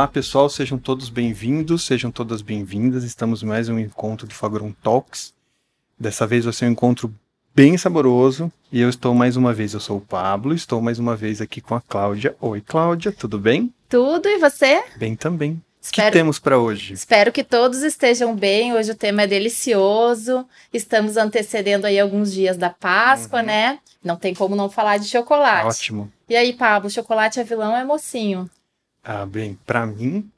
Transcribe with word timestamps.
Olá 0.00 0.08
pessoal, 0.08 0.48
sejam 0.48 0.78
todos 0.78 1.10
bem-vindos, 1.10 1.84
sejam 1.84 2.10
todas 2.10 2.40
bem-vindas. 2.40 3.04
Estamos 3.04 3.42
em 3.42 3.46
mais 3.46 3.68
um 3.68 3.78
encontro 3.78 4.26
do 4.26 4.32
Fagron 4.32 4.72
Talks. 4.82 5.34
Dessa 5.98 6.26
vez 6.26 6.44
vai 6.44 6.54
ser 6.54 6.64
um 6.64 6.70
encontro 6.70 7.14
bem 7.54 7.76
saboroso 7.76 8.50
e 8.72 8.80
eu 8.80 8.88
estou 8.88 9.14
mais 9.14 9.36
uma 9.36 9.52
vez, 9.52 9.74
eu 9.74 9.78
sou 9.78 9.98
o 9.98 10.00
Pablo, 10.00 10.54
estou 10.54 10.80
mais 10.80 10.98
uma 10.98 11.14
vez 11.14 11.42
aqui 11.42 11.60
com 11.60 11.74
a 11.74 11.82
Cláudia. 11.82 12.34
Oi 12.40 12.62
Cláudia, 12.62 13.12
tudo 13.12 13.38
bem? 13.38 13.74
Tudo 13.90 14.26
e 14.26 14.38
você? 14.38 14.82
Bem 14.96 15.14
também. 15.14 15.62
Espero, 15.82 16.06
que 16.06 16.12
temos 16.14 16.38
para 16.38 16.58
hoje? 16.58 16.94
Espero 16.94 17.30
que 17.30 17.44
todos 17.44 17.82
estejam 17.82 18.34
bem. 18.34 18.72
Hoje 18.72 18.92
o 18.92 18.96
tema 18.96 19.24
é 19.24 19.26
delicioso. 19.26 20.46
Estamos 20.72 21.18
antecedendo 21.18 21.86
aí 21.86 22.00
alguns 22.00 22.32
dias 22.32 22.56
da 22.56 22.70
Páscoa, 22.70 23.40
uhum. 23.40 23.46
né? 23.46 23.78
Não 24.02 24.16
tem 24.16 24.34
como 24.34 24.56
não 24.56 24.70
falar 24.70 24.96
de 24.96 25.06
chocolate. 25.06 25.66
Ótimo. 25.66 26.10
E 26.26 26.34
aí, 26.34 26.54
Pablo, 26.54 26.88
chocolate 26.88 27.38
é 27.38 27.44
vilão 27.44 27.72
ou 27.72 27.76
é 27.76 27.84
mocinho? 27.84 28.48
Ah, 29.02 29.24
bem, 29.24 29.58
para 29.66 29.86
mim 29.86 30.30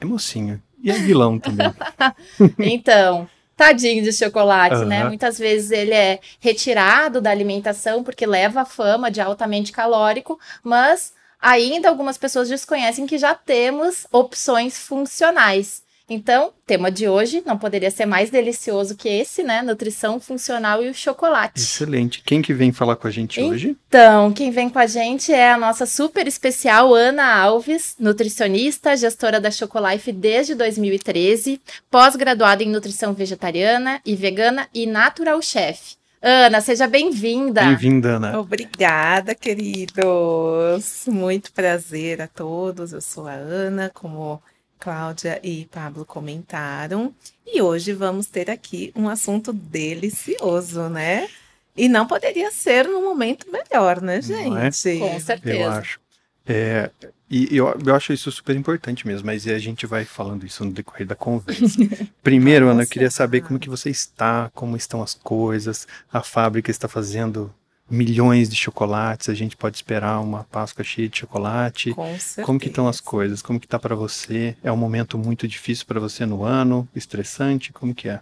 é 0.00 0.04
mocinho. 0.04 0.62
E 0.82 0.90
é 0.90 0.94
vilão 0.94 1.38
também. 1.38 1.72
então, 2.58 3.28
tadinho 3.56 4.04
de 4.04 4.12
chocolate, 4.12 4.76
uhum. 4.76 4.84
né? 4.84 5.04
Muitas 5.04 5.38
vezes 5.38 5.70
ele 5.70 5.94
é 5.94 6.20
retirado 6.38 7.20
da 7.20 7.30
alimentação 7.30 8.04
porque 8.04 8.26
leva 8.26 8.62
a 8.62 8.66
fama 8.66 9.10
de 9.10 9.20
altamente 9.20 9.72
calórico, 9.72 10.38
mas 10.62 11.12
ainda 11.40 11.88
algumas 11.88 12.18
pessoas 12.18 12.48
desconhecem 12.48 13.06
que 13.06 13.18
já 13.18 13.34
temos 13.34 14.06
opções 14.12 14.78
funcionais. 14.78 15.82
Então, 16.08 16.52
tema 16.64 16.88
de 16.88 17.08
hoje 17.08 17.42
não 17.44 17.58
poderia 17.58 17.90
ser 17.90 18.06
mais 18.06 18.30
delicioso 18.30 18.94
que 18.94 19.08
esse, 19.08 19.42
né? 19.42 19.60
Nutrição 19.60 20.20
funcional 20.20 20.80
e 20.82 20.88
o 20.88 20.94
chocolate. 20.94 21.60
Excelente. 21.60 22.22
Quem 22.24 22.40
que 22.40 22.54
vem 22.54 22.70
falar 22.70 22.94
com 22.94 23.08
a 23.08 23.10
gente 23.10 23.40
hoje? 23.40 23.76
Então, 23.88 24.32
quem 24.32 24.52
vem 24.52 24.68
com 24.68 24.78
a 24.78 24.86
gente 24.86 25.32
é 25.32 25.50
a 25.50 25.58
nossa 25.58 25.84
super 25.84 26.28
especial 26.28 26.94
Ana 26.94 27.34
Alves, 27.36 27.96
nutricionista, 27.98 28.96
gestora 28.96 29.40
da 29.40 29.50
Chocolife 29.50 30.12
desde 30.12 30.54
2013, 30.54 31.60
pós-graduada 31.90 32.62
em 32.62 32.68
nutrição 32.68 33.12
vegetariana 33.12 34.00
e 34.06 34.14
vegana 34.14 34.68
e 34.72 34.86
natural 34.86 35.42
chef. 35.42 35.96
Ana, 36.22 36.60
seja 36.60 36.86
bem-vinda. 36.86 37.62
Bem-vinda, 37.62 38.16
Ana. 38.16 38.38
Obrigada, 38.38 39.34
queridos. 39.34 41.04
Muito 41.08 41.52
prazer 41.52 42.22
a 42.22 42.28
todos. 42.28 42.92
Eu 42.92 43.00
sou 43.00 43.26
a 43.26 43.32
Ana, 43.32 43.90
como 43.92 44.40
Cláudia 44.78 45.40
e 45.42 45.66
Pablo 45.66 46.04
comentaram. 46.04 47.14
E 47.46 47.60
hoje 47.62 47.92
vamos 47.92 48.26
ter 48.26 48.50
aqui 48.50 48.92
um 48.94 49.08
assunto 49.08 49.52
delicioso, 49.52 50.88
né? 50.88 51.28
E 51.76 51.88
não 51.88 52.06
poderia 52.06 52.50
ser 52.50 52.86
num 52.86 53.04
momento 53.04 53.46
melhor, 53.50 54.00
né, 54.00 54.20
gente? 54.22 54.88
É? 54.88 54.98
Com 54.98 55.20
certeza. 55.20 55.58
Eu 55.58 55.70
acho. 55.70 56.00
É, 56.48 56.90
e 57.28 57.56
eu, 57.56 57.76
eu 57.84 57.94
acho 57.94 58.12
isso 58.12 58.30
super 58.30 58.54
importante 58.54 59.06
mesmo, 59.06 59.26
mas 59.26 59.46
a 59.48 59.58
gente 59.58 59.84
vai 59.84 60.04
falando 60.04 60.46
isso 60.46 60.64
no 60.64 60.70
decorrer 60.70 61.06
da 61.06 61.16
conversa. 61.16 61.76
Primeiro, 62.22 62.68
Ana, 62.68 62.84
eu 62.84 62.86
queria 62.86 63.10
saber 63.10 63.42
como 63.42 63.58
que 63.58 63.68
você 63.68 63.90
está, 63.90 64.50
como 64.54 64.76
estão 64.76 65.02
as 65.02 65.14
coisas, 65.14 65.88
a 66.12 66.22
fábrica 66.22 66.70
está 66.70 66.86
fazendo 66.86 67.52
milhões 67.88 68.48
de 68.48 68.56
chocolates, 68.56 69.28
a 69.28 69.34
gente 69.34 69.56
pode 69.56 69.76
esperar 69.76 70.20
uma 70.20 70.44
Páscoa 70.44 70.84
cheia 70.84 71.08
de 71.08 71.18
chocolate. 71.18 71.94
Com 71.94 72.06
certeza. 72.18 72.42
Como 72.42 72.58
que 72.58 72.68
estão 72.68 72.88
as 72.88 73.00
coisas? 73.00 73.42
Como 73.42 73.60
que 73.60 73.68
tá 73.68 73.78
para 73.78 73.94
você? 73.94 74.56
É 74.62 74.70
um 74.70 74.76
momento 74.76 75.16
muito 75.16 75.46
difícil 75.46 75.86
para 75.86 76.00
você 76.00 76.26
no 76.26 76.42
ano? 76.42 76.88
Estressante? 76.94 77.72
Como 77.72 77.94
que 77.94 78.08
é? 78.08 78.20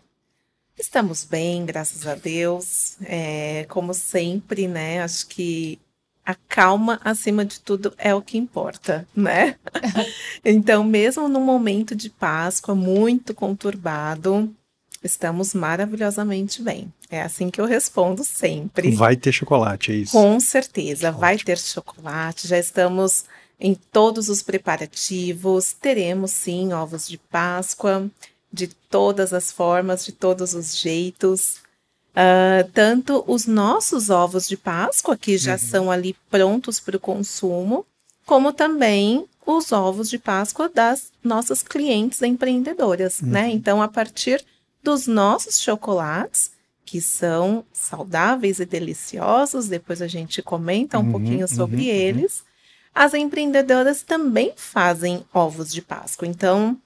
Estamos 0.77 1.25
bem, 1.25 1.65
graças 1.65 2.07
a 2.07 2.15
Deus. 2.15 2.97
É, 3.03 3.65
como 3.69 3.95
sempre, 3.95 4.67
né? 4.69 5.03
Acho 5.03 5.27
que 5.29 5.79
a 6.27 6.35
calma, 6.35 7.01
acima 7.05 7.45
de 7.45 7.61
tudo, 7.61 7.95
é 7.97 8.15
o 8.15 8.23
que 8.23 8.37
importa, 8.37 9.07
né? 9.15 9.57
então, 10.45 10.83
mesmo 10.83 11.29
no 11.29 11.41
momento 11.41 11.95
de 11.95 12.11
Páscoa 12.11 12.75
muito 12.75 13.35
conturbado, 13.35 14.53
Estamos 15.05 15.53
maravilhosamente 15.53 16.63
bem. 16.63 16.91
É 17.15 17.23
assim 17.23 17.49
que 17.49 17.61
eu 17.61 17.65
respondo 17.65 18.25
sempre. 18.25 18.91
Vai 18.91 19.15
ter 19.17 19.31
chocolate, 19.31 19.93
é 19.93 19.95
isso? 19.95 20.13
Com 20.13 20.41
certeza, 20.41 21.13
vai 21.13 21.39
ter 21.39 21.57
chocolate. 21.57 22.49
Já 22.49 22.59
estamos 22.59 23.25
em 23.61 23.73
todos 23.73 24.29
os 24.29 24.43
preparativos. 24.43 25.73
Teremos 25.73 26.33
sim 26.33 26.73
ovos 26.73 27.07
de 27.07 27.17
Páscoa, 27.17 28.11
de 28.53 28.67
todas 28.67 29.33
as 29.33 29.53
formas, 29.53 30.05
de 30.05 30.11
todos 30.11 30.55
os 30.55 30.77
jeitos. 30.77 31.59
Uh, 32.11 32.69
tanto 32.73 33.25
os 33.29 33.47
nossos 33.47 34.11
ovos 34.11 34.49
de 34.49 34.57
Páscoa, 34.57 35.17
que 35.17 35.39
já 35.39 35.53
uhum. 35.53 35.59
são 35.59 35.91
ali 35.93 36.17
prontos 36.29 36.81
para 36.81 36.97
o 36.97 37.01
consumo, 37.01 37.87
como 38.27 38.53
também 38.53 39.25
os 39.47 39.71
ovos 39.71 40.11
de 40.11 40.19
Páscoa 40.19 40.69
das 40.69 41.13
nossas 41.23 41.63
clientes 41.63 42.23
empreendedoras, 42.23 43.21
né? 43.21 43.27
uhum. 43.27 43.33
né? 43.33 43.51
Então, 43.53 43.81
a 43.81 43.87
partir 43.87 44.45
dos 44.83 45.07
nossos 45.07 45.61
chocolates, 45.61 46.54
que 46.85 47.01
são 47.01 47.65
saudáveis 47.73 48.61
e 48.61 48.67
deliciosos, 48.67 49.69
depois 49.69 50.03
a 50.03 50.07
gente 50.07 50.43
comenta 50.43 50.99
um 50.99 51.03
uhum, 51.03 51.11
pouquinho 51.13 51.49
sobre 51.49 51.77
uhum, 51.77 51.89
uhum. 51.89 51.95
eles. 51.95 52.39
Uhum. 52.39 52.45
As 52.95 53.15
empreendedoras 53.15 54.03
também 54.03 54.53
fazem 54.57 55.25
ovos 55.33 55.73
de 55.73 55.83
Páscoa. 55.83 56.29
Então, 56.29 56.79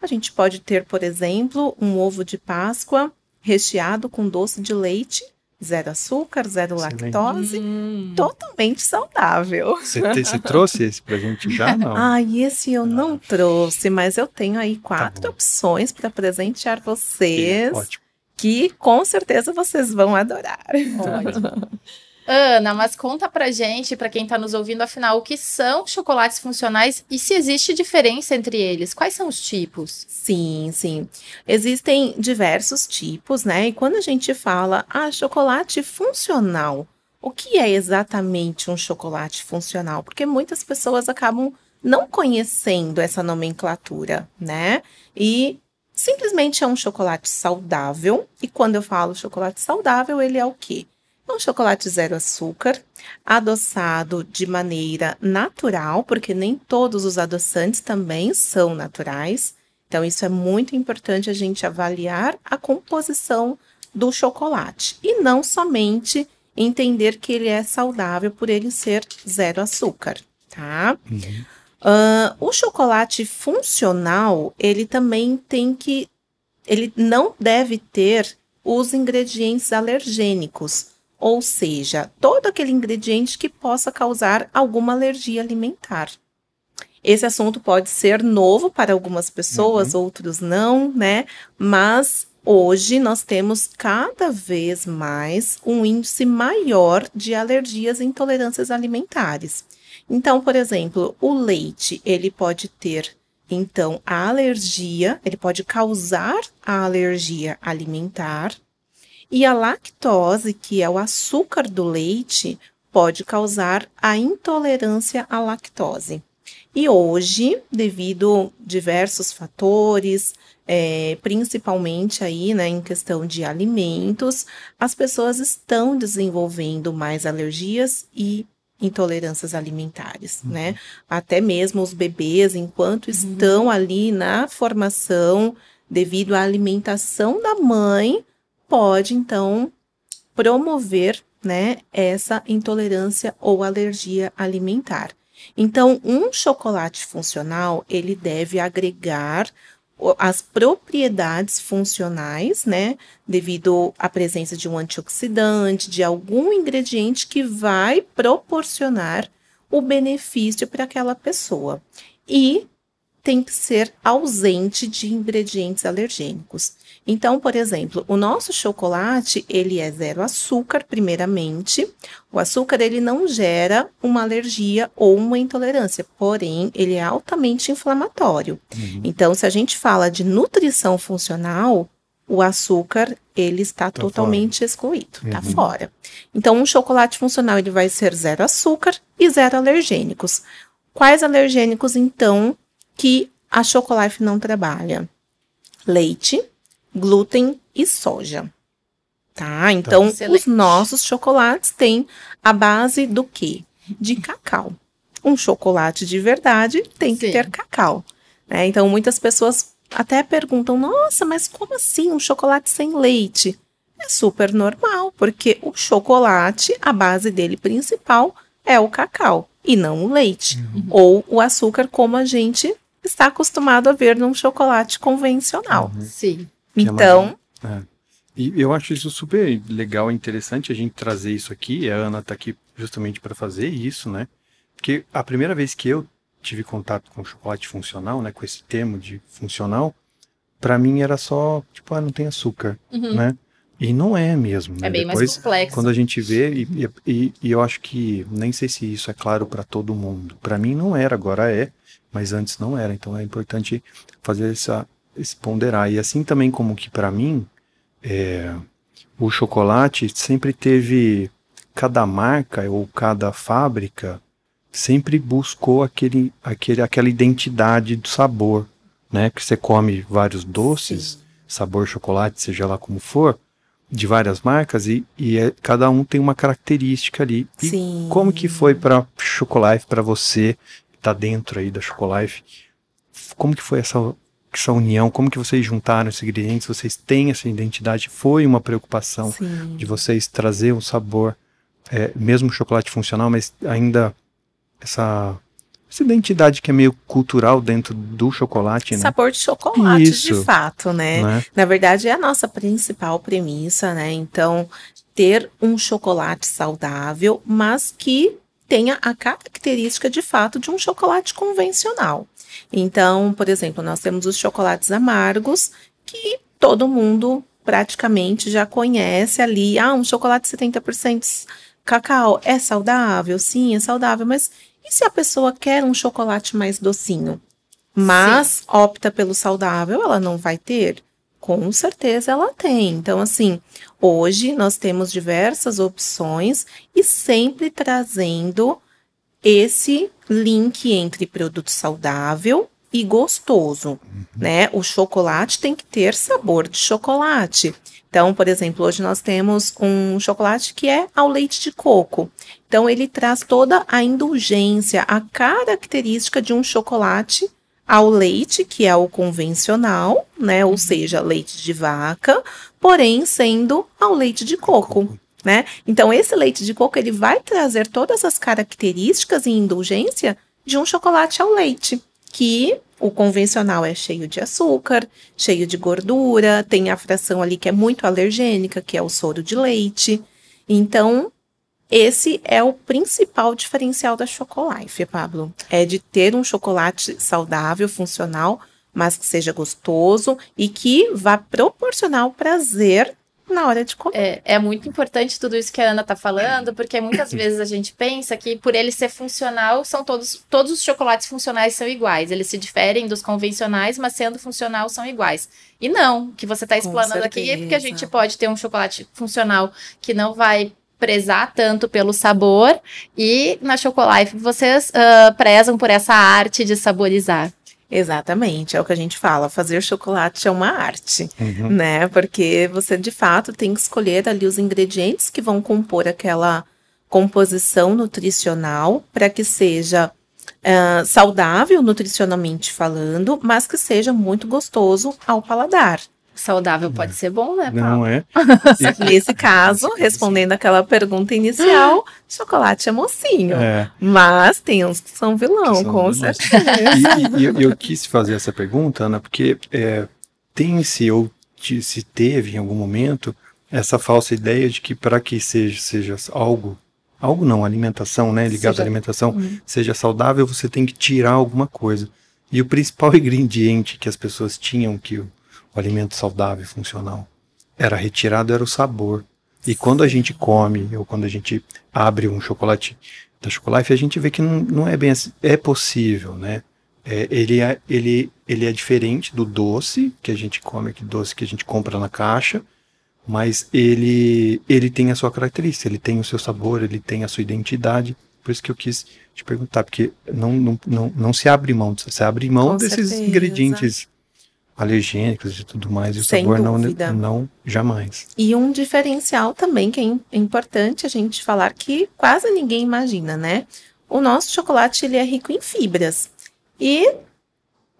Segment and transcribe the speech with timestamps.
[0.00, 5.24] a gente pode ter, por exemplo, um ovo de Páscoa recheado com doce de leite
[5.62, 7.04] zero açúcar, zero Excelente.
[7.04, 8.12] lactose, hum.
[8.16, 9.76] totalmente saudável.
[9.76, 10.00] Você,
[10.42, 11.76] trouxe esse pra gente já?
[11.76, 11.96] Não?
[11.96, 12.86] Ah, esse eu ah.
[12.86, 17.72] não trouxe, mas eu tenho aí tá quatro tá opções para presentear vocês.
[17.72, 18.01] ótimo.
[18.36, 20.64] Que com certeza vocês vão adorar.
[20.68, 21.68] Ótimo.
[22.26, 26.38] Ana, mas conta pra gente, pra quem tá nos ouvindo, afinal, o que são chocolates
[26.38, 28.94] funcionais e se existe diferença entre eles?
[28.94, 30.06] Quais são os tipos?
[30.08, 31.08] Sim, sim.
[31.46, 33.68] Existem diversos tipos, né?
[33.68, 36.86] E quando a gente fala, ah, chocolate funcional,
[37.20, 40.02] o que é exatamente um chocolate funcional?
[40.02, 44.82] Porque muitas pessoas acabam não conhecendo essa nomenclatura, né?
[45.16, 45.58] E
[45.94, 48.28] simplesmente é um chocolate saudável.
[48.42, 50.86] E quando eu falo chocolate saudável, ele é o quê?
[51.34, 52.80] um chocolate zero açúcar,
[53.24, 59.54] adoçado de maneira natural, porque nem todos os adoçantes também são naturais.
[59.88, 63.58] Então, isso é muito importante a gente avaliar a composição
[63.94, 66.26] do chocolate e não somente
[66.56, 70.96] entender que ele é saudável por ele ser zero açúcar, tá?
[71.10, 71.44] Uhum.
[71.82, 76.08] Uh, o chocolate funcional, ele também tem que.
[76.64, 84.48] Ele não deve ter os ingredientes alergênicos, ou seja, todo aquele ingrediente que possa causar
[84.54, 86.08] alguma alergia alimentar.
[87.02, 90.02] Esse assunto pode ser novo para algumas pessoas, uhum.
[90.02, 91.26] outros não, né?
[91.58, 99.64] Mas hoje nós temos cada vez mais um índice maior de alergias e intolerâncias alimentares.
[100.08, 103.16] Então, por exemplo, o leite, ele pode ter
[103.50, 108.54] então a alergia, ele pode causar a alergia alimentar,
[109.30, 112.58] e a lactose, que é o açúcar do leite,
[112.90, 116.22] pode causar a intolerância à lactose.
[116.74, 120.34] E hoje, devido a diversos fatores,
[120.66, 124.46] é, principalmente aí, né, em questão de alimentos,
[124.78, 128.46] as pessoas estão desenvolvendo mais alergias e
[128.82, 130.50] intolerâncias alimentares, uhum.
[130.50, 130.74] né?
[131.08, 133.12] Até mesmo os bebês, enquanto uhum.
[133.12, 135.56] estão ali na formação,
[135.88, 138.24] devido à alimentação da mãe,
[138.68, 139.70] pode então
[140.34, 145.10] promover, né, essa intolerância ou alergia alimentar.
[145.56, 149.50] Então, um chocolate funcional, ele deve agregar
[150.18, 152.96] as propriedades funcionais, né,
[153.26, 159.30] devido à presença de um antioxidante, de algum ingrediente que vai proporcionar
[159.70, 161.80] o benefício para aquela pessoa.
[162.28, 162.66] E
[163.22, 166.72] tem que ser ausente de ingredientes alergênicos.
[167.06, 171.88] Então, por exemplo, o nosso chocolate, ele é zero açúcar, primeiramente.
[172.30, 178.58] O açúcar, ele não gera uma alergia ou uma intolerância, porém, ele é altamente inflamatório.
[178.74, 179.00] Uhum.
[179.02, 181.88] Então, se a gente fala de nutrição funcional,
[182.28, 184.64] o açúcar, ele está tá totalmente fora.
[184.64, 185.52] excluído, está uhum.
[185.52, 185.92] fora.
[186.32, 190.42] Então, um chocolate funcional, ele vai ser zero açúcar e zero alergênicos.
[190.94, 192.56] Quais alergênicos, então,
[192.96, 195.08] que a Chocolife não trabalha?
[195.86, 196.42] Leite,
[196.94, 198.50] glúten e soja.
[199.34, 199.72] Tá?
[199.72, 202.06] Então, os nossos chocolates têm
[202.42, 203.64] a base do quê?
[204.00, 204.72] De cacau.
[205.24, 207.20] Um chocolate de verdade tem Sim.
[207.20, 208.04] que ter cacau.
[208.46, 208.66] Né?
[208.66, 213.58] Então, muitas pessoas até perguntam: nossa, mas como assim um chocolate sem leite?
[213.98, 218.34] É super normal, porque o chocolate, a base dele principal
[218.64, 220.58] é o cacau e não o leite.
[220.58, 220.86] Uhum.
[220.90, 222.74] Ou o açúcar, como a gente
[223.04, 225.90] está acostumado a ver num chocolate convencional.
[225.94, 226.02] Uhum.
[226.02, 226.48] Sim.
[226.76, 227.38] Então.
[227.64, 227.82] É.
[228.34, 231.90] E eu acho isso super legal e interessante a gente trazer isso aqui.
[231.90, 234.26] A Ana está aqui justamente para fazer isso, né?
[234.74, 236.06] Porque a primeira vez que eu
[236.40, 239.94] tive contato com chocolate funcional, né, com esse termo de funcional,
[240.60, 243.14] para mim era só, tipo, ah, não tem açúcar, uhum.
[243.14, 243.36] né?
[243.78, 244.74] E não é mesmo.
[244.80, 244.86] Né?
[244.86, 245.74] É bem Depois, mais complexo.
[245.74, 249.14] Quando a gente vê, e, e, e eu acho que nem sei se isso é
[249.14, 250.36] claro para todo mundo.
[250.40, 251.70] Para mim não era, agora é,
[252.12, 252.94] mas antes não era.
[252.94, 253.82] Então é importante
[254.22, 254.86] fazer essa,
[255.16, 255.90] esse ponderar.
[255.90, 257.46] E assim também como que para mim,
[258.02, 258.54] é,
[259.18, 261.30] o chocolate sempre teve
[261.74, 264.20] cada marca ou cada fábrica
[264.72, 268.66] sempre buscou aquele, aquele, aquela identidade do sabor,
[269.12, 269.30] né?
[269.30, 271.18] Que você come vários doces, Sim.
[271.46, 273.38] sabor chocolate, seja lá como for,
[273.90, 277.46] de várias marcas e, e é, cada um tem uma característica ali.
[277.62, 278.06] E Sim.
[278.10, 280.56] como que foi para chocolate para você
[280.90, 282.42] que tá dentro aí da chocolate?
[283.36, 284.14] Como que foi essa
[284.52, 289.32] essa união, como que vocês juntaram esses ingredientes, vocês têm essa identidade, foi uma preocupação
[289.32, 289.76] Sim.
[289.76, 291.36] de vocês trazer um sabor,
[291.90, 294.14] é, mesmo chocolate funcional, mas ainda
[294.80, 295.36] essa,
[295.90, 299.00] essa identidade que é meio cultural dentro do chocolate, né?
[299.00, 300.34] Sabor de chocolate, Isso.
[300.34, 301.22] de fato, né?
[301.22, 301.44] né?
[301.54, 304.12] Na verdade, é a nossa principal premissa, né?
[304.12, 304.68] Então,
[305.14, 308.36] ter um chocolate saudável, mas que
[308.72, 312.26] tenha a característica de fato de um chocolate convencional.
[312.72, 315.72] Então, por exemplo, nós temos os chocolates amargos
[316.04, 319.78] que todo mundo praticamente já conhece ali.
[319.78, 321.46] Ah, um chocolate 70%
[321.84, 323.38] cacau é saudável?
[323.38, 324.50] Sim, é saudável, mas
[324.84, 327.40] e se a pessoa quer um chocolate mais docinho,
[327.94, 328.64] mas Sim.
[328.68, 331.02] opta pelo saudável, ela não vai ter?
[331.38, 332.90] Com certeza ela tem.
[332.90, 333.60] Então, assim,
[334.00, 338.78] hoje nós temos diversas opções e sempre trazendo
[339.42, 344.24] esse link entre produto saudável e gostoso, uhum.
[344.36, 344.68] né?
[344.72, 347.74] O chocolate tem que ter sabor de chocolate.
[348.08, 352.30] Então, por exemplo, hoje nós temos um chocolate que é ao leite de coco.
[352.68, 357.48] Então, ele traz toda a indulgência, a característica de um chocolate
[357.88, 360.64] ao leite, que é o convencional, né?
[360.64, 360.76] Ou uhum.
[360.76, 362.42] seja, leite de vaca,
[362.78, 365.64] porém sendo ao leite de coco né?
[365.86, 370.86] Então esse leite de coco ele vai trazer todas as características e indulgência de um
[370.86, 376.96] chocolate ao leite, que o convencional é cheio de açúcar, cheio de gordura, tem a
[376.96, 380.22] fração ali que é muito alergênica, que é o soro de leite.
[380.68, 381.32] Então,
[381.90, 385.52] esse é o principal diferencial da Chocolife, Pablo.
[385.68, 388.60] É de ter um chocolate saudável, funcional,
[388.94, 393.16] mas que seja gostoso e que vá proporcionar o prazer
[393.52, 394.16] na hora de comer.
[394.16, 397.64] É, é muito importante tudo isso que a Ana tá falando, porque muitas vezes a
[397.64, 402.30] gente pensa que por ele ser funcional, são todos, todos os chocolates funcionais são iguais.
[402.30, 405.48] Eles se diferem dos convencionais, mas sendo funcional são iguais.
[405.80, 408.56] E não, o que você está explanando aqui é porque a gente pode ter um
[408.56, 412.78] chocolate funcional que não vai prezar tanto pelo sabor
[413.18, 417.52] e na Chocolife vocês uh, prezam por essa arte de saborizar.
[417.94, 421.68] Exatamente, é o que a gente fala, fazer chocolate é uma arte, uhum.
[421.68, 422.08] né?
[422.08, 426.64] Porque você de fato tem que escolher ali os ingredientes que vão compor aquela
[427.10, 430.10] composição nutricional para que seja
[430.64, 436.00] uh, saudável nutricionalmente falando, mas que seja muito gostoso ao paladar.
[436.34, 437.98] Saudável pode ser bom, né, Paulo?
[437.98, 438.24] Não é?
[439.04, 443.56] Nesse caso, respondendo aquela pergunta inicial, chocolate é mocinho.
[443.56, 443.90] É.
[444.00, 446.56] Mas tem uns que são vilão, que são com certeza.
[447.36, 450.08] E, e, e, eu quis fazer essa pergunta, Ana, porque é,
[450.54, 451.30] tem-se ou
[451.80, 453.34] se teve em algum momento
[453.70, 456.76] essa falsa ideia de que para que seja, seja algo,
[457.20, 459.58] algo não, alimentação, né, ligado seja, à alimentação, hum.
[459.64, 462.08] seja saudável, você tem que tirar alguma coisa.
[462.50, 465.22] E o principal ingrediente que as pessoas tinham que
[465.74, 467.26] o, alimento saudável e funcional
[467.78, 469.24] era retirado era o sabor.
[469.66, 472.96] E quando a gente come, ou quando a gente abre um chocolate
[473.42, 475.32] da Chocolate, a gente vê que não, não é bem assim.
[475.42, 476.62] É possível, né?
[477.04, 481.34] É, ele, é, ele, ele é diferente do doce que a gente come, aquele doce
[481.34, 482.62] que a gente compra na caixa,
[483.26, 487.28] mas ele, ele tem a sua característica, ele tem o seu sabor, ele tem a
[487.28, 488.16] sua identidade.
[488.42, 491.96] Por isso que eu quis te perguntar, porque não, não, não, não se abre mão,
[491.96, 493.24] você abre mão Com desses certeza.
[493.24, 494.08] ingredientes
[494.76, 496.78] alergênicos e tudo mais, e o Sem sabor não,
[497.12, 498.26] não jamais.
[498.36, 503.66] E um diferencial também que é importante a gente falar que quase ninguém imagina, né?
[504.08, 506.30] O nosso chocolate ele é rico em fibras.
[506.80, 507.14] E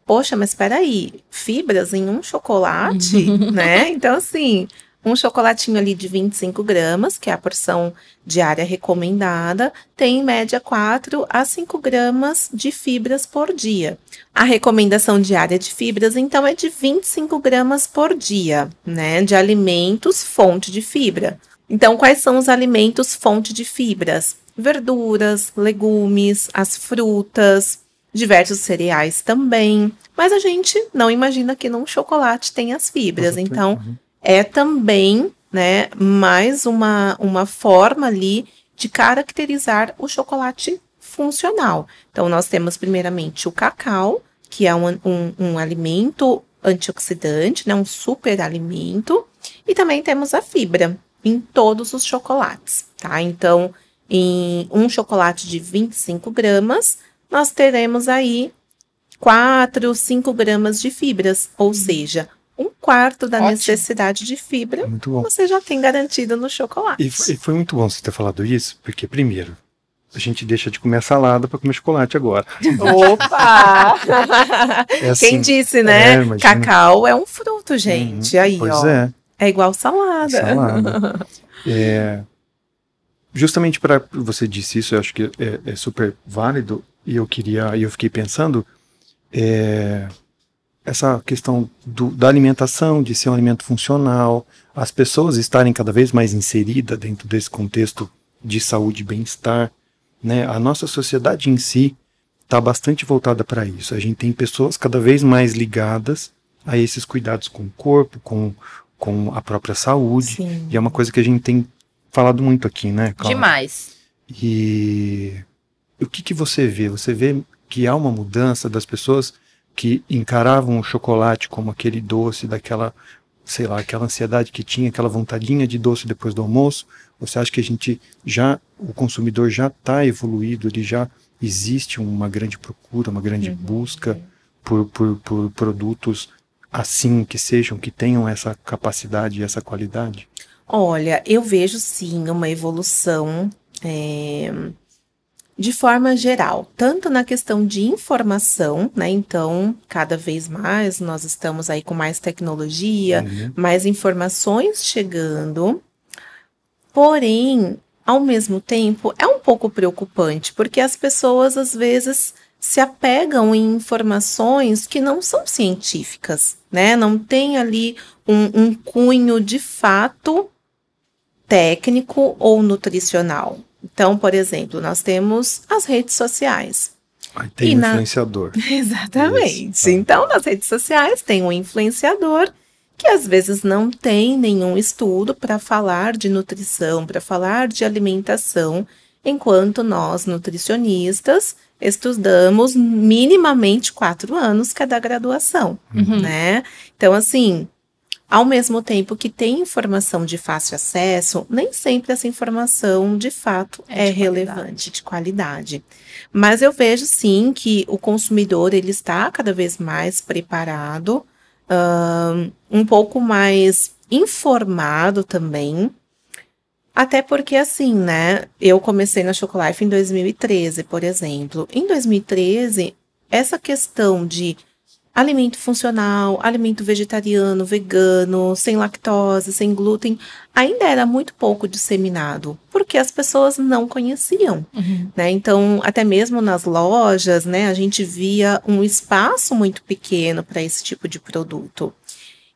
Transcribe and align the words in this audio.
poxa, 0.05 0.37
mas 0.37 0.51
espera 0.51 0.77
aí, 0.77 1.23
fibras 1.31 1.95
em 1.95 2.09
um 2.09 2.23
chocolate, 2.23 3.31
né? 3.53 3.89
Então 3.91 4.17
assim, 4.17 4.67
um 5.05 5.17
chocolatinho 5.17 5.79
ali 5.79 5.95
de 5.95 6.07
25 6.07 6.63
gramas, 6.63 7.19
que 7.19 7.29
é 7.29 7.33
a 7.33 7.39
porção 7.39 7.93
diária 8.25 8.65
recomendada, 8.65 9.73
tem 9.97 10.21
em 10.21 10.25
média 10.25 10.61
4 10.61 11.27
a 11.29 11.45
5 11.45 11.79
gramas 11.79 12.49
de 12.53 12.71
fibras 12.71 13.27
por 13.27 13.53
dia. 13.53 13.99
A 14.35 14.45
recomendação 14.45 15.21
diária 15.21 15.59
de 15.59 15.75
fibras, 15.75 16.17
então, 16.17 16.47
é 16.47 16.55
de 16.55 16.69
25 16.69 17.39
gramas 17.41 17.87
por 17.87 18.17
dia, 18.17 18.71
né? 18.87 19.23
De 19.23 19.35
alimentos 19.35 20.23
fonte 20.23 20.71
de 20.71 20.81
fibra. 20.81 21.39
Então, 21.69 21.97
quais 21.97 22.19
são 22.19 22.39
os 22.39 22.49
alimentos 22.49 23.15
fonte 23.15 23.53
de 23.53 23.65
fibras? 23.65 24.37
Verduras, 24.57 25.53
legumes, 25.57 26.49
as 26.53 26.77
frutas, 26.77 27.81
diversos 28.13 28.61
cereais 28.61 29.23
também. 29.23 29.91
Mas 30.17 30.33
a 30.33 30.39
gente 30.39 30.79
não 30.93 31.11
imagina 31.11 31.57
que 31.57 31.71
num 31.71 31.87
chocolate 31.87 32.53
tem 32.53 32.73
as 32.73 32.91
fibras. 32.91 33.37
Então, 33.37 33.81
é 34.23 34.45
também 34.45 35.33
né, 35.53 35.89
mais 35.97 36.65
uma, 36.65 37.17
uma 37.19 37.45
forma 37.45 38.07
ali 38.07 38.47
de 38.75 38.89
caracterizar 38.89 39.95
o 39.99 40.09
chocolate 40.09 40.81
funcional. 40.99 41.87
Então, 42.11 42.29
nós 42.29 42.49
temos 42.49 42.77
primeiramente 42.77 43.47
o 43.47 43.53
cacau, 43.53 44.23
que 44.49 44.67
é 44.67 44.75
um, 44.75 44.99
um, 45.05 45.35
um 45.39 45.59
alimento 45.59 46.43
antioxidante, 46.63 47.69
né, 47.69 47.75
um 47.75 47.85
super 47.85 48.41
alimento, 48.41 49.27
e 49.67 49.75
também 49.75 50.03
temos 50.03 50.33
a 50.33 50.41
fibra 50.41 50.97
em 51.25 51.41
todos 51.41 51.93
os 51.93 52.05
chocolates, 52.05 52.87
tá? 52.97 53.21
Então, 53.21 53.75
em 54.09 54.69
um 54.71 54.89
chocolate 54.89 55.49
de 55.49 55.59
25 55.59 56.31
gramas, 56.31 56.99
nós 57.31 57.51
teremos 57.51 58.09
aí 58.09 58.53
4, 59.19 59.95
5 59.95 60.33
gramas 60.33 60.81
de 60.81 60.91
fibras, 60.91 61.51
ou 61.57 61.71
hum. 61.71 61.75
seja, 61.75 62.29
um 62.57 62.71
quarto 62.81 63.29
da 63.29 63.39
Ótimo. 63.39 63.51
necessidade 63.51 64.25
de 64.25 64.37
fibra 64.37 64.87
você 65.23 65.47
já 65.47 65.61
tem 65.61 65.81
garantido 65.81 66.37
no 66.37 66.49
chocolate. 66.49 67.03
E 67.03 67.11
foi, 67.11 67.35
e 67.35 67.37
foi, 67.37 67.55
muito 67.55 67.77
bom 67.77 67.89
você 67.89 68.03
ter 68.03 68.11
falado 68.11 68.45
isso, 68.45 68.79
porque 68.83 69.07
primeiro, 69.07 69.57
a 70.15 70.19
gente 70.19 70.45
deixa 70.45 70.71
de 70.71 70.79
comer 70.79 71.03
salada 71.03 71.49
para 71.49 71.59
comer 71.59 71.73
chocolate 71.73 72.17
agora. 72.17 72.47
Opa! 73.09 73.99
é 75.01 75.11
assim, 75.11 75.27
Quem 75.31 75.41
disse, 75.41 75.83
né? 75.83 76.23
É, 76.23 76.39
Cacau 76.39 77.07
é 77.07 77.15
um 77.15 77.25
fruto, 77.25 77.79
gente. 77.79 78.37
Uhum, 78.37 78.43
Aí, 78.43 78.59
pois 78.59 78.75
ó. 78.75 78.87
É. 78.87 79.13
É 79.39 79.49
igual 79.49 79.75
salada. 79.75 80.31
Salada. 80.31 81.27
é, 81.67 82.21
justamente 83.35 83.81
para 83.81 84.03
você 84.13 84.47
disse 84.47 84.79
isso, 84.79 84.95
eu 84.95 85.01
acho 85.01 85.13
que 85.15 85.25
é, 85.39 85.59
é, 85.67 85.75
super 85.75 86.15
válido 86.25 86.85
e 87.05 87.17
eu 87.17 87.27
queria, 87.27 87.75
e 87.77 87.83
eu 87.83 87.91
fiquei 87.91 88.09
pensando, 88.09 88.65
é, 89.33 90.07
essa 90.85 91.23
questão 91.25 91.69
do, 91.87 92.11
da 92.11 92.29
alimentação, 92.29 93.03
de 93.03 93.15
ser 93.15 93.31
um 93.31 93.35
alimento 93.35 93.65
funcional, 93.65 94.47
as 94.75 94.91
pessoas 94.91 95.37
estarem 95.37 95.73
cada 95.73 95.93
vez 95.93 96.13
mais 96.13 96.33
inseridas 96.33 96.99
dentro 96.99 97.29
desse 97.29 97.49
contexto 97.49 98.11
de 98.45 98.61
saúde 98.61 99.03
e 99.03 99.05
bem-estar. 99.05 99.71
Né? 100.23 100.47
A 100.47 100.59
nossa 100.59 100.87
sociedade 100.87 101.51
em 101.51 101.57
si 101.57 101.97
está 102.43 102.61
bastante 102.61 103.05
voltada 103.05 103.45
para 103.45 103.65
isso. 103.65 103.95
A 103.95 104.01
gente 104.01 104.17
tem 104.17 104.33
pessoas 104.33 104.77
cada 104.77 104.99
vez 104.99 105.23
mais 105.23 105.53
ligadas 105.55 106.33
a 106.67 106.77
esses 106.77 107.05
cuidados 107.05 107.49
com 107.49 107.65
o 107.65 107.73
corpo, 107.77 108.21
com, 108.21 108.53
com 108.99 109.33
a 109.35 109.41
própria 109.41 109.75
saúde. 109.75 110.37
Sim. 110.37 110.69
E 110.71 110.77
é 110.77 110.81
uma 110.81 110.91
coisa 110.91 111.13
que 111.13 111.21
a 111.21 111.25
gente 111.25 111.43
tem 111.43 111.67
falado 112.11 112.43
muito 112.43 112.67
aqui, 112.67 112.91
né? 112.91 113.15
Clara? 113.17 113.35
Demais. 113.35 113.97
E 114.29 115.35
o 116.01 116.07
que, 116.07 116.23
que 116.23 116.35
você 116.35 116.67
vê? 116.67 116.89
Você 116.89 117.15
vê 117.15 117.41
que 117.69 117.87
há 117.87 117.95
uma 117.95 118.11
mudança 118.11 118.69
das 118.69 118.85
pessoas 118.85 119.35
que 119.75 120.05
encaravam 120.09 120.79
o 120.79 120.83
chocolate 120.83 121.49
como 121.49 121.71
aquele 121.71 122.01
doce 122.01 122.47
daquela, 122.47 122.95
sei 123.45 123.67
lá, 123.67 123.81
aquela 123.81 124.05
ansiedade 124.05 124.53
que 124.53 124.63
tinha, 124.63 124.89
aquela 124.89 125.09
vontadinha 125.09 125.67
de 125.67 125.79
doce 125.79 126.07
depois 126.07 126.35
do 126.35 126.43
almoço? 126.43 126.87
Você 127.19 127.39
acha 127.39 127.51
que 127.51 127.61
a 127.61 127.65
gente 127.65 128.01
já, 128.25 128.61
o 128.79 128.93
consumidor 128.93 129.49
já 129.51 129.69
está 129.69 130.05
evoluído, 130.05 130.69
ele 130.69 130.83
já 130.83 131.09
existe 131.41 132.01
uma 132.01 132.29
grande 132.29 132.59
procura, 132.59 133.11
uma 133.11 133.21
grande 133.21 133.51
uhum. 133.51 133.57
busca 133.57 134.21
por, 134.63 134.87
por, 134.87 135.17
por 135.25 135.51
produtos 135.51 136.29
assim 136.73 137.25
que 137.25 137.39
sejam, 137.39 137.77
que 137.77 137.91
tenham 137.91 138.29
essa 138.29 138.57
capacidade 138.65 139.41
e 139.41 139.45
essa 139.45 139.61
qualidade? 139.61 140.29
Olha, 140.67 141.23
eu 141.27 141.43
vejo 141.43 141.79
sim 141.79 142.29
uma 142.31 142.49
evolução 142.49 143.51
é, 143.85 144.53
de 145.63 145.73
forma 145.73 146.17
geral, 146.17 146.69
tanto 146.77 147.09
na 147.09 147.23
questão 147.23 147.65
de 147.65 147.83
informação, 147.83 148.91
né? 148.97 149.09
Então, 149.09 149.77
cada 149.89 150.17
vez 150.17 150.49
mais 150.49 150.99
nós 150.99 151.23
estamos 151.23 151.71
aí 151.71 151.83
com 151.83 151.95
mais 151.95 152.19
tecnologia, 152.19 153.23
uhum. 153.23 153.53
mais 153.55 153.87
informações 153.87 154.85
chegando. 154.85 155.81
Porém, 156.93 157.79
ao 158.05 158.19
mesmo 158.19 158.61
tempo, 158.61 159.15
é 159.17 159.25
um 159.25 159.39
pouco 159.39 159.71
preocupante, 159.71 160.53
porque 160.53 160.81
as 160.81 160.97
pessoas 160.97 161.57
às 161.57 161.73
vezes 161.73 162.35
se 162.59 162.81
apegam 162.81 163.55
em 163.55 163.77
informações 163.77 164.89
que 164.89 165.01
não 165.01 165.23
são 165.23 165.47
científicas, 165.47 166.57
né? 166.73 166.97
Não 166.97 167.17
tem 167.17 167.57
ali 167.57 167.97
um, 168.27 168.63
um 168.63 168.75
cunho 168.75 169.41
de 169.41 169.61
fato 169.61 170.51
técnico 171.47 172.35
ou 172.41 172.65
nutricional. 172.65 173.61
Então, 173.83 174.17
por 174.17 174.35
exemplo, 174.35 174.81
nós 174.81 175.03
temos 175.03 175.63
as 175.69 175.85
redes 175.85 176.15
sociais. 176.15 176.93
Aí 177.35 177.49
tem 177.51 177.77
um 177.77 177.81
influenciador. 177.81 178.53
Exatamente. 178.71 179.71
Isso. 179.71 179.85
Tá. 179.85 179.91
Então, 179.93 180.29
nas 180.29 180.45
redes 180.45 180.69
sociais 180.69 181.23
tem 181.23 181.43
um 181.43 181.53
influenciador 181.53 182.53
que 182.97 183.09
às 183.09 183.27
vezes 183.27 183.63
não 183.63 183.91
tem 183.91 184.39
nenhum 184.39 184.77
estudo 184.79 185.35
para 185.35 185.59
falar 185.59 186.17
de 186.17 186.29
nutrição, 186.29 187.05
para 187.05 187.21
falar 187.21 187.67
de 187.67 187.85
alimentação, 187.85 188.87
enquanto 189.25 189.83
nós, 189.83 190.27
nutricionistas, 190.27 191.57
estudamos 191.81 192.77
minimamente 192.77 193.93
quatro 193.93 194.37
anos 194.37 194.73
cada 194.73 194.99
graduação, 195.01 195.77
uhum. 195.93 196.21
né? 196.21 196.63
Então, 196.97 197.13
assim, 197.13 197.67
ao 198.33 198.47
mesmo 198.47 198.81
tempo 198.83 199.15
que 199.15 199.29
tem 199.29 199.61
informação 199.61 200.25
de 200.25 200.39
fácil 200.39 200.77
acesso, 200.77 201.47
nem 201.51 201.71
sempre 201.71 202.15
essa 202.15 202.27
informação 202.27 203.19
de 203.19 203.31
fato 203.31 203.85
é, 203.87 204.09
é 204.09 204.11
de 204.11 204.19
relevante, 204.19 204.55
qualidade. 204.55 204.91
de 204.91 205.03
qualidade. 205.03 205.85
Mas 206.33 206.63
eu 206.63 206.73
vejo 206.73 207.05
sim 207.05 207.53
que 207.55 207.85
o 207.87 207.99
consumidor 207.99 208.73
ele 208.73 208.91
está 208.91 209.31
cada 209.31 209.53
vez 209.53 209.77
mais 209.77 210.23
preparado, 210.23 211.27
um, 212.71 212.87
pouco 212.87 213.21
mais 213.21 213.95
informado 214.11 215.23
também. 215.23 215.91
Até 216.95 217.21
porque, 217.21 217.55
assim, 217.55 217.93
né? 217.93 218.47
Eu 218.59 218.81
comecei 218.81 219.23
na 219.23 219.35
Chocolife 219.35 219.85
em 219.85 219.91
2013, 219.91 220.85
por 220.85 221.05
exemplo. 221.05 221.69
Em 221.71 221.87
2013, 221.87 222.95
essa 223.31 223.59
questão 223.59 224.27
de 224.27 224.57
alimento 225.15 225.59
funcional, 225.59 226.41
alimento 226.43 226.83
vegetariano, 226.83 227.65
vegano, 227.65 228.57
sem 228.57 228.77
lactose, 228.77 229.53
sem 229.53 229.75
glúten, 229.75 230.19
ainda 230.55 230.87
era 230.87 231.05
muito 231.05 231.35
pouco 231.35 231.69
disseminado, 231.69 232.59
porque 232.71 232.97
as 232.97 233.11
pessoas 233.11 233.59
não 233.59 233.87
conheciam, 233.87 234.65
uhum. 234.75 235.09
né? 235.15 235.31
Então, 235.31 235.81
até 235.85 236.03
mesmo 236.03 236.41
nas 236.41 236.65
lojas, 236.65 237.45
né, 237.45 237.69
a 237.69 237.75
gente 237.75 238.03
via 238.05 238.63
um 238.67 238.83
espaço 238.83 239.55
muito 239.55 239.83
pequeno 239.83 240.43
para 240.43 240.63
esse 240.63 240.83
tipo 240.83 241.07
de 241.07 241.21
produto. 241.21 241.93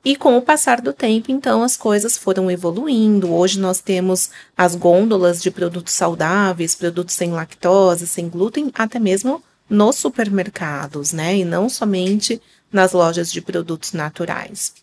E 0.03 0.15
com 0.15 0.39
o 0.39 0.43
passar 0.43 0.81
do 0.81 0.93
tempo, 0.93 1.33
então, 1.33 1.65
as 1.65 1.77
coisas 1.77 2.17
foram 2.17 2.49
evoluindo. 2.49 3.35
Hoje 3.35 3.59
nós 3.59 3.81
temos 3.81 4.31
as 4.57 4.77
gôndolas 4.77 5.43
de 5.43 5.51
produtos 5.51 5.95
saudáveis, 5.95 6.77
produtos 6.77 7.17
sem 7.17 7.33
lactose, 7.33 8.07
sem 8.07 8.29
glúten, 8.29 8.71
até 8.73 9.01
mesmo 9.01 9.43
nos 9.69 9.97
supermercados, 9.97 11.13
né? 11.13 11.37
E 11.37 11.45
não 11.45 11.69
somente 11.69 12.41
nas 12.73 12.93
lojas 12.93 13.33
de 13.33 13.41
produtos 13.41 13.93
naturais. 13.93 14.75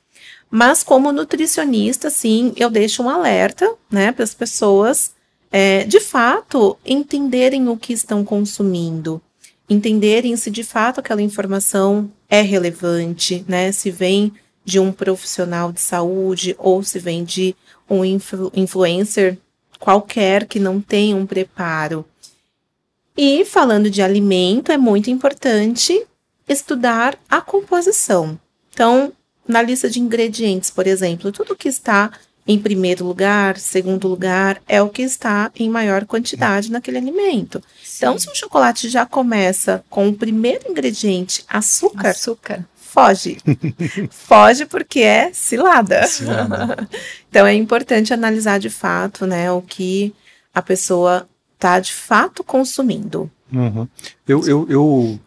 Mas 0.50 0.84
como 0.84 1.12
nutricionista, 1.12 2.10
sim, 2.10 2.54
eu 2.56 2.70
deixo 2.70 3.02
um 3.04 3.10
alerta, 3.10 3.74
né, 3.90 4.12
para 4.12 4.24
as 4.24 4.36
pessoas, 4.36 5.14
é, 5.52 5.84
de 5.84 6.00
fato, 6.00 6.78
entenderem 6.86 7.68
o 7.68 7.76
que 7.76 7.92
estão 7.92 8.24
consumindo, 8.24 9.22
entenderem 9.68 10.36
se 10.36 10.52
de 10.52 10.64
fato 10.64 11.00
aquela 11.00 11.22
informação 11.22 12.12
é 12.30 12.42
relevante, 12.42 13.44
né, 13.48 13.72
se 13.72 13.90
vem 13.90 14.32
de 14.64 14.80
um 14.80 14.92
profissional 14.92 15.72
de 15.72 15.82
saúde 15.82 16.56
ou 16.58 16.84
se 16.84 17.00
vem 17.00 17.24
de 17.24 17.56
um 17.90 18.06
influ 18.06 18.52
influencer 18.56 19.38
qualquer 19.80 20.46
que 20.46 20.60
não 20.60 20.80
tem 20.80 21.14
um 21.14 21.26
preparo 21.26 22.06
e 23.18 23.46
falando 23.46 23.90
de 23.90 24.02
alimento, 24.02 24.72
é 24.72 24.78
muito 24.78 25.10
importante 25.10 26.06
estudar 26.48 27.18
a 27.30 27.42
composição. 27.42 28.40
Então, 28.74 29.14
na 29.48 29.62
lista 29.62 29.90
de 29.90 30.00
ingredientes, 30.00 30.70
por 30.70 30.88
exemplo, 30.88 31.32
tudo 31.32 31.56
que 31.56 31.68
está 31.70 32.12
em 32.46 32.60
primeiro 32.60 33.06
lugar, 33.06 33.58
segundo 33.58 34.08
lugar, 34.08 34.62
é 34.68 34.82
o 34.82 34.90
que 34.90 35.02
está 35.02 35.50
em 35.56 35.70
maior 35.70 36.06
quantidade 36.06 36.72
naquele 36.72 36.98
alimento. 36.98 37.64
Sim. 37.82 37.98
Então, 37.98 38.20
se 38.20 38.30
o 38.30 38.36
chocolate 38.36 38.90
já 38.90 39.06
começa 39.06 39.84
com 39.90 40.10
o 40.10 40.14
primeiro 40.14 40.70
ingrediente, 40.70 41.46
açúcar, 41.48 42.10
açúcar. 42.10 42.66
foge. 42.76 43.38
foge 44.12 44.66
porque 44.66 45.00
é 45.00 45.32
cilada. 45.32 46.06
cilada. 46.06 46.88
então, 47.30 47.46
é 47.46 47.54
importante 47.54 48.14
analisar 48.14 48.60
de 48.60 48.70
fato, 48.70 49.26
né, 49.26 49.50
o 49.50 49.62
que 49.62 50.14
a 50.54 50.62
pessoa 50.62 51.28
está 51.64 51.80
de 51.80 51.94
fato 51.94 52.44
consumindo. 52.44 53.32
Uhum. 53.52 53.88
Eu, 54.28 54.46
eu, 54.46 54.68
eu, 54.70 55.20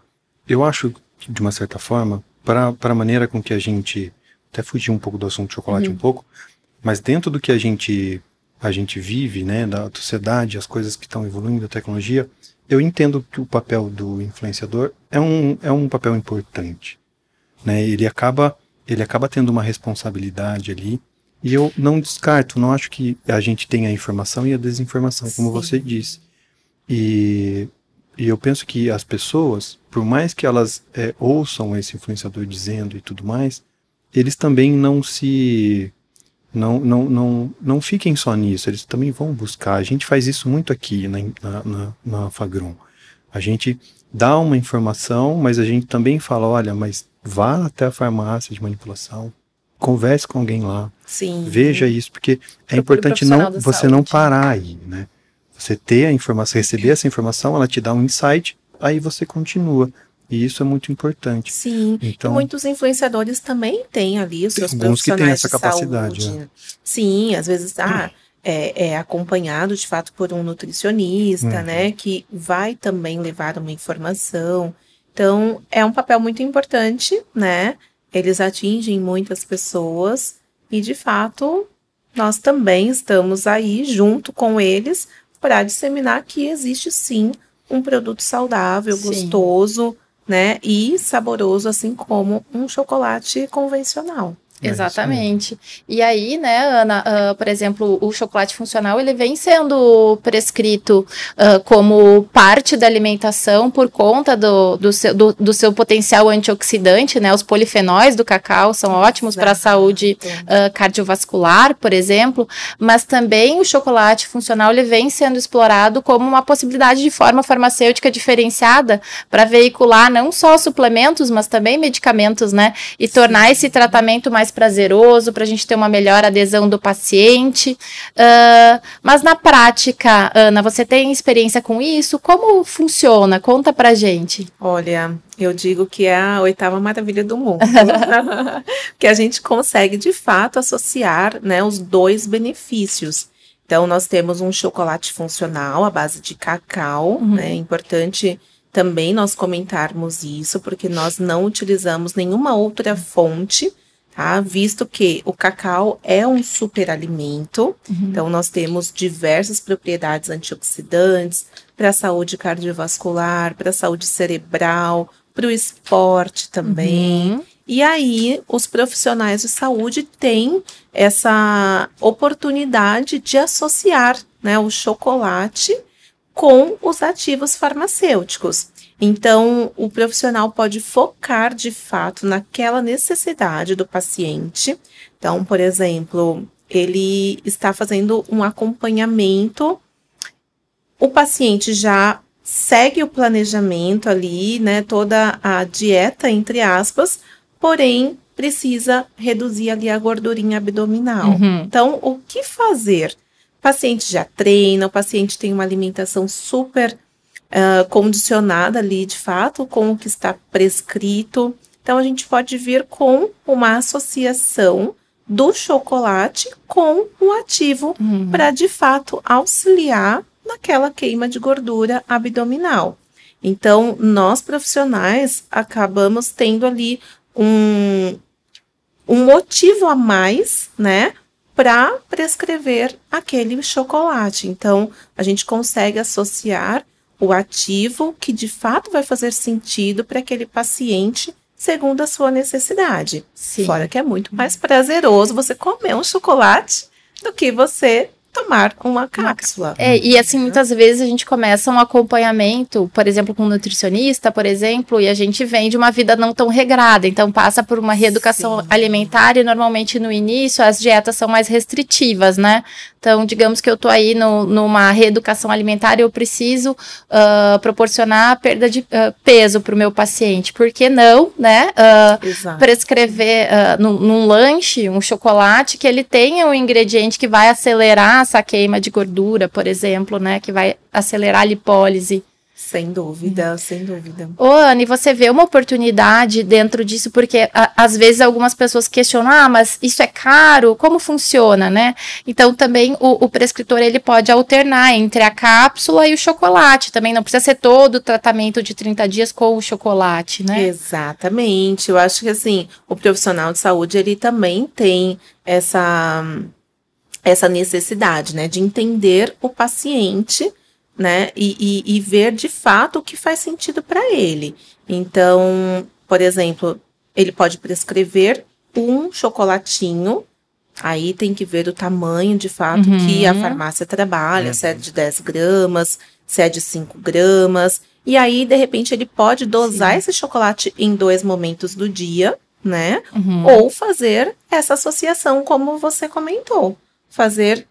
eu 0.46 0.64
acho, 0.64 0.94
de 1.26 1.40
uma 1.40 1.50
certa 1.50 1.78
forma, 1.78 2.22
para 2.44 2.76
a 2.78 2.94
maneira 2.94 3.26
com 3.26 3.42
que 3.42 3.54
a 3.54 3.58
gente. 3.58 4.12
Até 4.52 4.62
fugir 4.62 4.90
um 4.90 4.98
pouco 4.98 5.18
do 5.18 5.26
assunto 5.26 5.52
chocolate 5.52 5.88
uhum. 5.88 5.94
um 5.94 5.98
pouco, 5.98 6.24
mas 6.82 7.00
dentro 7.00 7.30
do 7.30 7.38
que 7.38 7.52
a 7.52 7.58
gente, 7.58 8.22
a 8.60 8.70
gente 8.70 8.98
vive, 8.98 9.44
né, 9.44 9.66
da 9.66 9.90
sociedade, 9.92 10.56
as 10.56 10.66
coisas 10.66 10.96
que 10.96 11.04
estão 11.04 11.26
evoluindo, 11.26 11.66
a 11.66 11.68
tecnologia, 11.68 12.26
eu 12.66 12.80
entendo 12.80 13.26
que 13.30 13.40
o 13.40 13.44
papel 13.44 13.90
do 13.90 14.22
influenciador 14.22 14.92
é 15.10 15.20
um, 15.20 15.58
é 15.62 15.70
um 15.70 15.88
papel 15.90 16.16
importante. 16.16 16.98
Né? 17.64 17.82
Ele, 17.82 18.06
acaba, 18.06 18.56
ele 18.86 19.02
acaba 19.02 19.28
tendo 19.28 19.50
uma 19.50 19.62
responsabilidade 19.62 20.70
ali. 20.70 21.00
E 21.42 21.54
eu 21.54 21.72
não 21.76 22.00
descarto, 22.00 22.58
não 22.58 22.72
acho 22.72 22.90
que 22.90 23.16
a 23.26 23.40
gente 23.40 23.68
tenha 23.68 23.88
a 23.88 23.92
informação 23.92 24.46
e 24.46 24.54
a 24.54 24.56
desinformação, 24.56 25.30
como 25.30 25.48
Sim. 25.48 25.54
você 25.54 25.78
disse. 25.78 26.20
E, 26.88 27.68
e 28.16 28.28
eu 28.28 28.38
penso 28.38 28.66
que 28.66 28.90
as 28.90 29.04
pessoas, 29.04 29.78
por 29.90 30.04
mais 30.04 30.32
que 30.32 30.46
elas 30.46 30.82
é, 30.94 31.14
ouçam 31.18 31.76
esse 31.76 31.96
influenciador 31.96 32.46
dizendo 32.46 32.96
e 32.96 33.00
tudo 33.00 33.24
mais, 33.24 33.62
eles 34.14 34.36
também 34.36 34.72
não 34.72 35.02
se. 35.02 35.92
Não, 36.54 36.80
não, 36.80 37.04
não, 37.10 37.54
não 37.60 37.80
fiquem 37.82 38.16
só 38.16 38.34
nisso, 38.34 38.70
eles 38.70 38.84
também 38.84 39.10
vão 39.10 39.34
buscar. 39.34 39.74
A 39.74 39.82
gente 39.82 40.06
faz 40.06 40.26
isso 40.26 40.48
muito 40.48 40.72
aqui 40.72 41.06
na, 41.06 41.18
na, 41.18 41.64
na, 41.64 41.92
na 42.04 42.30
Fagron. 42.30 42.74
A 43.30 43.40
gente 43.40 43.78
dá 44.10 44.38
uma 44.38 44.56
informação, 44.56 45.34
mas 45.34 45.58
a 45.58 45.64
gente 45.64 45.86
também 45.86 46.18
fala: 46.18 46.46
olha, 46.46 46.74
mas 46.74 47.06
vá 47.22 47.66
até 47.66 47.86
a 47.86 47.90
farmácia 47.90 48.54
de 48.54 48.62
manipulação, 48.62 49.30
converse 49.78 50.26
com 50.26 50.38
alguém 50.38 50.62
lá, 50.62 50.90
Sim. 51.04 51.44
veja 51.48 51.86
isso, 51.86 52.10
porque 52.10 52.40
é 52.68 52.76
importante 52.76 53.24
não 53.24 53.52
você 53.52 53.80
saúde. 53.80 53.92
não 53.92 54.02
parar 54.02 54.48
aí, 54.48 54.78
né? 54.86 55.06
Você 55.56 55.76
ter 55.76 56.06
a 56.06 56.12
informação, 56.12 56.58
receber 56.58 56.90
essa 56.90 57.06
informação, 57.06 57.56
ela 57.56 57.66
te 57.66 57.80
dá 57.80 57.92
um 57.94 58.02
insight, 58.02 58.58
aí 58.80 59.00
você 59.00 59.24
continua. 59.24 59.90
E 60.28 60.44
isso 60.44 60.62
é 60.62 60.66
muito 60.66 60.90
importante. 60.90 61.52
Sim. 61.52 61.98
Então, 62.02 62.32
e 62.32 62.34
muitos 62.34 62.64
influenciadores 62.64 63.38
também 63.38 63.84
têm 63.92 64.18
ali 64.18 64.46
os 64.46 64.54
seus 64.54 64.74
profissionais 64.74 65.02
que 65.02 65.16
têm 65.16 65.32
essa 65.32 65.48
capacidade. 65.48 66.30
Né? 66.30 66.48
Sim, 66.82 67.36
às 67.36 67.46
vezes 67.46 67.78
ah, 67.78 68.10
é, 68.42 68.88
é, 68.88 68.96
acompanhado 68.96 69.76
de 69.76 69.86
fato 69.86 70.12
por 70.12 70.32
um 70.32 70.42
nutricionista, 70.42 71.46
uhum. 71.46 71.62
né, 71.62 71.92
que 71.92 72.26
vai 72.30 72.74
também 72.74 73.20
levar 73.20 73.56
uma 73.56 73.70
informação. 73.70 74.74
Então, 75.12 75.62
é 75.70 75.84
um 75.84 75.92
papel 75.92 76.20
muito 76.20 76.42
importante, 76.42 77.20
né? 77.34 77.76
Eles 78.16 78.40
atingem 78.40 78.98
muitas 78.98 79.44
pessoas 79.44 80.36
e 80.70 80.80
de 80.80 80.94
fato 80.94 81.66
nós 82.14 82.38
também 82.38 82.88
estamos 82.88 83.46
aí 83.46 83.84
junto 83.84 84.32
com 84.32 84.58
eles 84.58 85.06
para 85.38 85.62
disseminar 85.62 86.24
que 86.24 86.46
existe 86.46 86.90
sim 86.90 87.32
um 87.70 87.82
produto 87.82 88.22
saudável, 88.22 88.96
sim. 88.96 89.02
gostoso, 89.02 89.94
né, 90.26 90.58
e 90.62 90.98
saboroso, 90.98 91.68
assim 91.68 91.94
como 91.94 92.44
um 92.54 92.66
chocolate 92.66 93.46
convencional. 93.48 94.34
É 94.62 94.68
Exatamente. 94.68 95.58
E 95.86 96.00
aí, 96.00 96.38
né, 96.38 96.64
Ana, 96.66 97.04
uh, 97.06 97.34
por 97.34 97.46
exemplo, 97.46 97.98
o 98.00 98.10
chocolate 98.10 98.56
funcional 98.56 98.98
ele 98.98 99.12
vem 99.12 99.36
sendo 99.36 100.18
prescrito 100.22 101.06
uh, 101.36 101.62
como 101.62 102.26
parte 102.32 102.74
da 102.74 102.86
alimentação 102.86 103.70
por 103.70 103.90
conta 103.90 104.34
do, 104.34 104.78
do, 104.78 104.92
seu, 104.94 105.12
do, 105.12 105.34
do, 105.38 105.52
seu 105.52 105.74
potencial 105.74 106.30
antioxidante, 106.30 107.20
né? 107.20 107.34
Os 107.34 107.42
polifenóis 107.42 108.16
do 108.16 108.24
cacau 108.24 108.72
são 108.72 108.92
ótimos 108.92 109.36
para 109.36 109.50
a 109.50 109.54
saúde 109.54 110.16
uh, 110.24 110.72
cardiovascular, 110.72 111.74
por 111.74 111.92
exemplo, 111.92 112.48
mas 112.78 113.04
também 113.04 113.60
o 113.60 113.64
chocolate 113.64 114.26
funcional 114.26 114.72
ele 114.72 114.84
vem 114.84 115.10
sendo 115.10 115.38
explorado 115.38 116.00
como 116.00 116.26
uma 116.26 116.40
possibilidade 116.40 117.02
de 117.02 117.10
forma 117.10 117.42
farmacêutica 117.42 118.10
diferenciada 118.10 119.02
para 119.30 119.44
veicular 119.44 120.10
não 120.10 120.32
só 120.32 120.56
suplementos, 120.56 121.30
mas 121.30 121.46
também 121.46 121.76
medicamentos, 121.76 122.54
né? 122.54 122.72
E 122.98 123.06
tornar 123.06 123.50
esse 123.50 123.68
tratamento 123.68 124.30
mais 124.30 124.45
mais 124.46 124.50
prazeroso, 124.50 125.32
para 125.32 125.42
a 125.42 125.46
gente 125.46 125.66
ter 125.66 125.74
uma 125.74 125.88
melhor 125.88 126.24
adesão 126.24 126.68
do 126.68 126.78
paciente. 126.78 127.76
Uh, 128.12 128.80
mas 129.02 129.22
na 129.22 129.34
prática, 129.34 130.30
Ana, 130.34 130.62
você 130.62 130.84
tem 130.84 131.10
experiência 131.10 131.60
com 131.60 131.82
isso? 131.82 132.18
Como 132.18 132.62
funciona? 132.64 133.40
Conta 133.40 133.72
pra 133.72 133.94
gente. 133.94 134.46
Olha, 134.60 135.16
eu 135.38 135.52
digo 135.52 135.86
que 135.86 136.06
é 136.06 136.16
a 136.16 136.40
oitava 136.40 136.78
maravilha 136.78 137.24
do 137.24 137.36
mundo. 137.36 137.60
que 138.98 139.06
a 139.06 139.14
gente 139.14 139.42
consegue 139.42 139.96
de 139.96 140.12
fato 140.12 140.58
associar 140.58 141.40
né, 141.42 141.62
os 141.62 141.78
dois 141.78 142.26
benefícios. 142.26 143.28
Então, 143.64 143.86
nós 143.86 144.06
temos 144.06 144.40
um 144.40 144.52
chocolate 144.52 145.12
funcional 145.12 145.84
à 145.84 145.90
base 145.90 146.20
de 146.20 146.36
cacau, 146.36 147.18
uhum. 147.20 147.34
né? 147.34 147.50
É 147.50 147.54
importante 147.54 148.38
também 148.72 149.12
nós 149.12 149.34
comentarmos 149.34 150.22
isso, 150.22 150.60
porque 150.60 150.88
nós 150.88 151.18
não 151.18 151.44
utilizamos 151.44 152.14
nenhuma 152.14 152.54
outra 152.54 152.94
fonte 152.94 153.72
tá? 154.16 154.40
Visto 154.40 154.86
que 154.86 155.20
o 155.26 155.32
cacau 155.32 156.00
é 156.02 156.26
um 156.26 156.42
superalimento, 156.42 157.76
uhum. 157.88 158.08
então 158.08 158.30
nós 158.30 158.48
temos 158.48 158.90
diversas 158.92 159.60
propriedades 159.60 160.30
antioxidantes 160.30 161.46
para 161.76 161.90
a 161.90 161.92
saúde 161.92 162.38
cardiovascular, 162.38 163.54
para 163.54 163.68
a 163.68 163.74
saúde 163.74 164.06
cerebral, 164.06 165.10
para 165.34 165.46
o 165.46 165.50
esporte 165.50 166.48
também. 166.48 167.32
Uhum. 167.32 167.44
E 167.68 167.82
aí, 167.82 168.40
os 168.48 168.66
profissionais 168.66 169.42
de 169.42 169.48
saúde 169.48 170.04
têm 170.04 170.62
essa 170.94 171.90
oportunidade 172.00 173.18
de 173.18 173.36
associar 173.36 174.16
né, 174.42 174.58
o 174.58 174.70
chocolate 174.70 175.76
com 176.32 176.76
os 176.80 177.02
ativos 177.02 177.56
farmacêuticos. 177.56 178.68
Então, 179.00 179.70
o 179.76 179.90
profissional 179.90 180.50
pode 180.50 180.80
focar 180.80 181.54
de 181.54 181.70
fato 181.70 182.26
naquela 182.26 182.80
necessidade 182.80 183.74
do 183.74 183.86
paciente. 183.86 184.78
Então, 185.18 185.44
por 185.44 185.60
exemplo, 185.60 186.46
ele 186.68 187.38
está 187.44 187.72
fazendo 187.72 188.24
um 188.30 188.42
acompanhamento, 188.42 189.78
o 190.98 191.08
paciente 191.08 191.74
já 191.74 192.20
segue 192.42 193.02
o 193.02 193.08
planejamento 193.08 194.08
ali, 194.08 194.58
né, 194.58 194.80
toda 194.80 195.38
a 195.42 195.64
dieta, 195.64 196.30
entre 196.30 196.60
aspas, 196.60 197.20
porém 197.60 198.16
precisa 198.34 199.06
reduzir 199.16 199.70
ali 199.70 199.90
a 199.90 199.98
gordurinha 199.98 200.58
abdominal. 200.58 201.30
Uhum. 201.30 201.62
Então, 201.62 201.98
o 202.02 202.18
que 202.26 202.42
fazer? 202.42 203.16
paciente 203.66 204.12
já 204.12 204.24
treina, 204.24 204.86
o 204.86 204.90
paciente 204.90 205.36
tem 205.36 205.52
uma 205.52 205.64
alimentação 205.64 206.28
super 206.28 206.96
uh, 207.50 207.88
condicionada 207.88 208.78
ali, 208.78 209.06
de 209.06 209.18
fato, 209.18 209.66
com 209.66 209.92
o 209.92 209.98
que 209.98 210.06
está 210.06 210.34
prescrito. 210.50 211.54
Então, 211.82 211.98
a 211.98 212.02
gente 212.02 212.26
pode 212.26 212.56
vir 212.58 212.84
com 212.84 213.30
uma 213.46 213.76
associação 213.76 214.94
do 215.26 215.52
chocolate 215.52 216.48
com 216.66 217.06
o 217.20 217.32
ativo 217.32 217.96
uhum. 217.98 218.30
para, 218.30 218.50
de 218.50 218.68
fato, 218.68 219.20
auxiliar 219.24 220.24
naquela 220.44 220.90
queima 220.90 221.28
de 221.28 221.38
gordura 221.38 222.04
abdominal. 222.08 222.96
Então, 223.42 223.96
nós 223.98 224.40
profissionais 224.40 225.44
acabamos 225.50 226.30
tendo 226.30 226.66
ali 226.66 227.00
um, 227.34 228.18
um 229.06 229.24
motivo 229.24 229.86
a 229.86 229.94
mais, 229.94 230.70
né, 230.78 231.12
para 231.54 231.98
prescrever 232.08 232.96
aquele 233.10 233.62
chocolate. 233.62 234.46
Então, 234.46 234.90
a 235.16 235.22
gente 235.22 235.44
consegue 235.44 235.98
associar 235.98 236.84
o 237.20 237.32
ativo 237.32 238.14
que 238.18 238.32
de 238.32 238.48
fato 238.48 238.90
vai 238.90 239.02
fazer 239.02 239.32
sentido 239.32 240.04
para 240.04 240.18
aquele 240.18 240.46
paciente 240.46 241.34
segundo 241.56 242.02
a 242.02 242.06
sua 242.06 242.30
necessidade. 242.30 243.24
Sim. 243.34 243.64
Fora 243.64 243.88
que 243.88 243.98
é 243.98 244.02
muito 244.02 244.34
mais 244.34 244.56
prazeroso 244.56 245.34
você 245.34 245.54
comer 245.54 245.94
um 245.94 246.04
chocolate 246.04 246.86
do 247.22 247.32
que 247.32 247.50
você 247.50 248.10
tomar 248.36 248.74
uma 248.84 249.08
cápsula. 249.08 249.74
É, 249.78 249.96
e 249.96 250.18
assim, 250.18 250.38
muitas 250.38 250.68
vezes 250.68 251.00
a 251.00 251.06
gente 251.06 251.24
começa 251.24 251.70
um 251.70 251.78
acompanhamento, 251.78 252.90
por 252.92 253.06
exemplo, 253.06 253.34
com 253.34 253.44
um 253.44 253.48
nutricionista, 253.48 254.30
por 254.30 254.44
exemplo, 254.44 255.00
e 255.00 255.08
a 255.08 255.14
gente 255.14 255.42
vem 255.44 255.70
de 255.70 255.76
uma 255.76 255.90
vida 255.90 256.14
não 256.16 256.34
tão 256.34 256.48
regrada, 256.48 257.08
então 257.08 257.32
passa 257.32 257.62
por 257.62 257.78
uma 257.78 257.94
reeducação 257.94 258.60
Sim. 258.60 258.66
alimentar 258.68 259.38
e 259.38 259.44
normalmente 259.44 259.98
no 259.98 260.12
início 260.12 260.62
as 260.62 260.78
dietas 260.78 261.16
são 261.16 261.28
mais 261.28 261.48
restritivas, 261.48 262.36
né? 262.36 262.62
Então, 263.06 263.24
digamos 263.24 263.60
que 263.60 263.70
eu 263.70 263.76
tô 263.76 263.88
aí 263.88 264.16
no, 264.16 264.44
numa 264.44 264.90
reeducação 264.90 265.48
alimentar 265.48 265.96
e 265.96 266.02
eu 266.02 266.10
preciso 266.10 266.72
uh, 266.72 267.56
proporcionar 267.60 268.40
perda 268.40 268.68
de 268.68 268.80
uh, 268.80 269.14
peso 269.22 269.60
para 269.60 269.76
o 269.76 269.78
meu 269.78 269.92
paciente. 269.92 270.52
Por 270.52 270.72
que 270.72 270.88
não, 270.88 271.30
né? 271.38 271.70
Uh, 271.70 272.58
prescrever 272.58 273.48
num, 273.78 273.92
num 273.92 274.26
lanche 274.26 274.90
um 274.90 275.00
chocolate 275.00 275.78
que 275.78 275.86
ele 275.86 276.02
tenha 276.02 276.48
um 276.48 276.54
ingrediente 276.54 277.16
que 277.16 277.28
vai 277.28 277.48
acelerar 277.48 278.22
essa 278.22 278.42
queima 278.42 278.80
de 278.80 278.90
gordura, 278.90 279.48
por 279.48 279.68
exemplo, 279.68 280.18
né? 280.18 280.40
Que 280.40 280.50
vai 280.50 280.74
acelerar 280.92 281.42
a 281.42 281.44
lipólise. 281.44 282.24
Sem 282.58 282.90
dúvida, 282.90 283.52
hum. 283.52 283.58
sem 283.58 283.84
dúvida. 283.84 284.30
Ô, 284.38 284.46
Anne, 284.46 284.86
você 284.86 285.12
vê 285.12 285.28
uma 285.28 285.42
oportunidade 285.42 286.42
dentro 286.42 286.82
disso, 286.82 287.10
porque 287.10 287.50
a, 287.52 287.70
às 287.76 287.98
vezes 287.98 288.22
algumas 288.22 288.54
pessoas 288.54 288.88
questionam, 288.88 289.30
ah, 289.30 289.46
mas 289.46 289.78
isso 289.82 290.02
é 290.02 290.06
caro, 290.06 290.74
como 290.74 290.98
funciona, 290.98 291.68
né? 291.68 291.94
Então 292.26 292.54
também 292.54 292.96
o, 292.98 293.26
o 293.26 293.28
prescritor 293.28 293.80
ele 293.80 294.00
pode 294.00 294.32
alternar 294.32 294.94
entre 294.94 295.22
a 295.22 295.30
cápsula 295.30 296.08
e 296.08 296.14
o 296.14 296.18
chocolate, 296.18 296.90
também 296.90 297.12
não 297.12 297.22
precisa 297.22 297.44
ser 297.44 297.56
todo 297.56 297.96
o 297.96 298.00
tratamento 298.00 298.62
de 298.62 298.74
30 298.74 299.06
dias 299.06 299.32
com 299.32 299.54
o 299.54 299.60
chocolate, 299.60 300.42
né? 300.42 300.66
Exatamente, 300.66 301.90
eu 301.90 301.98
acho 301.98 302.20
que 302.20 302.30
assim, 302.30 302.68
o 302.88 302.96
profissional 302.96 303.52
de 303.52 303.58
saúde 303.58 303.98
ele 303.98 304.16
também 304.16 304.66
tem 304.66 305.20
essa 305.44 306.24
essa 307.22 307.50
necessidade, 307.50 308.34
né, 308.34 308.48
de 308.48 308.60
entender 308.60 309.34
o 309.42 309.48
paciente, 309.50 310.50
né, 310.98 311.30
e, 311.36 311.84
e, 311.86 311.96
e 311.96 312.00
ver 312.00 312.32
de 312.32 312.48
fato 312.48 312.98
o 312.98 313.02
que 313.02 313.16
faz 313.16 313.38
sentido 313.40 313.82
para 313.82 314.12
ele. 314.12 314.54
Então, 314.88 315.86
por 316.08 316.20
exemplo, 316.20 316.80
ele 317.14 317.32
pode 317.32 317.58
prescrever 317.58 318.44
um 318.74 319.12
chocolatinho, 319.12 320.24
aí 320.80 321.12
tem 321.12 321.34
que 321.34 321.44
ver 321.44 321.68
o 321.68 321.72
tamanho 321.72 322.38
de 322.38 322.48
fato 322.48 322.88
uhum. 322.88 323.06
que 323.06 323.26
a 323.26 323.34
farmácia 323.34 323.84
trabalha, 323.84 324.48
uhum. 324.48 324.54
se 324.54 324.66
é 324.66 324.74
de 324.74 324.92
10 324.92 325.20
gramas, 325.20 325.98
se 326.26 326.42
é 326.42 326.48
de 326.48 326.60
5 326.60 326.98
gramas, 326.98 327.80
e 328.04 328.16
aí, 328.16 328.44
de 328.44 328.54
repente, 328.54 328.94
ele 328.94 329.04
pode 329.04 329.44
dosar 329.44 329.92
Sim. 329.92 329.98
esse 329.98 330.12
chocolate 330.12 330.72
em 330.78 330.94
dois 330.94 331.24
momentos 331.24 331.74
do 331.74 331.88
dia, 331.88 332.38
né? 332.62 333.02
Uhum. 333.12 333.44
Ou 333.44 333.68
fazer 333.68 334.36
essa 334.48 334.74
associação, 334.74 335.42
como 335.42 335.76
você 335.76 336.08
comentou 336.08 336.78
fazer 337.16 337.66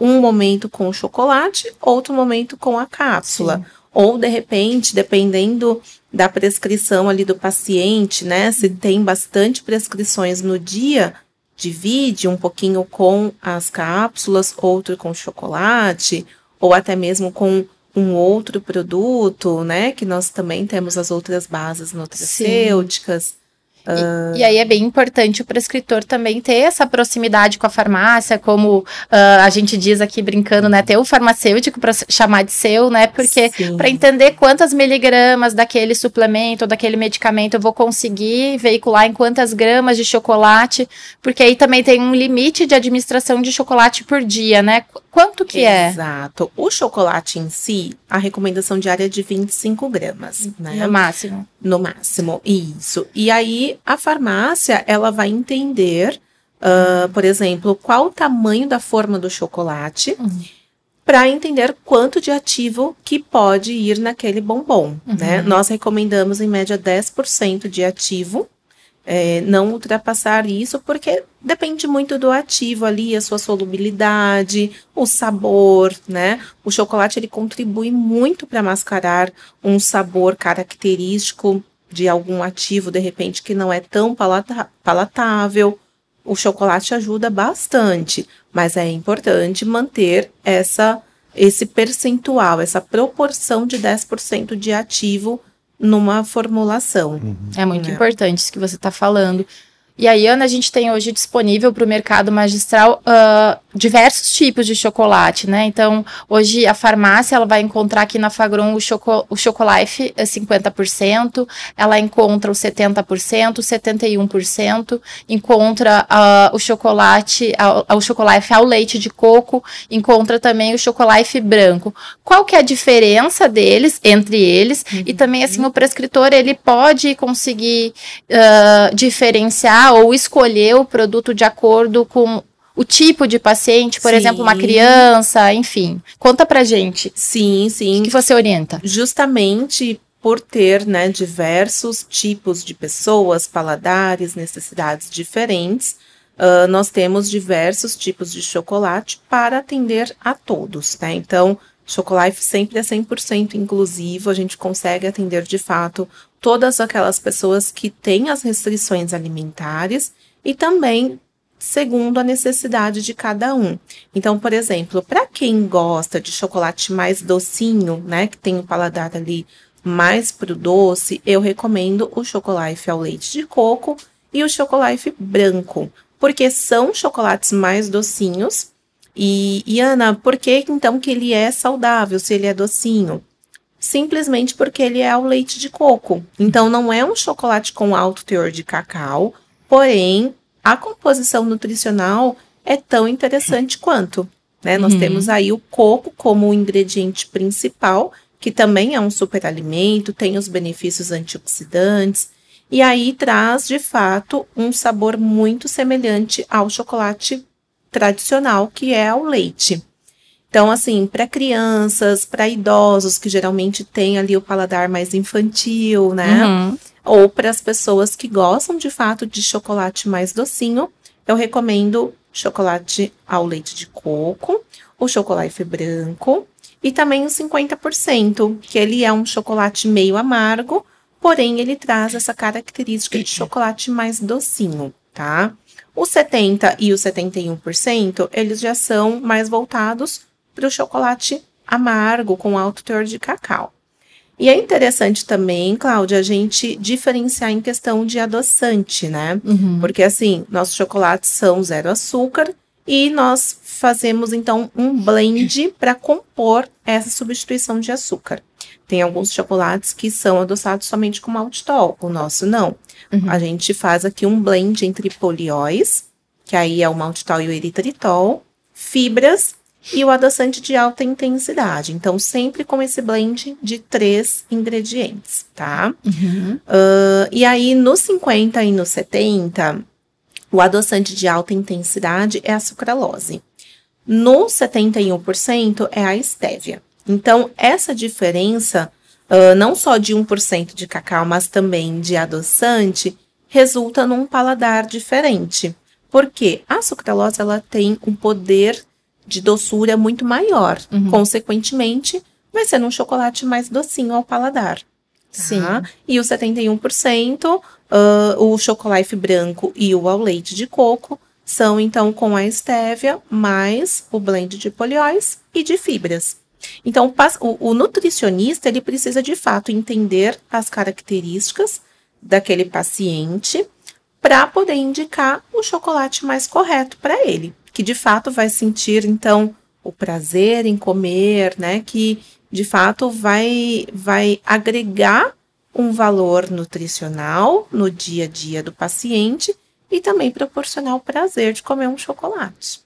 um 0.00 0.20
momento 0.20 0.68
com 0.68 0.88
o 0.88 0.92
chocolate, 0.92 1.72
outro 1.80 2.14
momento 2.14 2.56
com 2.56 2.78
a 2.78 2.86
cápsula. 2.86 3.58
Sim. 3.58 3.64
Ou, 3.92 4.18
de 4.18 4.28
repente, 4.28 4.94
dependendo 4.94 5.82
da 6.12 6.28
prescrição 6.28 7.08
ali 7.08 7.24
do 7.24 7.34
paciente, 7.34 8.24
né? 8.24 8.50
Se 8.50 8.68
tem 8.68 9.02
bastante 9.02 9.62
prescrições 9.62 10.42
no 10.42 10.58
dia, 10.58 11.14
divide 11.56 12.26
um 12.26 12.36
pouquinho 12.36 12.84
com 12.84 13.32
as 13.42 13.68
cápsulas, 13.68 14.54
outro 14.56 14.96
com 14.96 15.12
chocolate, 15.12 16.26
ou 16.58 16.72
até 16.72 16.96
mesmo 16.96 17.30
com 17.30 17.64
um 17.94 18.14
outro 18.14 18.60
produto, 18.60 19.62
né? 19.64 19.92
Que 19.92 20.04
nós 20.04 20.30
também 20.30 20.66
temos 20.66 20.96
as 20.96 21.10
outras 21.10 21.46
bases 21.46 21.92
nutracêuticas. 21.92 23.24
Sim. 23.24 23.39
Uh... 23.86 24.36
E, 24.36 24.40
e, 24.40 24.44
aí 24.44 24.56
é 24.58 24.64
bem 24.64 24.82
importante 24.82 25.42
o 25.42 25.44
prescritor 25.44 26.04
também 26.04 26.40
ter 26.40 26.54
essa 26.54 26.86
proximidade 26.86 27.58
com 27.58 27.66
a 27.66 27.70
farmácia, 27.70 28.38
como 28.38 28.78
uh, 28.78 28.84
a 29.42 29.50
gente 29.50 29.76
diz 29.76 30.00
aqui 30.00 30.22
brincando, 30.22 30.68
né? 30.68 30.82
Ter 30.82 30.96
o 30.96 31.04
farmacêutico 31.04 31.80
para 31.80 31.92
chamar 32.08 32.42
de 32.42 32.52
seu, 32.52 32.90
né? 32.90 33.06
Porque 33.06 33.50
para 33.76 33.88
entender 33.88 34.32
quantas 34.32 34.72
miligramas 34.72 35.54
daquele 35.54 35.94
suplemento 35.94 36.66
daquele 36.66 36.96
medicamento 36.96 37.54
eu 37.54 37.60
vou 37.60 37.72
conseguir 37.72 38.56
veicular 38.58 39.06
em 39.06 39.12
quantas 39.12 39.52
gramas 39.52 39.96
de 39.96 40.04
chocolate, 40.04 40.88
porque 41.20 41.42
aí 41.42 41.56
também 41.56 41.82
tem 41.82 42.00
um 42.00 42.14
limite 42.14 42.66
de 42.66 42.74
administração 42.74 43.42
de 43.42 43.52
chocolate 43.52 44.04
por 44.04 44.22
dia, 44.22 44.62
né? 44.62 44.84
Quanto 45.10 45.44
que 45.44 45.58
Exato. 45.58 45.70
é? 45.70 45.90
Exato. 45.90 46.52
O 46.56 46.70
chocolate 46.70 47.38
em 47.38 47.50
si, 47.50 47.96
a 48.08 48.18
recomendação 48.18 48.78
diária 48.78 49.06
é 49.06 49.08
de 49.08 49.22
25 49.22 49.88
gramas, 49.88 50.48
né? 50.58 50.74
No 50.76 50.92
máximo. 50.92 51.48
No 51.60 51.78
máximo, 51.78 52.40
isso. 52.44 53.06
E 53.14 53.30
aí, 53.30 53.69
a 53.84 53.96
farmácia, 53.96 54.84
ela 54.86 55.10
vai 55.10 55.28
entender, 55.28 56.20
uh, 56.60 57.08
por 57.10 57.24
exemplo, 57.24 57.74
qual 57.74 58.06
o 58.06 58.10
tamanho 58.10 58.68
da 58.68 58.80
forma 58.80 59.18
do 59.18 59.30
chocolate, 59.30 60.16
uhum. 60.18 60.44
para 61.04 61.28
entender 61.28 61.76
quanto 61.84 62.20
de 62.20 62.30
ativo 62.30 62.96
que 63.04 63.18
pode 63.18 63.72
ir 63.72 63.98
naquele 63.98 64.40
bombom, 64.40 64.96
né? 65.06 65.12
uhum. 65.12 65.16
né? 65.16 65.42
Nós 65.42 65.68
recomendamos, 65.68 66.40
em 66.40 66.48
média, 66.48 66.78
10% 66.78 67.68
de 67.68 67.84
ativo, 67.84 68.48
é, 69.04 69.40
não 69.40 69.72
ultrapassar 69.72 70.48
isso, 70.48 70.78
porque 70.78 71.24
depende 71.40 71.86
muito 71.86 72.18
do 72.18 72.30
ativo 72.30 72.84
ali, 72.84 73.16
a 73.16 73.20
sua 73.20 73.38
solubilidade, 73.38 74.70
o 74.94 75.06
sabor, 75.06 75.92
né? 76.06 76.40
O 76.64 76.70
chocolate 76.70 77.18
ele 77.18 77.26
contribui 77.26 77.90
muito 77.90 78.46
para 78.46 78.62
mascarar 78.62 79.32
um 79.64 79.80
sabor 79.80 80.36
característico 80.36 81.60
de 81.90 82.08
algum 82.08 82.42
ativo, 82.42 82.90
de 82.90 82.98
repente, 82.98 83.42
que 83.42 83.54
não 83.54 83.72
é 83.72 83.80
tão 83.80 84.14
palata 84.14 84.68
palatável. 84.82 85.78
O 86.24 86.36
chocolate 86.36 86.94
ajuda 86.94 87.30
bastante, 87.30 88.28
mas 88.52 88.76
é 88.76 88.88
importante 88.88 89.64
manter 89.64 90.30
essa 90.44 91.02
esse 91.34 91.64
percentual, 91.64 92.60
essa 92.60 92.80
proporção 92.80 93.64
de 93.64 93.78
10% 93.78 94.56
de 94.56 94.72
ativo 94.72 95.40
numa 95.78 96.24
formulação. 96.24 97.12
Uhum. 97.12 97.36
É 97.56 97.64
muito 97.64 97.88
né? 97.88 97.94
importante 97.94 98.38
isso 98.38 98.52
que 98.52 98.58
você 98.58 98.76
está 98.76 98.90
falando. 98.90 99.46
E 100.00 100.08
aí, 100.08 100.26
Ana, 100.26 100.46
a 100.46 100.48
gente 100.48 100.72
tem 100.72 100.90
hoje 100.90 101.12
disponível 101.12 101.74
para 101.74 101.84
o 101.84 101.86
mercado 101.86 102.32
magistral 102.32 103.02
uh, 103.04 103.60
diversos 103.74 104.32
tipos 104.32 104.66
de 104.66 104.74
chocolate, 104.74 105.48
né? 105.48 105.66
Então, 105.66 106.02
hoje 106.26 106.66
a 106.66 106.72
farmácia 106.72 107.36
ela 107.36 107.44
vai 107.44 107.60
encontrar 107.60 108.00
aqui 108.00 108.18
na 108.18 108.30
Fagron 108.30 108.72
o, 108.72 108.80
choco, 108.80 109.26
o 109.28 109.36
Chocolife 109.36 110.14
50%, 110.16 111.46
ela 111.76 111.98
encontra 111.98 112.50
o 112.50 112.54
70%, 112.54 113.58
o 113.58 113.60
71%, 113.60 115.00
encontra 115.28 116.06
uh, 116.10 116.56
o 116.56 116.58
chocolate, 116.58 117.52
uh, 117.60 117.94
o 117.94 118.00
Chocolife 118.00 118.54
ao 118.54 118.64
leite 118.64 118.98
de 118.98 119.10
coco, 119.10 119.62
encontra 119.90 120.40
também 120.40 120.72
o 120.72 120.78
Chocolife 120.78 121.42
branco. 121.42 121.94
Qual 122.24 122.46
que 122.46 122.56
é 122.56 122.60
a 122.60 122.62
diferença 122.62 123.46
deles, 123.46 124.00
entre 124.02 124.40
eles? 124.40 124.82
Uhum. 124.90 125.02
E 125.04 125.12
também, 125.12 125.44
assim, 125.44 125.62
o 125.62 125.70
prescritor, 125.70 126.30
ele 126.32 126.54
pode 126.54 127.14
conseguir 127.16 127.92
uh, 128.30 128.94
ou 129.92 130.14
escolher 130.14 130.74
o 130.76 130.84
produto 130.84 131.34
de 131.34 131.44
acordo 131.44 132.04
com 132.04 132.42
o 132.74 132.84
tipo 132.84 133.26
de 133.26 133.38
paciente, 133.38 134.00
por 134.00 134.10
sim. 134.10 134.16
exemplo, 134.16 134.42
uma 134.42 134.56
criança, 134.56 135.52
enfim. 135.52 136.00
Conta 136.18 136.46
pra 136.46 136.64
gente. 136.64 137.12
Sim, 137.14 137.68
sim. 137.68 138.00
O 138.00 138.04
que 138.04 138.10
você 138.10 138.32
orienta? 138.32 138.80
Justamente 138.82 140.00
por 140.20 140.40
ter 140.40 140.86
né, 140.86 141.08
diversos 141.08 142.06
tipos 142.08 142.62
de 142.62 142.74
pessoas, 142.74 143.46
paladares, 143.46 144.34
necessidades 144.34 145.10
diferentes, 145.10 145.96
uh, 146.38 146.68
nós 146.68 146.90
temos 146.90 147.30
diversos 147.30 147.96
tipos 147.96 148.30
de 148.30 148.42
chocolate 148.42 149.20
para 149.28 149.58
atender 149.58 150.14
a 150.20 150.34
todos, 150.34 150.98
né? 151.00 151.14
Então, 151.14 151.58
Chocolife 151.86 152.42
sempre 152.42 152.78
é 152.78 152.82
100% 152.82 153.54
inclusivo, 153.54 154.30
a 154.30 154.34
gente 154.34 154.56
consegue 154.56 155.06
atender 155.06 155.42
de 155.42 155.58
fato 155.58 156.08
todas 156.40 156.80
aquelas 156.80 157.18
pessoas 157.18 157.70
que 157.70 157.90
têm 157.90 158.30
as 158.30 158.42
restrições 158.42 159.12
alimentares 159.12 160.12
e 160.44 160.54
também 160.54 161.20
segundo 161.58 162.18
a 162.18 162.24
necessidade 162.24 163.02
de 163.02 163.12
cada 163.12 163.54
um. 163.54 163.78
Então, 164.14 164.38
por 164.38 164.52
exemplo, 164.52 165.02
para 165.02 165.26
quem 165.26 165.66
gosta 165.68 166.18
de 166.18 166.32
chocolate 166.32 166.90
mais 166.92 167.20
docinho, 167.20 168.02
né, 168.06 168.26
que 168.26 168.38
tem 168.38 168.58
o 168.58 168.62
paladar 168.62 169.14
ali 169.14 169.46
mais 169.84 170.32
pro 170.32 170.56
doce, 170.56 171.20
eu 171.24 171.40
recomendo 171.40 172.10
o 172.16 172.24
chocolate 172.24 172.90
ao 172.90 173.00
leite 173.00 173.32
de 173.32 173.46
coco 173.46 173.96
e 174.32 174.42
o 174.42 174.48
chocolate 174.48 175.14
branco, 175.18 175.92
porque 176.18 176.50
são 176.50 176.94
chocolates 176.94 177.52
mais 177.52 177.88
docinhos. 177.88 178.68
E, 179.14 179.62
e 179.66 179.80
Ana, 179.80 180.14
por 180.14 180.36
que 180.36 180.64
então 180.68 180.98
que 180.98 181.10
ele 181.10 181.32
é 181.32 181.50
saudável 181.50 182.18
se 182.18 182.32
ele 182.32 182.46
é 182.46 182.54
docinho? 182.54 183.22
Simplesmente 183.80 184.54
porque 184.54 184.82
ele 184.82 185.00
é 185.00 185.10
ao 185.10 185.24
leite 185.24 185.58
de 185.58 185.70
coco. 185.70 186.22
Então 186.38 186.68
não 186.68 186.92
é 186.92 187.02
um 187.02 187.16
chocolate 187.16 187.72
com 187.72 187.96
alto 187.96 188.24
teor 188.26 188.50
de 188.50 188.62
cacau, 188.62 189.34
porém 189.66 190.34
a 190.62 190.76
composição 190.76 191.44
nutricional 191.46 192.36
é 192.64 192.76
tão 192.76 193.08
interessante 193.08 193.78
quanto. 193.78 194.28
Né? 194.62 194.76
Nós 194.76 194.92
uhum. 194.92 195.00
temos 195.00 195.28
aí 195.30 195.50
o 195.50 195.58
coco 195.70 196.12
como 196.14 196.48
o 196.48 196.54
ingrediente 196.54 197.26
principal, 197.26 198.12
que 198.38 198.50
também 198.50 198.94
é 198.94 199.00
um 199.00 199.10
superalimento, 199.10 200.12
tem 200.12 200.36
os 200.36 200.46
benefícios 200.46 201.10
antioxidantes, 201.10 202.28
e 202.70 202.82
aí 202.82 203.12
traz, 203.12 203.66
de 203.66 203.78
fato, 203.78 204.46
um 204.56 204.70
sabor 204.70 205.16
muito 205.16 205.66
semelhante 205.66 206.46
ao 206.48 206.70
chocolate 206.70 207.44
tradicional, 207.90 208.70
que 208.72 208.94
é 208.94 209.12
o 209.12 209.24
leite. 209.24 209.82
Então, 210.50 210.68
assim, 210.68 211.06
para 211.06 211.28
crianças, 211.28 212.24
para 212.24 212.48
idosos, 212.48 213.18
que 213.18 213.28
geralmente 213.28 213.84
têm 213.84 214.18
ali 214.18 214.36
o 214.36 214.42
paladar 214.42 214.88
mais 214.88 215.14
infantil, 215.14 216.12
né? 216.12 216.44
Uhum. 216.44 216.78
Ou 217.04 217.28
para 217.28 217.48
as 217.48 217.60
pessoas 217.60 218.16
que 218.16 218.26
gostam 218.26 218.76
de 218.76 218.90
fato 218.90 219.24
de 219.24 219.44
chocolate 219.44 220.08
mais 220.08 220.32
docinho, 220.32 220.90
eu 221.24 221.36
recomendo 221.36 222.12
chocolate 222.32 223.12
ao 223.26 223.46
leite 223.46 223.76
de 223.76 223.86
coco, 223.86 224.60
o 224.98 225.06
chocolate 225.06 225.62
branco 225.62 226.46
e 226.82 226.90
também 226.90 227.24
o 227.24 227.28
50%, 227.28 228.58
que 228.60 228.76
ele 228.76 229.04
é 229.04 229.12
um 229.12 229.24
chocolate 229.24 229.86
meio 229.86 230.16
amargo, 230.16 230.84
porém 231.20 231.60
ele 231.60 231.76
traz 231.76 232.12
essa 232.14 232.34
característica 232.34 233.18
de 233.18 233.28
chocolate 233.28 233.88
mais 233.88 234.18
docinho, 234.18 234.92
tá? 235.14 235.52
O 235.94 236.04
70 236.04 236.76
e 236.80 236.92
o 236.92 236.96
71%, 236.96 238.28
eles 238.32 238.58
já 238.58 238.74
são 238.74 239.20
mais 239.20 239.48
voltados 239.48 240.28
para 240.54 240.66
o 240.66 240.70
chocolate 240.70 241.42
amargo 241.66 242.36
com 242.36 242.58
alto 242.58 242.82
teor 242.82 243.04
de 243.04 243.18
cacau. 243.18 243.72
E 244.38 244.48
é 244.48 244.56
interessante 244.56 245.26
também, 245.26 245.76
Cláudia, 245.76 246.18
a 246.18 246.22
gente 246.22 246.74
diferenciar 246.76 247.50
em 247.50 247.60
questão 247.60 248.06
de 248.06 248.18
adoçante, 248.18 249.06
né? 249.06 249.38
Uhum. 249.44 249.78
Porque 249.80 250.02
assim, 250.02 250.46
nossos 250.48 250.74
chocolates 250.74 251.28
são 251.28 251.62
zero 251.62 251.90
açúcar 251.90 252.54
e 252.86 253.10
nós 253.10 253.58
fazemos 253.62 254.32
então 254.32 254.70
um 254.74 254.98
blend 254.98 255.74
para 255.78 255.94
compor 255.94 256.66
essa 256.86 257.10
substituição 257.10 257.78
de 257.78 257.92
açúcar. 257.92 258.42
Tem 258.88 259.02
alguns 259.02 259.30
chocolates 259.30 259.92
que 259.92 260.10
são 260.10 260.40
adoçados 260.40 260.86
somente 260.86 261.20
com 261.20 261.30
maltitol, 261.30 261.98
o 262.00 262.08
nosso 262.08 262.46
não. 262.46 262.74
Uhum. 263.12 263.30
A 263.30 263.38
gente 263.38 263.74
faz 263.74 264.06
aqui 264.06 264.24
um 264.24 264.40
blend 264.40 264.86
entre 264.86 265.10
polióis, 265.10 266.06
que 266.46 266.56
aí 266.56 266.82
é 266.82 266.88
o 266.88 266.94
maltitol 266.94 267.42
e 267.42 267.46
o 267.46 267.52
eritritol, 267.52 268.42
fibras 268.72 269.54
e 269.92 270.04
o 270.04 270.10
adoçante 270.10 270.60
de 270.60 270.76
alta 270.76 271.02
intensidade. 271.02 271.92
Então, 271.92 272.18
sempre 272.18 272.64
com 272.64 272.82
esse 272.82 273.00
blend 273.00 273.56
de 273.62 273.78
três 273.78 274.44
ingredientes, 274.50 275.46
tá? 275.54 275.94
Uhum. 276.04 276.56
Uh, 276.66 277.28
e 277.32 277.44
aí, 277.44 277.74
no 277.74 277.96
50 277.96 278.62
e 278.62 278.72
no 278.72 278.84
70, 278.84 279.82
o 280.52 280.60
adoçante 280.60 281.14
de 281.14 281.26
alta 281.26 281.54
intensidade 281.54 282.40
é 282.44 282.52
a 282.52 282.60
sucralose. 282.60 283.42
No 284.06 284.46
71% 284.46 285.88
é 285.90 286.04
a 286.04 286.16
estévia. 286.16 286.82
Então, 287.08 287.50
essa 287.56 287.94
diferença, 287.94 288.92
uh, 289.30 289.54
não 289.54 289.74
só 289.74 289.96
de 289.96 290.14
1% 290.14 290.74
de 290.74 290.86
cacau, 290.86 291.24
mas 291.24 291.48
também 291.48 292.00
de 292.00 292.16
adoçante, 292.16 293.16
resulta 293.48 294.06
num 294.06 294.26
paladar 294.26 294.86
diferente. 294.86 295.74
Porque 296.10 296.62
a 296.68 296.82
sucralose 296.82 297.40
ela 297.40 297.62
tem 297.70 297.98
um 298.06 298.14
poder 298.14 298.84
de 299.30 299.40
doçura 299.40 299.96
muito 299.96 300.24
maior. 300.24 300.78
Uhum. 300.92 301.10
Consequentemente, 301.10 302.22
vai 302.52 302.64
ser 302.64 302.82
um 302.82 302.90
chocolate 302.90 303.46
mais 303.46 303.68
docinho 303.68 304.14
ao 304.14 304.24
paladar. 304.24 304.78
Tá? 304.78 304.82
Sim. 305.30 305.62
E 306.08 306.18
o 306.18 306.22
71%, 306.22 307.44
uh, 307.56 307.62
o 308.44 308.58
chocolate 308.58 309.14
branco 309.14 309.72
e 309.76 309.94
o 309.94 310.08
ao 310.08 310.18
leite 310.18 310.54
de 310.54 310.66
coco, 310.66 311.18
são 311.44 311.80
então 311.80 312.12
com 312.12 312.36
a 312.36 312.44
estévia 312.44 313.18
mais 313.30 314.04
o 314.10 314.18
blend 314.18 314.58
de 314.58 314.70
polióis 314.70 315.38
e 315.54 315.62
de 315.62 315.78
fibras. 315.78 316.36
Então, 316.84 317.14
o, 317.40 317.70
o 317.70 317.74
nutricionista 317.74 318.68
ele 318.68 318.80
precisa 318.80 319.22
de 319.22 319.34
fato 319.34 319.72
entender 319.72 320.38
as 320.50 320.68
características 320.68 321.80
daquele 322.20 322.64
paciente 322.64 323.66
para 324.20 324.46
poder 324.46 324.74
indicar 324.74 325.42
o 325.52 325.62
chocolate 325.62 326.26
mais 326.26 326.46
correto 326.46 326.98
para 326.98 327.26
ele, 327.26 327.54
que 327.72 327.82
de 327.82 327.94
fato 327.94 328.30
vai 328.30 328.48
sentir 328.48 329.04
então 329.04 329.54
o 329.82 329.92
prazer 329.92 330.66
em 330.66 330.76
comer, 330.76 331.54
né? 331.58 331.80
Que 331.80 332.22
de 332.50 332.64
fato 332.64 333.10
vai 333.10 333.86
vai 333.92 334.40
agregar 334.44 335.34
um 335.74 335.92
valor 335.92 336.50
nutricional 336.50 337.68
no 337.70 337.90
dia 337.90 338.24
a 338.24 338.28
dia 338.28 338.62
do 338.62 338.72
paciente 338.72 339.54
e 339.90 340.00
também 340.00 340.30
proporcionar 340.30 340.96
o 340.96 341.00
prazer 341.00 341.52
de 341.52 341.62
comer 341.62 341.88
um 341.88 341.98
chocolate. 341.98 342.80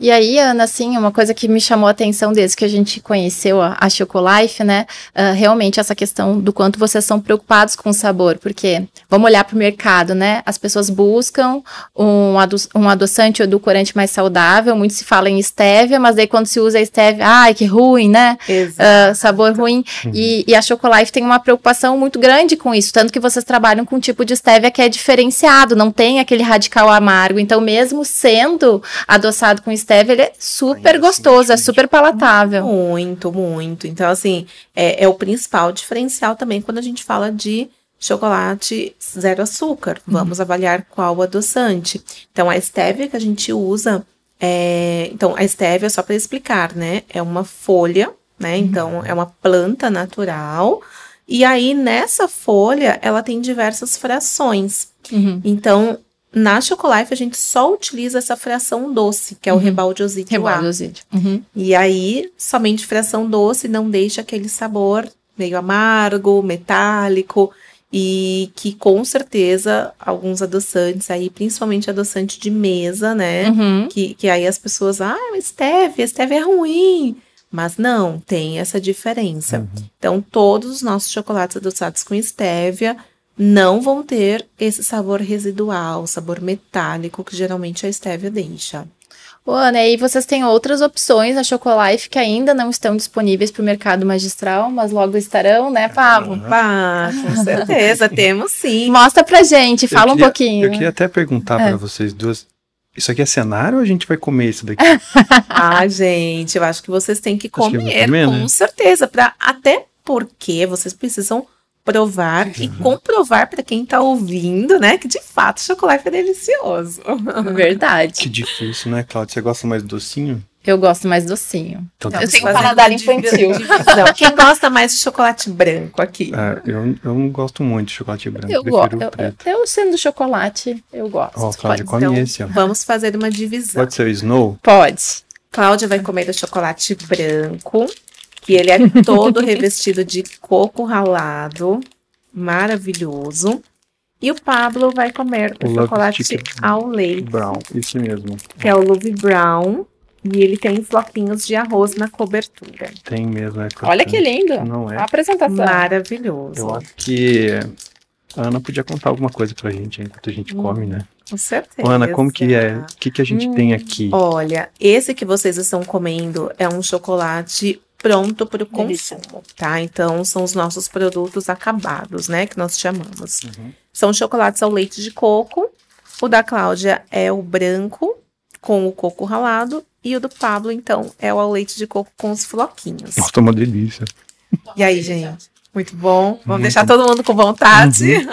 E 0.00 0.10
aí, 0.10 0.38
Ana, 0.38 0.64
assim, 0.64 0.96
uma 0.96 1.12
coisa 1.12 1.34
que 1.34 1.46
me 1.46 1.60
chamou 1.60 1.86
a 1.86 1.90
atenção 1.90 2.32
desde 2.32 2.56
que 2.56 2.64
a 2.64 2.68
gente 2.68 3.00
conheceu 3.00 3.60
a, 3.60 3.76
a 3.78 3.90
Chocolife, 3.90 4.64
né? 4.64 4.86
Uh, 5.14 5.34
realmente 5.34 5.78
essa 5.78 5.94
questão 5.94 6.40
do 6.40 6.54
quanto 6.54 6.78
vocês 6.78 7.04
são 7.04 7.20
preocupados 7.20 7.76
com 7.76 7.90
o 7.90 7.92
sabor, 7.92 8.38
porque 8.38 8.84
vamos 9.10 9.26
olhar 9.26 9.44
para 9.44 9.54
o 9.54 9.58
mercado, 9.58 10.14
né? 10.14 10.42
As 10.46 10.56
pessoas 10.56 10.88
buscam 10.88 11.60
um, 11.94 12.38
ado 12.38 12.56
um 12.74 12.88
adoçante 12.88 13.42
ou 13.42 13.44
edulcorante 13.46 13.94
mais 13.94 14.10
saudável, 14.10 14.74
muito 14.74 14.94
se 14.94 15.04
fala 15.04 15.28
em 15.28 15.38
estévia, 15.38 16.00
mas 16.00 16.16
daí 16.16 16.26
quando 16.26 16.46
se 16.46 16.58
usa 16.58 16.78
a 16.78 16.80
estévia, 16.80 17.26
ai, 17.26 17.52
que 17.52 17.66
ruim, 17.66 18.08
né? 18.08 18.38
Uh, 18.48 19.14
sabor 19.14 19.54
ruim. 19.54 19.84
Uhum. 20.06 20.12
E, 20.14 20.44
e, 20.48 20.54
a 20.54 20.62
Chocolife 20.62 21.12
tem 21.12 21.22
uma 21.22 21.38
preocupação 21.38 21.98
muito 21.98 22.18
grande 22.18 22.56
com 22.56 22.74
isso, 22.74 22.90
tanto 22.90 23.12
que 23.12 23.20
vocês 23.20 23.44
trabalham 23.44 23.84
com 23.84 23.96
um 23.96 24.00
tipo 24.00 24.24
de 24.24 24.32
estévia 24.32 24.70
que 24.70 24.80
é 24.80 24.88
diferenciado, 24.88 25.76
não 25.76 25.90
tem 25.90 26.20
aquele 26.20 26.42
radical 26.42 26.88
amargo. 26.88 27.38
Então, 27.38 27.60
mesmo 27.60 28.02
sendo 28.02 28.82
adoçado 29.06 29.59
com 29.60 29.76
stevia, 29.76 30.12
ele 30.12 30.22
é 30.22 30.32
super 30.38 30.94
Ai, 30.94 30.98
gostoso, 30.98 31.52
é 31.52 31.56
super 31.56 31.88
palatável. 31.88 32.64
Muito, 32.64 33.32
muito. 33.32 33.86
Então, 33.86 34.10
assim, 34.10 34.46
é, 34.74 35.04
é 35.04 35.08
o 35.08 35.14
principal 35.14 35.72
diferencial 35.72 36.36
também 36.36 36.60
quando 36.60 36.78
a 36.78 36.82
gente 36.82 37.04
fala 37.04 37.30
de 37.30 37.68
chocolate 37.98 38.96
zero 39.02 39.42
açúcar. 39.42 40.00
Uhum. 40.06 40.14
Vamos 40.14 40.40
avaliar 40.40 40.86
qual 40.90 41.20
adoçante. 41.22 42.02
Então, 42.32 42.48
a 42.48 42.58
stevia 42.60 43.08
que 43.08 43.16
a 43.16 43.20
gente 43.20 43.52
usa, 43.52 44.04
é... 44.40 45.10
então, 45.12 45.34
a 45.36 45.46
stevia, 45.46 45.90
só 45.90 46.02
para 46.02 46.14
explicar, 46.14 46.74
né, 46.74 47.02
é 47.08 47.20
uma 47.20 47.44
folha, 47.44 48.10
né, 48.38 48.56
uhum. 48.56 48.64
então, 48.64 49.04
é 49.04 49.12
uma 49.12 49.26
planta 49.26 49.90
natural, 49.90 50.80
e 51.30 51.44
aí, 51.44 51.74
nessa 51.74 52.26
folha, 52.26 52.98
ela 53.00 53.22
tem 53.22 53.40
diversas 53.40 53.96
frações. 53.96 54.88
Uhum. 55.12 55.40
Então, 55.44 55.96
na 56.32 56.60
Chocolife, 56.60 57.12
a 57.12 57.16
gente 57.16 57.36
só 57.36 57.72
utiliza 57.72 58.18
essa 58.18 58.36
fração 58.36 58.92
doce, 58.92 59.36
que 59.40 59.48
é 59.48 59.52
o 59.52 59.56
uhum. 59.56 59.62
rebaldosite 59.62 60.30
Rebaldosite. 60.30 61.04
Uhum. 61.12 61.42
E 61.54 61.74
aí, 61.74 62.30
somente 62.38 62.86
fração 62.86 63.28
doce 63.28 63.66
não 63.66 63.90
deixa 63.90 64.20
aquele 64.20 64.48
sabor 64.48 65.10
meio 65.36 65.56
amargo, 65.58 66.42
metálico, 66.42 67.50
e 67.92 68.52
que 68.54 68.72
com 68.72 69.04
certeza 69.04 69.92
alguns 69.98 70.42
adoçantes 70.42 71.10
aí, 71.10 71.28
principalmente 71.28 71.90
adoçante 71.90 72.38
de 72.38 72.50
mesa, 72.50 73.14
né? 73.14 73.48
Uhum. 73.50 73.88
Que, 73.88 74.14
que 74.14 74.28
aí 74.28 74.46
as 74.46 74.58
pessoas, 74.58 75.00
ah, 75.00 75.16
stevia, 75.40 76.06
stevia 76.06 76.38
é 76.38 76.42
ruim. 76.42 77.16
Mas 77.50 77.76
não, 77.76 78.20
tem 78.20 78.60
essa 78.60 78.80
diferença. 78.80 79.58
Uhum. 79.58 79.84
Então, 79.98 80.24
todos 80.30 80.70
os 80.70 80.82
nossos 80.82 81.10
chocolates 81.10 81.56
adoçados 81.56 82.04
com 82.04 82.14
stevia 82.22 82.96
não 83.42 83.80
vão 83.80 84.02
ter 84.02 84.46
esse 84.58 84.84
sabor 84.84 85.18
residual, 85.18 86.06
sabor 86.06 86.42
metálico 86.42 87.24
que 87.24 87.34
geralmente 87.34 87.86
a 87.86 87.92
stevia 87.92 88.30
deixa. 88.30 88.86
Ô, 89.46 89.52
Ana, 89.52 89.82
e 89.82 89.96
vocês 89.96 90.26
têm 90.26 90.44
outras 90.44 90.82
opções 90.82 91.34
na 91.34 91.42
Chocolife 91.42 92.10
que 92.10 92.18
ainda 92.18 92.52
não 92.52 92.68
estão 92.68 92.94
disponíveis 92.94 93.50
para 93.50 93.62
o 93.62 93.64
mercado 93.64 94.04
magistral, 94.04 94.70
mas 94.70 94.92
logo 94.92 95.16
estarão, 95.16 95.70
né, 95.70 95.88
Pablo? 95.88 96.34
Uhum. 96.34 96.42
Ah, 96.44 97.10
com 97.10 97.42
certeza, 97.42 98.10
temos 98.14 98.52
sim. 98.52 98.90
Mostra 98.90 99.24
pra 99.24 99.42
gente, 99.42 99.88
fala 99.88 100.10
queria, 100.10 100.14
um 100.14 100.28
pouquinho. 100.28 100.66
Eu 100.66 100.70
queria 100.72 100.90
até 100.90 101.08
perguntar 101.08 101.58
é. 101.62 101.68
para 101.68 101.76
vocês 101.78 102.12
duas, 102.12 102.46
isso 102.94 103.10
aqui 103.10 103.22
é 103.22 103.26
cenário 103.26 103.78
ou 103.78 103.82
a 103.82 103.86
gente 103.86 104.06
vai 104.06 104.18
comer 104.18 104.50
isso 104.50 104.66
daqui? 104.66 104.84
ah, 105.48 105.88
gente, 105.88 106.58
eu 106.58 106.64
acho 106.64 106.82
que 106.82 106.90
vocês 106.90 107.20
têm 107.20 107.38
que 107.38 107.48
comer, 107.48 107.78
que 107.78 108.04
comer 108.04 108.26
com 108.26 108.32
né? 108.32 108.48
certeza, 108.48 109.08
para 109.08 109.32
até 109.40 109.86
porque 110.04 110.66
vocês 110.66 110.92
precisam 110.92 111.46
provar 111.92 112.46
uhum. 112.46 112.52
e 112.58 112.68
comprovar 112.68 113.48
para 113.48 113.62
quem 113.62 113.82
está 113.82 114.00
ouvindo, 114.00 114.78
né, 114.78 114.98
que 114.98 115.08
de 115.08 115.20
fato 115.20 115.58
o 115.58 115.62
chocolate 115.62 116.06
é 116.08 116.10
delicioso. 116.10 117.00
Verdade. 117.54 118.14
Que 118.14 118.28
difícil, 118.28 118.90
né, 118.90 119.02
Cláudia? 119.02 119.34
Você 119.34 119.40
gosta 119.40 119.66
mais 119.66 119.82
docinho? 119.82 120.42
Eu 120.64 120.76
gosto 120.76 121.08
mais 121.08 121.24
docinho. 121.24 121.88
Então, 121.96 122.10
tá 122.10 122.22
eu 122.22 122.28
tenho 122.28 122.42
paladar 122.44 122.92
infantil. 122.92 123.50
Não, 123.96 124.12
quem 124.14 124.34
gosta 124.36 124.68
mais 124.68 124.92
de 124.92 125.00
chocolate 125.00 125.48
branco 125.48 126.02
aqui? 126.02 126.32
É, 126.34 126.70
eu, 126.70 126.94
eu 127.02 127.14
não 127.14 127.30
gosto 127.30 127.62
muito 127.62 127.88
de 127.88 127.94
chocolate 127.94 128.28
branco. 128.28 128.52
Eu 128.52 128.62
gosto. 128.62 128.98
Eu, 129.00 129.60
eu, 129.60 129.66
sendo 129.66 129.96
chocolate, 129.96 130.84
eu 130.92 131.08
gosto. 131.08 131.38
Ó, 131.38 131.48
oh, 131.48 131.52
Cláudia, 131.54 131.84
come 131.86 132.04
então, 132.04 132.16
esse, 132.16 132.42
ó. 132.42 132.46
Vamos 132.46 132.84
fazer 132.84 133.16
uma 133.16 133.30
divisão. 133.30 133.80
Pode 133.80 133.94
ser 133.94 134.06
o 134.06 134.10
Snow? 134.10 134.58
Pode. 134.62 135.24
Cláudia 135.50 135.88
vai 135.88 136.00
comer 136.00 136.28
o 136.28 136.34
chocolate 136.34 136.94
branco, 136.94 137.86
que 138.50 138.54
ele 138.54 138.70
é 138.70 138.78
todo 139.04 139.40
revestido 139.40 140.04
de 140.04 140.24
coco 140.40 140.84
ralado. 140.84 141.78
Maravilhoso. 142.34 143.62
E 144.20 144.30
o 144.30 144.34
Pablo 144.34 144.90
vai 144.94 145.12
comer 145.12 145.56
o, 145.64 145.68
o 145.68 145.74
chocolate 145.74 146.22
ao 146.60 146.88
leite. 146.88 147.30
Brown, 147.30 147.58
isso 147.74 147.98
mesmo. 147.98 148.36
Que 148.58 148.68
é 148.68 148.74
o 148.74 148.82
Louis 148.82 149.14
Brown. 149.20 149.86
E 150.22 150.42
ele 150.42 150.58
tem 150.58 150.82
floquinhos 150.82 151.46
de 151.46 151.54
arroz 151.54 151.94
na 151.94 152.08
cobertura. 152.08 152.90
Tem 153.04 153.24
mesmo, 153.24 153.62
é. 153.62 153.68
Olha 153.82 154.04
que 154.04 154.18
lindo. 154.20 154.62
Não 154.64 154.90
é? 154.92 154.98
A 154.98 155.04
apresentação. 155.04 155.64
Maravilhoso. 155.64 156.60
Eu 156.60 156.74
acho 156.74 156.94
que 156.96 157.48
a 158.36 158.48
Ana 158.48 158.60
podia 158.60 158.84
contar 158.84 159.08
alguma 159.08 159.30
coisa 159.30 159.54
pra 159.54 159.70
gente 159.70 160.02
enquanto 160.02 160.28
a 160.28 160.32
gente 160.32 160.54
hum, 160.54 160.62
come, 160.62 160.86
né? 160.86 161.06
Com 161.30 161.38
certeza. 161.38 161.88
Ana, 161.88 162.08
como 162.08 162.30
que 162.30 162.52
é? 162.52 162.76
O 162.76 162.96
que, 162.98 163.10
que 163.10 163.22
a 163.22 163.24
gente 163.24 163.48
hum, 163.48 163.54
tem 163.54 163.72
aqui? 163.72 164.10
Olha, 164.12 164.68
esse 164.78 165.14
que 165.14 165.24
vocês 165.24 165.56
estão 165.56 165.82
comendo 165.82 166.52
é 166.58 166.68
um 166.68 166.82
chocolate 166.82 167.80
pronto 168.00 168.46
para 168.46 168.62
o 168.62 168.66
consumo, 168.66 169.42
tá? 169.56 169.80
Então, 169.80 170.24
são 170.24 170.42
os 170.42 170.54
nossos 170.54 170.88
produtos 170.88 171.48
acabados, 171.48 172.28
né? 172.28 172.46
Que 172.46 172.58
nós 172.58 172.78
chamamos. 172.78 173.40
Uhum. 173.42 173.72
São 173.92 174.12
chocolates 174.12 174.62
ao 174.62 174.70
leite 174.70 175.02
de 175.02 175.10
coco. 175.10 175.70
O 176.20 176.28
da 176.28 176.42
Cláudia 176.42 177.02
é 177.10 177.30
o 177.30 177.42
branco 177.42 178.16
com 178.60 178.86
o 178.86 178.92
coco 178.92 179.24
ralado 179.24 179.84
e 180.02 180.16
o 180.16 180.20
do 180.20 180.28
Pablo, 180.28 180.72
então, 180.72 181.12
é 181.18 181.32
o 181.32 181.38
ao 181.38 181.50
leite 181.50 181.76
de 181.76 181.86
coco 181.86 182.10
com 182.16 182.30
os 182.30 182.44
floquinhos. 182.44 183.16
Nossa, 183.16 183.40
uma 183.40 183.52
delícia. 183.52 184.04
E 184.76 184.82
aí, 184.82 185.02
gente? 185.02 185.50
Muito 185.72 185.94
bom. 185.94 186.32
Vamos 186.32 186.46
Muito 186.46 186.62
deixar 186.62 186.86
todo 186.86 187.06
mundo 187.06 187.22
com 187.22 187.34
vontade. 187.34 188.16
Uhum. 188.16 188.24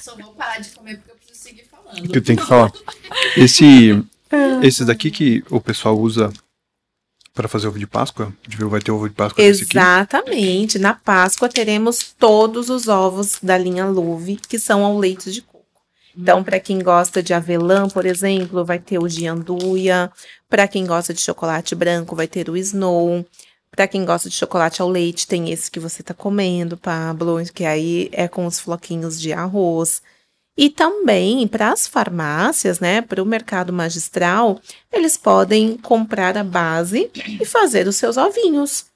Só 0.00 0.16
vou 0.16 0.32
parar 0.32 0.58
de 0.58 0.70
comer 0.70 0.96
porque 0.96 1.12
eu 1.12 1.16
preciso 1.16 1.40
seguir 1.40 1.64
falando. 1.70 2.08
Que 2.08 2.18
eu 2.18 2.22
tenho 2.22 2.38
que 2.38 2.46
falar. 2.46 2.72
Esse, 3.36 4.02
esses 4.62 4.86
daqui 4.86 5.10
que 5.10 5.44
o 5.50 5.60
pessoal 5.60 5.96
usa 5.96 6.32
para 7.38 7.46
fazer 7.46 7.68
ovo 7.68 7.78
de 7.78 7.86
Páscoa? 7.86 8.32
Vai 8.68 8.80
ter 8.80 8.90
ovo 8.90 9.08
de 9.08 9.14
Páscoa 9.14 9.44
Exatamente. 9.44 10.76
Na 10.76 10.92
Páscoa 10.92 11.48
teremos 11.48 12.12
todos 12.18 12.68
os 12.68 12.88
ovos 12.88 13.38
da 13.40 13.56
linha 13.56 13.86
Luve, 13.86 14.40
que 14.48 14.58
são 14.58 14.84
ao 14.84 14.98
leite 14.98 15.30
de 15.30 15.42
coco. 15.42 15.64
Então, 16.16 16.42
para 16.42 16.58
quem 16.58 16.80
gosta 16.80 17.22
de 17.22 17.32
avelã, 17.32 17.88
por 17.88 18.04
exemplo, 18.04 18.64
vai 18.64 18.80
ter 18.80 18.98
o 18.98 19.06
de 19.06 19.28
anduia. 19.28 20.10
Para 20.50 20.66
quem 20.66 20.84
gosta 20.84 21.14
de 21.14 21.20
chocolate 21.20 21.76
branco, 21.76 22.16
vai 22.16 22.26
ter 22.26 22.50
o 22.50 22.56
snow. 22.56 23.24
Para 23.70 23.86
quem 23.86 24.04
gosta 24.04 24.28
de 24.28 24.34
chocolate 24.34 24.82
ao 24.82 24.88
leite, 24.88 25.24
tem 25.24 25.52
esse 25.52 25.70
que 25.70 25.78
você 25.78 26.02
está 26.02 26.12
comendo, 26.12 26.76
Pablo, 26.76 27.40
que 27.54 27.64
aí 27.64 28.08
é 28.10 28.26
com 28.26 28.46
os 28.46 28.58
floquinhos 28.58 29.20
de 29.20 29.32
arroz. 29.32 30.02
E 30.58 30.68
também 30.68 31.46
para 31.46 31.70
as 31.70 31.86
farmácias, 31.86 32.80
né, 32.80 33.00
para 33.00 33.22
o 33.22 33.26
mercado 33.26 33.72
magistral, 33.72 34.60
eles 34.92 35.16
podem 35.16 35.76
comprar 35.76 36.36
a 36.36 36.42
base 36.42 37.08
e 37.40 37.46
fazer 37.46 37.86
os 37.86 37.94
seus 37.94 38.16
ovinhos. 38.16 38.86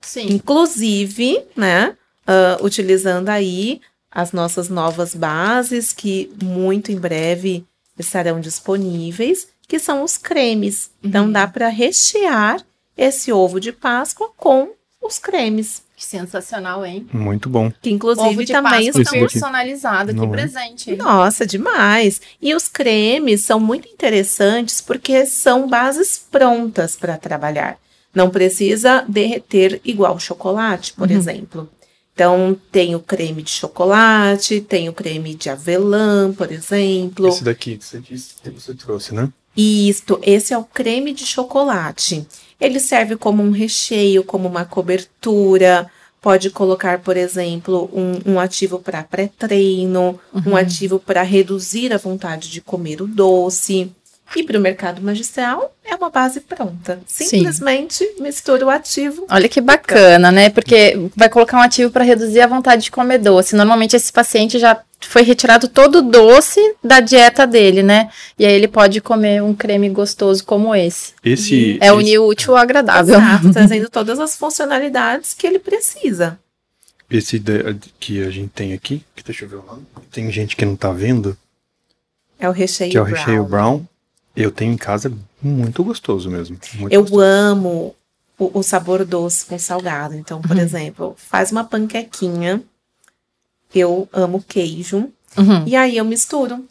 Sim. 0.00 0.26
Inclusive, 0.32 1.40
né, 1.56 1.96
uh, 2.26 2.64
utilizando 2.64 3.28
aí 3.28 3.80
as 4.10 4.32
nossas 4.32 4.68
novas 4.68 5.14
bases, 5.14 5.92
que 5.92 6.32
muito 6.42 6.90
em 6.90 6.98
breve 6.98 7.64
estarão 7.96 8.40
disponíveis, 8.40 9.46
que 9.68 9.78
são 9.78 10.02
os 10.02 10.18
cremes. 10.18 10.90
Então, 11.04 11.26
uhum. 11.26 11.32
dá 11.32 11.46
para 11.46 11.68
rechear 11.68 12.60
esse 12.96 13.32
ovo 13.32 13.60
de 13.60 13.70
Páscoa 13.70 14.28
com 14.36 14.72
os 15.00 15.20
cremes. 15.20 15.84
Que 16.02 16.06
sensacional, 16.06 16.84
hein? 16.84 17.06
Muito 17.12 17.48
bom. 17.48 17.72
Que 17.80 17.88
inclusive 17.88 18.28
ovo 18.28 18.44
de 18.44 18.52
também 18.52 18.92
Páscoa 18.92 19.20
personalizado, 19.20 20.12
que 20.12 20.20
é? 20.20 20.26
presente. 20.26 20.96
Nossa, 20.96 21.46
demais. 21.46 22.20
E 22.40 22.52
os 22.56 22.66
cremes 22.66 23.44
são 23.44 23.60
muito 23.60 23.88
interessantes 23.88 24.80
porque 24.80 25.24
são 25.26 25.68
bases 25.68 26.18
prontas 26.28 26.96
para 26.96 27.16
trabalhar. 27.16 27.78
Não 28.12 28.30
precisa 28.30 29.04
derreter 29.08 29.80
igual 29.84 30.18
chocolate, 30.18 30.92
por 30.92 31.08
uhum. 31.08 31.16
exemplo. 31.16 31.70
Então, 32.12 32.60
tem 32.72 32.96
o 32.96 33.00
creme 33.00 33.40
de 33.40 33.50
chocolate, 33.50 34.60
tem 34.60 34.88
o 34.88 34.92
creme 34.92 35.36
de 35.36 35.50
avelã, 35.50 36.32
por 36.32 36.50
exemplo. 36.50 37.28
Esse 37.28 37.44
daqui 37.44 37.78
que 37.78 37.84
você 37.84 38.00
disse, 38.00 38.34
que 38.42 38.50
você 38.50 38.74
trouxe, 38.74 39.14
né? 39.14 39.28
Isto, 39.56 40.18
esse 40.22 40.52
é 40.52 40.58
o 40.58 40.64
creme 40.64 41.12
de 41.12 41.24
chocolate. 41.24 42.26
Ele 42.62 42.78
serve 42.78 43.16
como 43.16 43.42
um 43.42 43.50
recheio, 43.50 44.22
como 44.22 44.48
uma 44.48 44.64
cobertura. 44.64 45.90
Pode 46.20 46.48
colocar, 46.50 47.00
por 47.00 47.16
exemplo, 47.16 47.90
um, 47.92 48.34
um 48.34 48.38
ativo 48.38 48.78
para 48.78 49.02
pré-treino, 49.02 50.20
uhum. 50.32 50.52
um 50.52 50.56
ativo 50.56 51.00
para 51.00 51.22
reduzir 51.22 51.92
a 51.92 51.98
vontade 51.98 52.48
de 52.48 52.60
comer 52.60 53.02
o 53.02 53.08
doce. 53.08 53.90
E 54.34 54.42
para 54.42 54.58
o 54.58 54.60
mercado 54.60 55.02
magistral 55.02 55.74
é 55.84 55.94
uma 55.94 56.08
base 56.08 56.40
pronta. 56.40 57.00
Simplesmente 57.06 58.04
Sim. 58.04 58.22
mistura 58.22 58.64
o 58.64 58.70
ativo. 58.70 59.26
Olha 59.30 59.48
que 59.48 59.60
bacana, 59.60 60.32
né? 60.32 60.48
Porque 60.48 60.98
vai 61.14 61.28
colocar 61.28 61.58
um 61.58 61.62
ativo 61.62 61.90
para 61.90 62.04
reduzir 62.04 62.40
a 62.40 62.46
vontade 62.46 62.84
de 62.84 62.90
comer 62.90 63.18
doce. 63.18 63.54
Normalmente 63.54 63.96
esse 63.96 64.12
paciente 64.12 64.58
já 64.58 64.80
foi 65.00 65.22
retirado 65.22 65.68
todo 65.68 65.98
o 65.98 66.02
doce 66.02 66.60
da 66.82 67.00
dieta 67.00 67.46
dele, 67.46 67.82
né? 67.82 68.10
E 68.38 68.46
aí 68.46 68.52
ele 68.52 68.68
pode 68.68 69.00
comer 69.00 69.42
um 69.42 69.54
creme 69.54 69.88
gostoso 69.88 70.44
como 70.44 70.74
esse. 70.74 71.12
Esse 71.24 71.78
é 71.80 71.92
unir 71.92 72.18
o 72.18 72.26
útil 72.26 72.56
ao 72.56 72.62
agradável. 72.62 73.16
Exato, 73.16 73.50
trazendo 73.52 73.90
todas 73.90 74.18
as 74.18 74.36
funcionalidades 74.36 75.34
que 75.34 75.46
ele 75.46 75.58
precisa. 75.58 76.38
Esse 77.10 77.38
de, 77.38 77.76
que 78.00 78.22
a 78.22 78.30
gente 78.30 78.48
tem 78.48 78.72
aqui, 78.72 79.04
que 79.14 79.22
deixa 79.22 79.44
eu 79.44 79.48
ver 79.48 79.56
o 79.56 79.62
nome. 79.62 79.82
Tem 80.10 80.30
gente 80.32 80.56
que 80.56 80.64
não 80.64 80.76
tá 80.76 80.90
vendo. 80.92 81.36
É 82.38 82.48
o 82.48 82.52
recheio 82.52 82.90
que 82.90 82.96
é 82.96 83.00
o 83.00 83.04
recheio 83.04 83.44
brown. 83.44 83.84
Eu 84.34 84.50
tenho 84.50 84.72
em 84.72 84.76
casa 84.76 85.12
muito 85.42 85.84
gostoso 85.84 86.30
mesmo. 86.30 86.58
Muito 86.74 86.92
eu 86.92 87.02
gostoso. 87.02 87.20
amo 87.20 87.94
o, 88.38 88.58
o, 88.58 88.62
sabor 88.62 89.04
doce 89.04 89.44
com 89.44 89.58
salgado. 89.58 90.14
Então, 90.14 90.40
por 90.40 90.56
uhum. 90.56 90.62
exemplo, 90.62 91.14
faz 91.16 91.52
uma 91.52 91.64
panquequinha. 91.64 92.62
Eu 93.74 94.08
amo 94.12 94.42
queijo. 94.42 95.10
Uhum. 95.36 95.66
E 95.66 95.76
aí 95.76 95.96
eu 95.96 96.04
misturo 96.04 96.64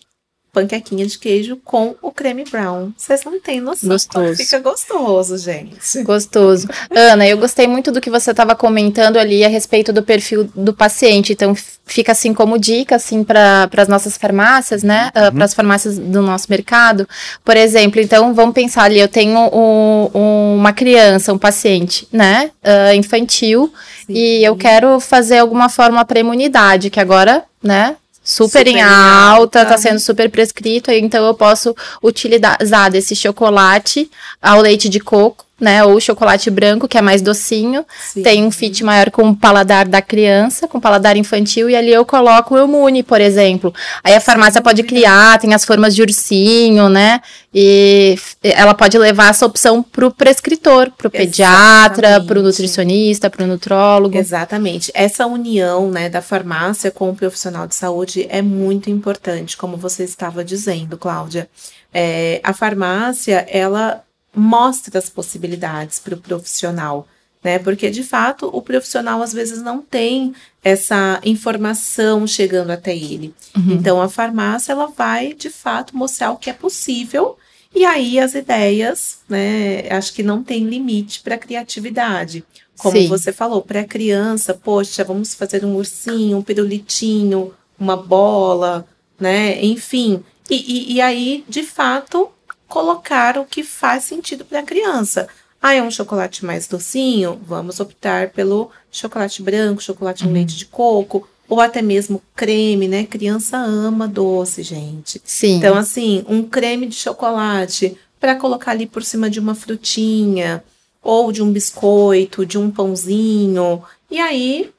panquequinha 0.52 1.06
de 1.06 1.18
queijo 1.18 1.58
com 1.64 1.96
o 2.02 2.12
creme 2.12 2.44
brown. 2.44 2.92
Vocês 2.98 3.24
não 3.24 3.40
têm 3.40 3.62
noção. 3.62 3.90
Gostoso. 3.90 4.36
Fica 4.36 4.60
gostoso, 4.60 5.38
gente. 5.38 6.04
Gostoso. 6.04 6.68
Ana, 6.90 7.28
eu 7.28 7.38
gostei 7.38 7.68
muito 7.68 7.92
do 7.92 8.02
que 8.02 8.10
você 8.10 8.32
estava 8.32 8.56
comentando 8.56 9.18
ali 9.18 9.44
a 9.44 9.48
respeito 9.48 9.94
do 9.94 10.04
perfil 10.04 10.50
do 10.54 10.74
paciente. 10.74 11.34
Então, 11.34 11.56
fica 11.86 12.12
assim 12.12 12.34
como 12.34 12.60
dica, 12.60 12.96
assim, 12.96 13.24
para 13.24 13.70
as 13.78 13.88
nossas 13.88 14.18
farmácias, 14.18 14.84
né? 14.84 15.12
Uh, 15.16 15.26
uhum. 15.26 15.32
para 15.36 15.46
as 15.46 15.54
farmácias 15.54 15.98
do 15.98 16.22
nosso 16.22 16.48
mercado. 16.50 17.08
Por 17.46 17.56
exemplo, 17.56 18.02
então, 18.02 18.34
vamos 18.34 18.54
pensar 18.54 18.84
ali, 18.84 19.00
eu 19.00 19.08
tenho 19.08 19.38
um, 19.38 20.10
um, 20.14 20.56
uma 20.58 20.74
criança, 20.74 21.34
um 21.34 21.38
paciente, 21.38 22.08
né? 22.12 22.52
Uh, 22.64 22.96
infantil, 22.96 23.74
Sim. 24.06 24.14
e 24.14 24.44
eu 24.44 24.56
quero 24.56 25.00
fazer 25.00 25.40
alguma 25.40 25.70
forma 25.70 26.04
para 26.04 26.20
imunidade, 26.20 26.90
que 26.90 27.00
agora, 27.00 27.44
né? 27.64 27.96
Super, 28.24 28.50
super 28.50 28.68
em 28.68 28.82
alta, 28.82 29.64
está 29.64 29.78
sendo 29.78 30.00
super 30.00 30.30
prescrito, 30.30 30.92
então 30.92 31.26
eu 31.26 31.34
posso 31.34 31.76
utilizar 32.02 32.92
desse 32.92 33.16
chocolate 33.16 34.10
ao 34.42 34.62
leite 34.62 34.88
de 34.90 35.00
coco 35.00 35.46
né? 35.62 35.84
Ou 35.84 36.00
chocolate 36.00 36.50
branco, 36.50 36.88
que 36.88 36.98
é 36.98 37.02
mais 37.02 37.22
docinho. 37.22 37.86
Sim. 38.02 38.24
Tem 38.24 38.44
um 38.44 38.52
fit 38.52 38.84
maior 38.84 39.12
com 39.12 39.30
o 39.30 39.36
paladar 39.36 39.88
da 39.88 40.02
criança, 40.02 40.68
com 40.68 40.80
o 40.80 40.82
paladar 40.82 41.16
infantil, 41.16 41.70
e 41.70 41.76
ali 41.76 41.94
eu 41.94 42.04
coloco 42.04 42.56
o 42.56 42.58
Emune, 42.58 43.04
por 43.04 43.22
exemplo. 43.22 43.74
Aí 44.04 44.16
a 44.16 44.20
farmácia 44.20 44.62
pode 44.62 44.84
criar, 44.84 45.40
tem 45.40 45.54
as 45.54 45.64
formas 45.64 45.96
de 45.96 46.02
ursinho, 46.02 46.90
né? 46.90 47.22
E 47.54 48.18
ela 48.42 48.74
pode 48.74 48.98
levar 48.98 49.30
essa 49.30 49.46
opção 49.46 49.84
para 49.84 50.08
o 50.08 50.12
prescritor, 50.12 50.90
para 50.98 51.08
o 51.08 51.12
pediatra, 51.12 52.22
para 52.22 52.40
o 52.40 52.42
nutricionista, 52.42 53.30
para 53.30 53.44
o 53.44 53.48
nutrólogo. 53.48 54.18
Exatamente. 54.18 54.90
Essa 54.94 55.28
união 55.28 55.92
né, 55.92 56.10
da 56.10 56.22
farmácia 56.22 56.90
com 56.90 57.10
o 57.10 57.16
profissional 57.16 57.68
de 57.68 57.76
saúde 57.76 58.26
é 58.30 58.42
muito 58.42 58.90
importante, 58.90 59.58
como 59.58 59.76
você 59.76 60.04
estava 60.04 60.44
dizendo, 60.44 60.98
Cláudia. 60.98 61.50
É, 61.94 62.40
a 62.42 62.54
farmácia, 62.54 63.46
ela 63.50 64.02
mostra 64.36 64.98
as 64.98 65.10
possibilidades 65.10 66.00
para 66.00 66.16
o 66.16 66.18
profissional, 66.18 67.08
né? 67.44 67.60
Porque 67.60 67.90
de 67.90 68.04
fato 68.04 68.50
o 68.54 68.62
profissional 68.62 69.22
às 69.22 69.34
vezes 69.34 69.62
não 69.62 69.82
tem 69.82 70.34
essa 70.64 71.20
informação 71.24 72.26
chegando 72.26 72.72
até 72.72 72.96
ele. 72.96 73.34
Uhum. 73.56 73.74
Então 73.74 74.02
a 74.02 74.10
farmácia 74.10 74.72
ela 74.72 74.88
vai 74.88 75.34
de 75.34 75.50
fato 75.50 75.96
mostrar 75.96 76.32
o 76.32 76.38
que 76.38 76.50
é 76.50 76.54
possível 76.54 77.38
e 77.74 77.86
aí 77.86 78.20
as 78.20 78.36
ideias, 78.36 79.20
né? 79.30 79.88
Acho 79.90 80.14
que 80.14 80.24
não 80.24 80.44
tem 80.44 80.66
limite 80.66 81.22
para 81.22 81.38
criatividade. 81.38 82.44
como 82.78 82.98
Sim. 82.98 83.08
você 83.08 83.32
falou, 83.32 83.62
para 83.62 83.82
a 83.82 83.86
criança, 83.86 84.54
poxa, 84.56 85.04
vamos 85.04 85.36
fazer 85.36 85.64
um 85.64 85.76
ursinho, 85.76 86.38
um 86.38 86.42
pirulitinho, 86.42 87.54
uma 87.80 87.96
bola, 87.96 88.88
né? 89.20 89.64
Enfim. 89.64 90.24
E, 90.50 90.56
e, 90.56 90.94
e 90.94 91.02
aí, 91.02 91.46
de 91.48 91.64
fato, 91.64 92.30
colocar 92.72 93.38
o 93.38 93.46
que 93.46 93.64
faz 93.64 94.06
sentido 94.06 94.46
para 94.46 94.60
a 94.60 94.64
criança. 94.64 95.28
Ah, 95.62 95.74
é 95.74 95.84
um 95.84 95.92
chocolate 95.92 96.46
mais 96.46 96.68
docinho? 96.68 97.40
Vamos 97.46 97.82
optar 97.82 98.30
pelo 98.30 98.72
chocolate 98.90 99.44
branco, 99.44 99.84
chocolate 99.84 100.26
uhum. 100.26 100.32
leite 100.32 100.56
de 100.56 100.66
coco, 100.66 101.28
ou 101.50 101.60
até 101.60 101.82
mesmo 101.82 102.22
creme, 102.34 102.88
né? 102.88 103.04
Criança 103.04 103.58
ama 103.58 104.08
doce, 104.08 104.64
gente. 104.64 105.22
Sim. 105.26 105.58
Então, 105.58 105.76
assim, 105.78 106.24
um 106.28 106.42
creme 106.42 106.88
de 106.88 106.96
chocolate 106.96 107.98
para 108.20 108.38
colocar 108.38 108.72
ali 108.72 108.88
por 108.88 109.04
cima 109.04 109.30
de 109.30 109.40
uma 109.40 109.54
frutinha, 109.54 110.64
ou 111.04 111.32
de 111.32 111.44
um 111.44 111.52
biscoito, 111.52 112.46
de 112.46 112.58
um 112.58 112.72
pãozinho. 112.72 113.84
E 114.10 114.18
aí 114.18 114.72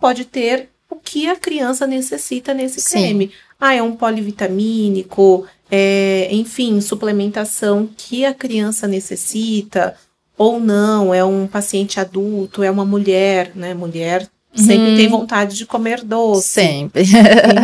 pode 0.00 0.24
ter 0.24 0.68
o 0.90 0.96
que 0.96 1.28
a 1.28 1.36
criança 1.36 1.86
necessita 1.86 2.52
nesse 2.52 2.80
Sim. 2.80 2.98
creme. 2.98 3.30
Ah, 3.60 3.74
é 3.74 3.82
um 3.82 3.94
polivitamínico, 3.94 5.46
é, 5.70 6.28
enfim, 6.30 6.80
suplementação 6.80 7.88
que 7.96 8.24
a 8.24 8.34
criança 8.34 8.86
necessita, 8.86 9.96
ou 10.36 10.60
não, 10.60 11.14
é 11.14 11.24
um 11.24 11.46
paciente 11.46 11.98
adulto, 11.98 12.62
é 12.62 12.70
uma 12.70 12.84
mulher, 12.84 13.52
né? 13.54 13.74
Mulher 13.74 14.28
sempre 14.54 14.90
uhum. 14.90 14.96
tem 14.96 15.08
vontade 15.08 15.56
de 15.56 15.66
comer 15.66 16.02
doce. 16.02 16.48
Sempre. 16.48 17.04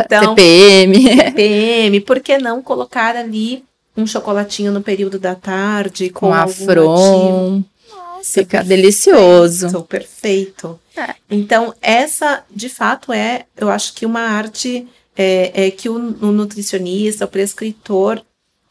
Então, 0.05 0.35
TPM. 0.35 1.15
TPM, 1.15 2.01
por 2.01 2.19
que 2.19 2.37
não 2.37 2.61
colocar 2.61 3.15
ali 3.15 3.63
um 3.95 4.05
chocolatinho 4.05 4.71
no 4.71 4.81
período 4.81 5.19
da 5.19 5.35
tarde 5.35 6.09
com 6.09 6.29
um 6.29 6.33
afron? 6.33 7.63
Nossa, 7.89 8.23
Fica 8.23 8.57
perfeito, 8.59 8.67
delicioso. 8.67 9.83
Perfeito. 9.83 10.79
É. 10.95 11.15
Então, 11.29 11.73
essa, 11.81 12.43
de 12.49 12.69
fato, 12.69 13.11
é, 13.11 13.45
eu 13.57 13.69
acho 13.69 13.93
que 13.93 14.05
uma 14.05 14.21
arte 14.21 14.87
é, 15.15 15.67
é 15.67 15.71
que 15.71 15.89
o, 15.89 15.95
o, 15.95 16.31
nutricionista, 16.31 17.25
o 17.25 17.27
prescritor, 17.27 18.21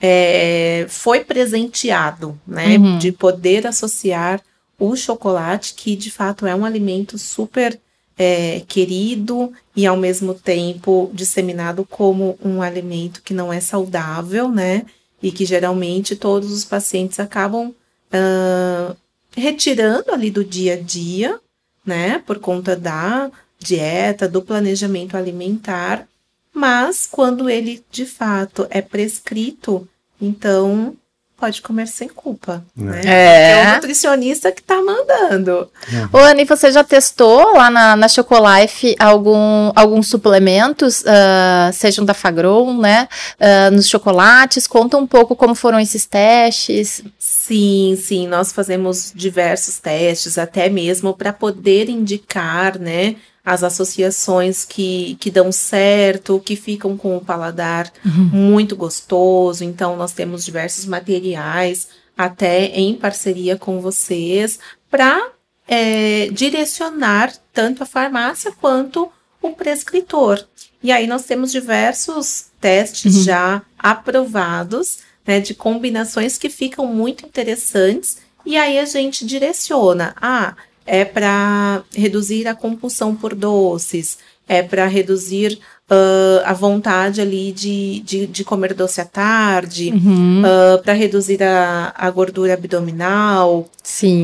é, 0.00 0.86
foi 0.88 1.24
presenteado, 1.24 2.38
né? 2.46 2.76
Uhum. 2.76 2.98
De 2.98 3.12
poder 3.12 3.66
associar 3.66 4.42
o 4.78 4.96
chocolate, 4.96 5.74
que 5.74 5.94
de 5.94 6.10
fato 6.10 6.44
é 6.44 6.54
um 6.54 6.64
alimento 6.64 7.16
super 7.16 7.78
é, 8.18 8.62
querido 8.66 9.52
e 9.74 9.86
ao 9.86 9.96
mesmo 9.96 10.34
tempo 10.34 11.10
disseminado 11.14 11.86
como 11.88 12.38
um 12.44 12.60
alimento 12.60 13.22
que 13.22 13.32
não 13.32 13.52
é 13.52 13.60
saudável, 13.60 14.48
né? 14.48 14.84
E 15.22 15.30
que 15.30 15.44
geralmente 15.44 16.16
todos 16.16 16.50
os 16.50 16.64
pacientes 16.64 17.20
acabam 17.20 17.68
uh, 17.68 18.96
retirando 19.36 20.10
ali 20.10 20.30
do 20.30 20.44
dia 20.44 20.74
a 20.74 20.80
dia, 20.80 21.38
né? 21.86 22.20
Por 22.26 22.38
conta 22.38 22.76
da 22.76 23.30
dieta, 23.58 24.28
do 24.28 24.42
planejamento 24.42 25.16
alimentar, 25.16 26.08
mas 26.54 27.06
quando 27.10 27.48
ele 27.48 27.84
de 27.90 28.04
fato 28.06 28.66
é 28.70 28.82
prescrito, 28.82 29.88
então 30.20 30.96
pode 31.42 31.60
comer 31.60 31.88
sem 31.88 32.06
culpa, 32.06 32.64
né? 32.76 33.00
É. 33.04 33.50
é 33.50 33.70
o 33.70 33.74
nutricionista 33.74 34.52
que 34.52 34.62
tá 34.62 34.80
mandando. 34.80 35.68
Uhum. 35.92 36.08
Ô, 36.12 36.18
Anny, 36.18 36.44
você 36.44 36.70
já 36.70 36.84
testou 36.84 37.56
lá 37.56 37.68
na, 37.68 37.96
na 37.96 38.08
Chocolife 38.08 38.94
algum, 38.96 39.72
alguns 39.74 40.06
suplementos, 40.06 41.00
uh, 41.00 41.72
sejam 41.72 42.04
da 42.04 42.14
Fagron, 42.14 42.78
né? 42.78 43.08
Uh, 43.40 43.74
nos 43.74 43.88
chocolates? 43.88 44.68
Conta 44.68 44.96
um 44.96 45.06
pouco 45.06 45.34
como 45.34 45.56
foram 45.56 45.80
esses 45.80 46.06
testes. 46.06 47.02
Sim, 47.18 47.98
sim, 48.00 48.28
nós 48.28 48.52
fazemos 48.52 49.10
diversos 49.12 49.78
testes, 49.78 50.38
até 50.38 50.68
mesmo 50.68 51.12
para 51.12 51.32
poder 51.32 51.88
indicar, 51.88 52.78
né? 52.78 53.16
As 53.44 53.64
associações 53.64 54.64
que, 54.64 55.16
que 55.18 55.30
dão 55.30 55.50
certo, 55.50 56.40
que 56.44 56.54
ficam 56.54 56.96
com 56.96 57.16
o 57.16 57.24
paladar 57.24 57.92
uhum. 58.04 58.30
muito 58.32 58.76
gostoso. 58.76 59.64
Então, 59.64 59.96
nós 59.96 60.12
temos 60.12 60.44
diversos 60.44 60.84
materiais, 60.84 61.88
até 62.16 62.66
em 62.66 62.94
parceria 62.94 63.56
com 63.56 63.80
vocês, 63.80 64.60
para 64.88 65.30
é, 65.66 66.28
direcionar 66.30 67.32
tanto 67.52 67.82
a 67.82 67.86
farmácia 67.86 68.52
quanto 68.52 69.10
o 69.40 69.50
prescritor. 69.50 70.44
E 70.80 70.92
aí, 70.92 71.08
nós 71.08 71.24
temos 71.24 71.50
diversos 71.50 72.46
testes 72.60 73.16
uhum. 73.16 73.22
já 73.24 73.62
aprovados, 73.76 74.98
né, 75.26 75.40
de 75.40 75.54
combinações 75.54 76.38
que 76.38 76.48
ficam 76.48 76.86
muito 76.86 77.26
interessantes. 77.26 78.18
E 78.46 78.56
aí, 78.56 78.78
a 78.78 78.84
gente 78.84 79.26
direciona. 79.26 80.14
Ah, 80.20 80.54
é 80.86 81.04
para 81.04 81.82
reduzir 81.94 82.46
a 82.48 82.54
compulsão 82.54 83.14
por 83.14 83.34
doces, 83.34 84.18
é 84.48 84.62
para 84.62 84.86
reduzir 84.86 85.58
uh, 85.90 86.42
a 86.44 86.52
vontade 86.52 87.20
ali 87.20 87.52
de, 87.52 88.00
de, 88.00 88.26
de, 88.26 88.44
comer 88.44 88.74
doce 88.74 89.00
à 89.00 89.04
tarde, 89.04 89.90
uhum. 89.90 90.42
uh, 90.42 90.82
para 90.82 90.92
reduzir 90.92 91.42
a, 91.42 91.92
a 91.96 92.10
gordura 92.10 92.54
abdominal, 92.54 93.68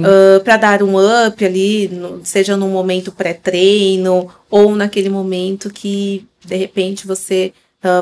uh, 0.00 0.44
para 0.44 0.56
dar 0.56 0.82
um 0.82 0.96
up 0.98 1.44
ali, 1.44 1.88
no, 1.88 2.24
seja 2.24 2.56
no 2.56 2.68
momento 2.68 3.12
pré-treino 3.12 4.28
ou 4.50 4.74
naquele 4.74 5.08
momento 5.08 5.70
que 5.70 6.26
de 6.44 6.56
repente 6.56 7.06
você 7.06 7.52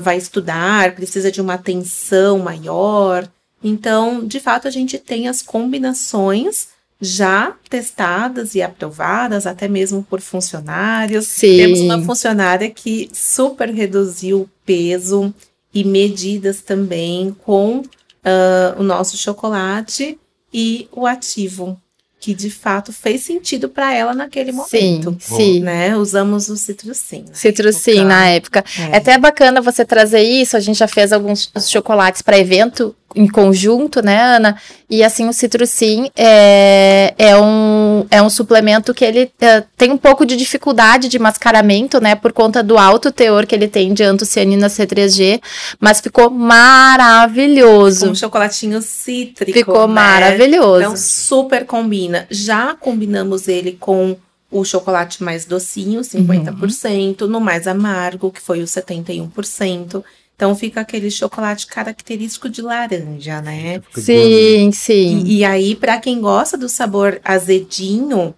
vai 0.03 0.17
estudar, 0.17 0.95
precisa 0.95 1.31
de 1.31 1.39
uma 1.39 1.55
atenção 1.55 2.39
maior. 2.39 3.29
Então, 3.63 4.27
de 4.27 4.41
fato, 4.41 4.67
a 4.67 4.71
gente 4.71 4.99
tem 4.99 5.29
as 5.29 5.43
combinações 5.43 6.69
já 7.01 7.55
testadas 7.69 8.55
e 8.55 8.63
aprovadas, 8.63 9.47
até 9.47 9.69
mesmo 9.69 10.03
por 10.03 10.21
funcionários. 10.21 11.27
Sim. 11.27 11.57
Temos 11.57 11.81
uma 11.81 12.03
funcionária 12.03 12.71
que 12.71 13.11
super 13.13 13.69
reduziu 13.69 14.43
o 14.43 14.51
peso 14.65 15.33
e 15.73 15.85
medidas 15.85 16.63
também 16.63 17.37
com 17.45 17.79
uh, 17.79 18.79
o 18.79 18.83
nosso 18.83 19.17
chocolate 19.17 20.19
e 20.53 20.89
o 20.91 21.07
ativo 21.07 21.81
que 22.19 22.35
de 22.35 22.51
fato 22.51 22.93
fez 22.93 23.23
sentido 23.23 23.69
para 23.69 23.95
ela 23.95 24.13
naquele 24.15 24.51
momento. 24.51 25.17
Sim, 25.21 25.37
sim. 25.37 25.61
Né? 25.61 25.97
Usamos 25.97 26.49
o 26.49 26.57
Citrussim. 26.57 27.25
Citrussim 27.33 28.05
na 28.05 28.27
época. 28.31 28.65
É. 28.79 28.83
é 28.83 28.97
até 28.97 29.19
bacana 29.19 29.61
você 29.61 29.85
trazer 29.85 30.23
isso. 30.23 30.57
A 30.57 30.61
gente 30.61 30.79
já 30.79 30.89
fez 30.89 31.13
alguns 31.13 31.53
chocolates 31.69 32.23
para 32.23 32.39
evento 32.39 32.97
em 33.15 33.27
conjunto, 33.27 34.03
né, 34.03 34.37
Ana? 34.37 34.57
E 34.89 35.03
assim, 35.03 35.29
o 35.29 35.33
Citrussim 35.33 36.11
é, 36.17 37.15
é, 37.17 37.37
um, 37.37 38.07
é 38.11 38.23
um 38.23 38.29
suplemento 38.29 38.93
que 38.93 39.05
ele 39.05 39.31
é, 39.41 39.65
tem 39.77 39.91
um 39.91 39.97
pouco 39.97 40.27
de 40.27 40.37
dificuldade 40.37 41.09
de 41.09 41.19
mascaramento, 41.19 42.01
né, 42.01 42.15
por 42.15 42.33
conta 42.33 42.63
do 42.63 42.77
alto 42.77 43.11
teor 43.11 43.47
que 43.47 43.55
ele 43.55 43.69
tem 43.69 43.95
de 43.95 44.03
antocianina 44.03 44.69
C3G, 44.69 45.41
mas 45.81 46.01
ficou 46.01 46.31
maravilhoso. 46.31 48.11
Um 48.11 48.15
chocolatinho 48.15 48.83
cítrico. 48.83 49.59
Ficou 49.59 49.89
né? 49.89 49.95
maravilhoso. 49.95 50.81
Então, 50.81 50.97
super 50.97 51.65
combina. 51.65 52.27
Já 52.31 52.75
combinamos 52.75 53.49
ele 53.49 53.73
com 53.73 54.17
o 54.51 54.65
chocolate 54.65 55.23
mais 55.23 55.45
docinho, 55.45 56.01
50%, 56.01 57.23
uhum. 57.23 57.29
no 57.29 57.41
mais 57.41 57.67
amargo, 57.67 58.31
que 58.31 58.41
foi 58.41 58.63
o 58.63 58.65
71%. 58.65 60.05
Então 60.37 60.55
fica 60.55 60.83
aquele 60.83 61.11
chocolate 61.11 61.67
característico 61.67 62.49
de 62.49 62.61
laranja, 62.61 63.41
né? 63.41 63.83
Sim, 63.95 64.71
sim. 64.71 65.25
E, 65.25 65.39
e 65.39 65.45
aí, 65.45 65.75
para 65.75 65.99
quem 65.99 66.21
gosta 66.21 66.59
do 66.59 66.69
sabor 66.69 67.19
azedinho, 67.25 68.35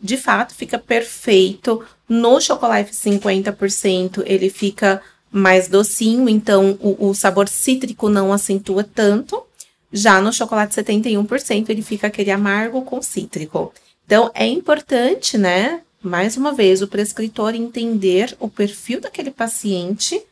de 0.00 0.18
fato 0.18 0.54
fica 0.54 0.78
perfeito. 0.78 1.82
No 2.06 2.38
chocolate 2.38 2.92
50%, 2.92 4.22
ele 4.26 4.50
fica 4.50 5.00
mais 5.32 5.68
docinho, 5.68 6.28
então 6.28 6.78
o, 6.80 7.08
o 7.08 7.14
sabor 7.14 7.48
cítrico 7.48 8.10
não 8.10 8.30
acentua 8.30 8.84
tanto. 8.84 9.42
Já 9.90 10.20
no 10.20 10.32
chocolate 10.32 10.74
71%, 10.74 11.70
ele 11.70 11.80
fica 11.80 12.08
aquele 12.08 12.30
amargo 12.30 12.82
com 12.82 13.00
cítrico. 13.00 13.72
Então 14.04 14.30
é 14.34 14.46
importante, 14.46 15.38
né? 15.38 15.80
Mais 16.02 16.36
uma 16.36 16.52
vez, 16.52 16.82
o 16.82 16.88
prescritor 16.88 17.54
entender 17.54 18.36
o 18.38 18.48
perfil 18.50 19.00
daquele 19.00 19.30
paciente 19.30 20.22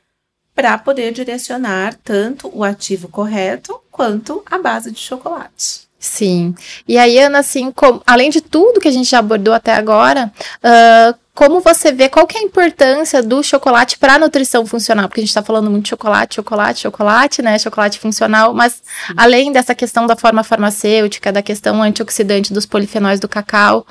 para 0.57 0.79
poder 0.79 1.13
direcionar 1.13 1.95
tanto 2.03 2.51
o 2.53 2.65
ativo 2.65 3.09
correto 3.09 3.79
quanto 3.91 4.43
a 4.51 4.59
base 4.59 4.91
de 4.91 4.99
chocolate. 4.99 5.87
Sim. 5.99 6.55
E 6.89 6.97
aí, 6.97 7.19
Ana, 7.19 7.41
assim, 7.41 7.71
com, 7.71 8.01
além 8.07 8.31
de 8.31 8.41
tudo 8.41 8.81
que 8.81 8.89
a 8.89 8.93
gente 8.93 9.11
já 9.11 9.19
abordou 9.19 9.53
até 9.53 9.75
agora, 9.75 10.33
uh, 10.59 11.19
como 11.35 11.61
você 11.61 11.93
vê, 11.93 12.09
qual 12.09 12.27
que 12.27 12.39
é 12.39 12.41
a 12.41 12.45
importância 12.45 13.23
do 13.23 13.43
chocolate 13.43 13.99
para 13.99 14.15
a 14.15 14.19
nutrição 14.19 14.65
funcional? 14.65 15.09
Porque 15.09 15.21
a 15.21 15.25
gente 15.25 15.31
está 15.31 15.43
falando 15.43 15.71
muito 15.71 15.85
de 15.85 15.91
chocolate, 15.91 16.37
chocolate, 16.37 16.81
chocolate, 16.81 17.43
né? 17.43 17.59
Chocolate 17.59 17.99
funcional, 17.99 18.55
mas 18.55 18.75
Sim. 18.75 19.15
além 19.17 19.53
dessa 19.53 19.75
questão 19.75 20.07
da 20.07 20.17
forma 20.17 20.43
farmacêutica, 20.43 21.31
da 21.31 21.43
questão 21.43 21.83
antioxidante 21.83 22.55
dos 22.55 22.65
polifenóis 22.65 23.21
do 23.21 23.29
cacau, 23.29 23.87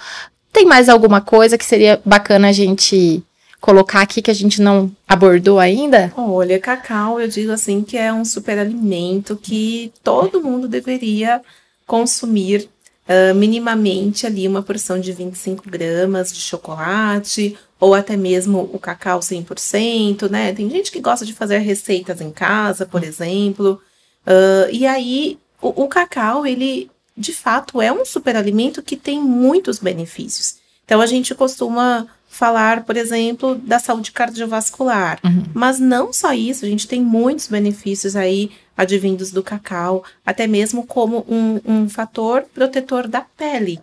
tem 0.52 0.66
mais 0.66 0.90
alguma 0.90 1.22
coisa 1.22 1.58
que 1.58 1.66
seria 1.66 2.02
bacana 2.04 2.48
a 2.48 2.52
gente 2.52 3.24
colocar 3.66 4.02
aqui 4.02 4.22
que 4.22 4.30
a 4.30 4.36
gente 4.36 4.62
não 4.62 4.96
abordou 5.08 5.58
ainda? 5.58 6.14
Olha, 6.16 6.60
cacau, 6.60 7.20
eu 7.20 7.28
digo 7.28 7.52
assim 7.52 7.82
que 7.82 7.98
é 7.98 8.14
um 8.14 8.24
super 8.24 8.60
alimento 8.60 9.36
que 9.36 9.92
todo 10.04 10.40
mundo 10.40 10.68
deveria 10.68 11.42
consumir 11.88 12.70
uh, 13.10 13.34
minimamente 13.34 14.28
ali 14.28 14.48
uma 14.48 14.62
porção 14.62 15.00
de 15.00 15.12
25 15.12 15.68
gramas 15.68 16.32
de 16.32 16.40
chocolate, 16.42 17.58
ou 17.80 17.96
até 17.96 18.16
mesmo 18.16 18.70
o 18.72 18.78
cacau 18.78 19.20
100%, 19.20 20.30
né? 20.30 20.54
Tem 20.54 20.70
gente 20.70 20.92
que 20.92 21.02
gosta 21.02 21.26
de 21.26 21.34
fazer 21.34 21.58
receitas 21.58 22.22
em 22.22 22.30
casa, 22.30 22.86
por 22.86 23.04
exemplo. 23.04 23.82
Uh, 24.28 24.70
e 24.72 24.86
aí, 24.86 25.40
o, 25.60 25.86
o 25.86 25.88
cacau, 25.88 26.46
ele 26.46 26.92
de 27.18 27.34
fato 27.34 27.82
é 27.82 27.92
um 27.92 28.06
superalimento 28.06 28.84
que 28.84 28.96
tem 28.96 29.20
muitos 29.20 29.80
benefícios. 29.80 30.58
Então, 30.86 31.02
a 31.02 31.08
gente 31.08 31.34
costuma 31.34 32.08
falar, 32.36 32.84
por 32.84 32.98
exemplo, 32.98 33.56
da 33.56 33.80
saúde 33.80 34.12
cardiovascular. 34.12 35.20
Uhum. 35.24 35.46
Mas 35.54 35.80
não 35.80 36.12
só 36.12 36.34
isso, 36.34 36.66
a 36.66 36.68
gente 36.68 36.86
tem 36.86 37.02
muitos 37.02 37.48
benefícios 37.48 38.14
aí 38.14 38.52
advindos 38.76 39.32
do 39.32 39.42
cacau, 39.42 40.04
até 40.26 40.46
mesmo 40.46 40.86
como 40.86 41.26
um, 41.30 41.62
um 41.66 41.90
fator 41.90 42.44
protetor 42.54 43.08
da 43.08 43.22
pele. 43.22 43.80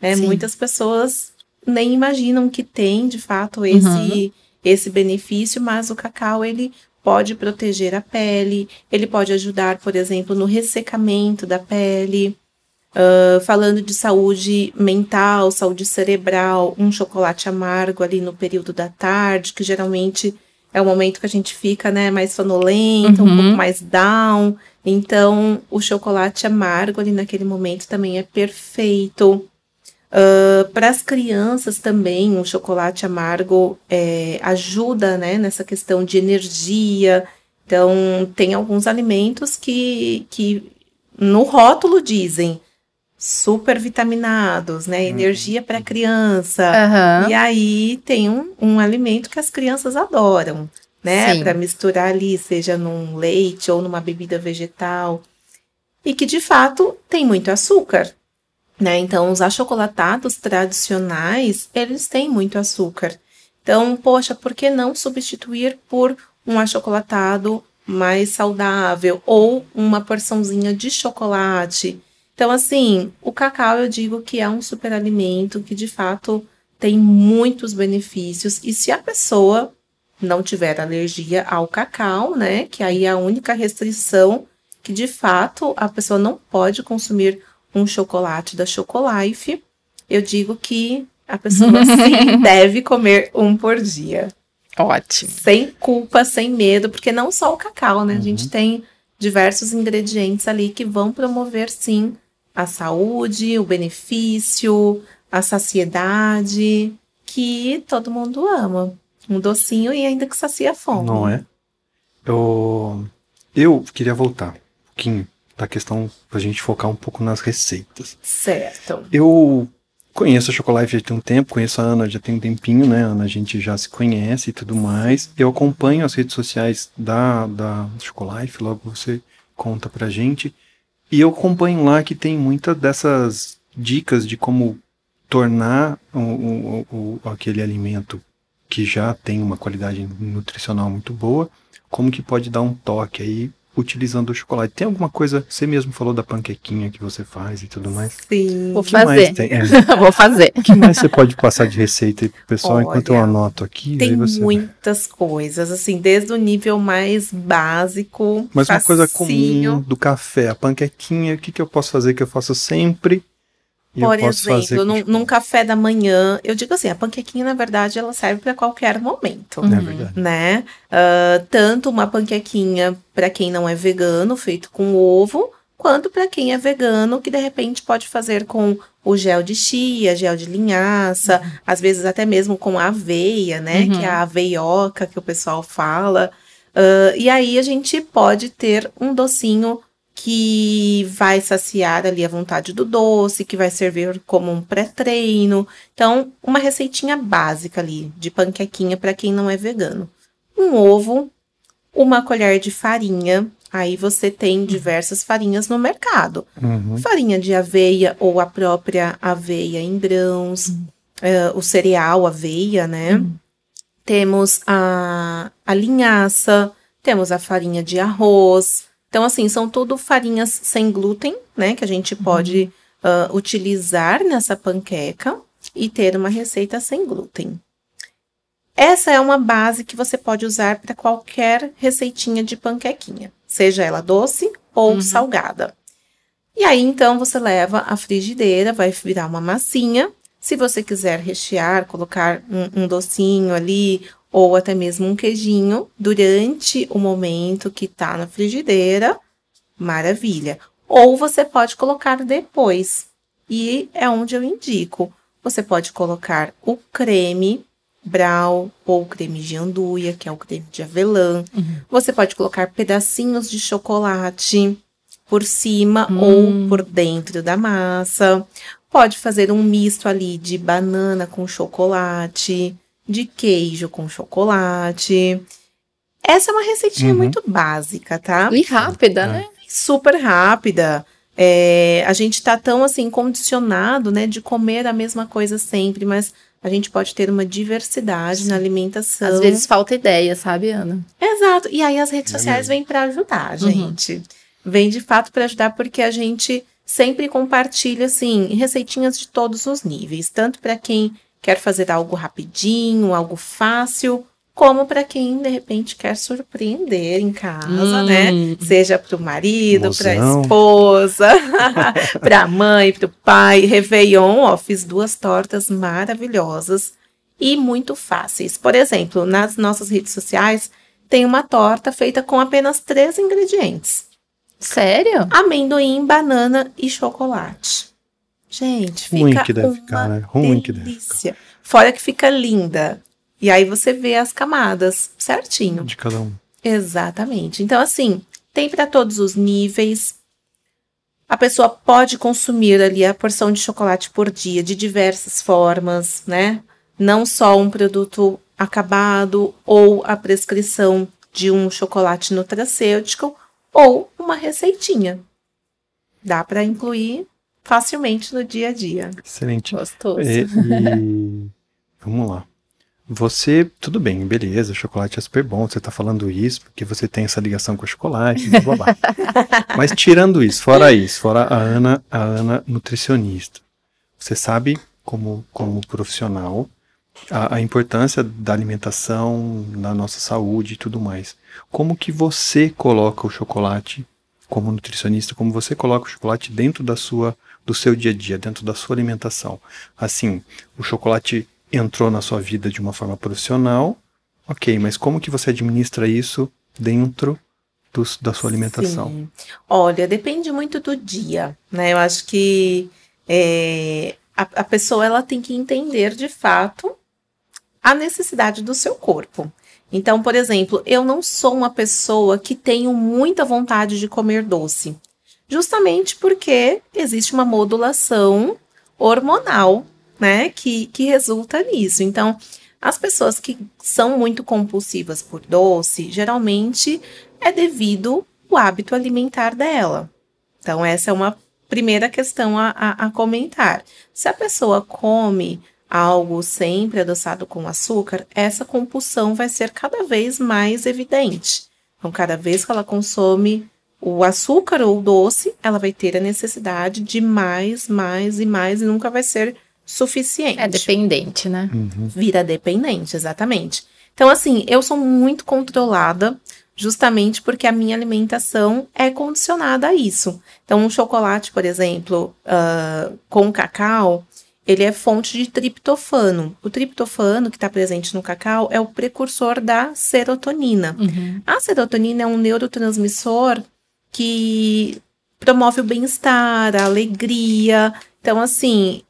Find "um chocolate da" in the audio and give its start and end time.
87.74-88.66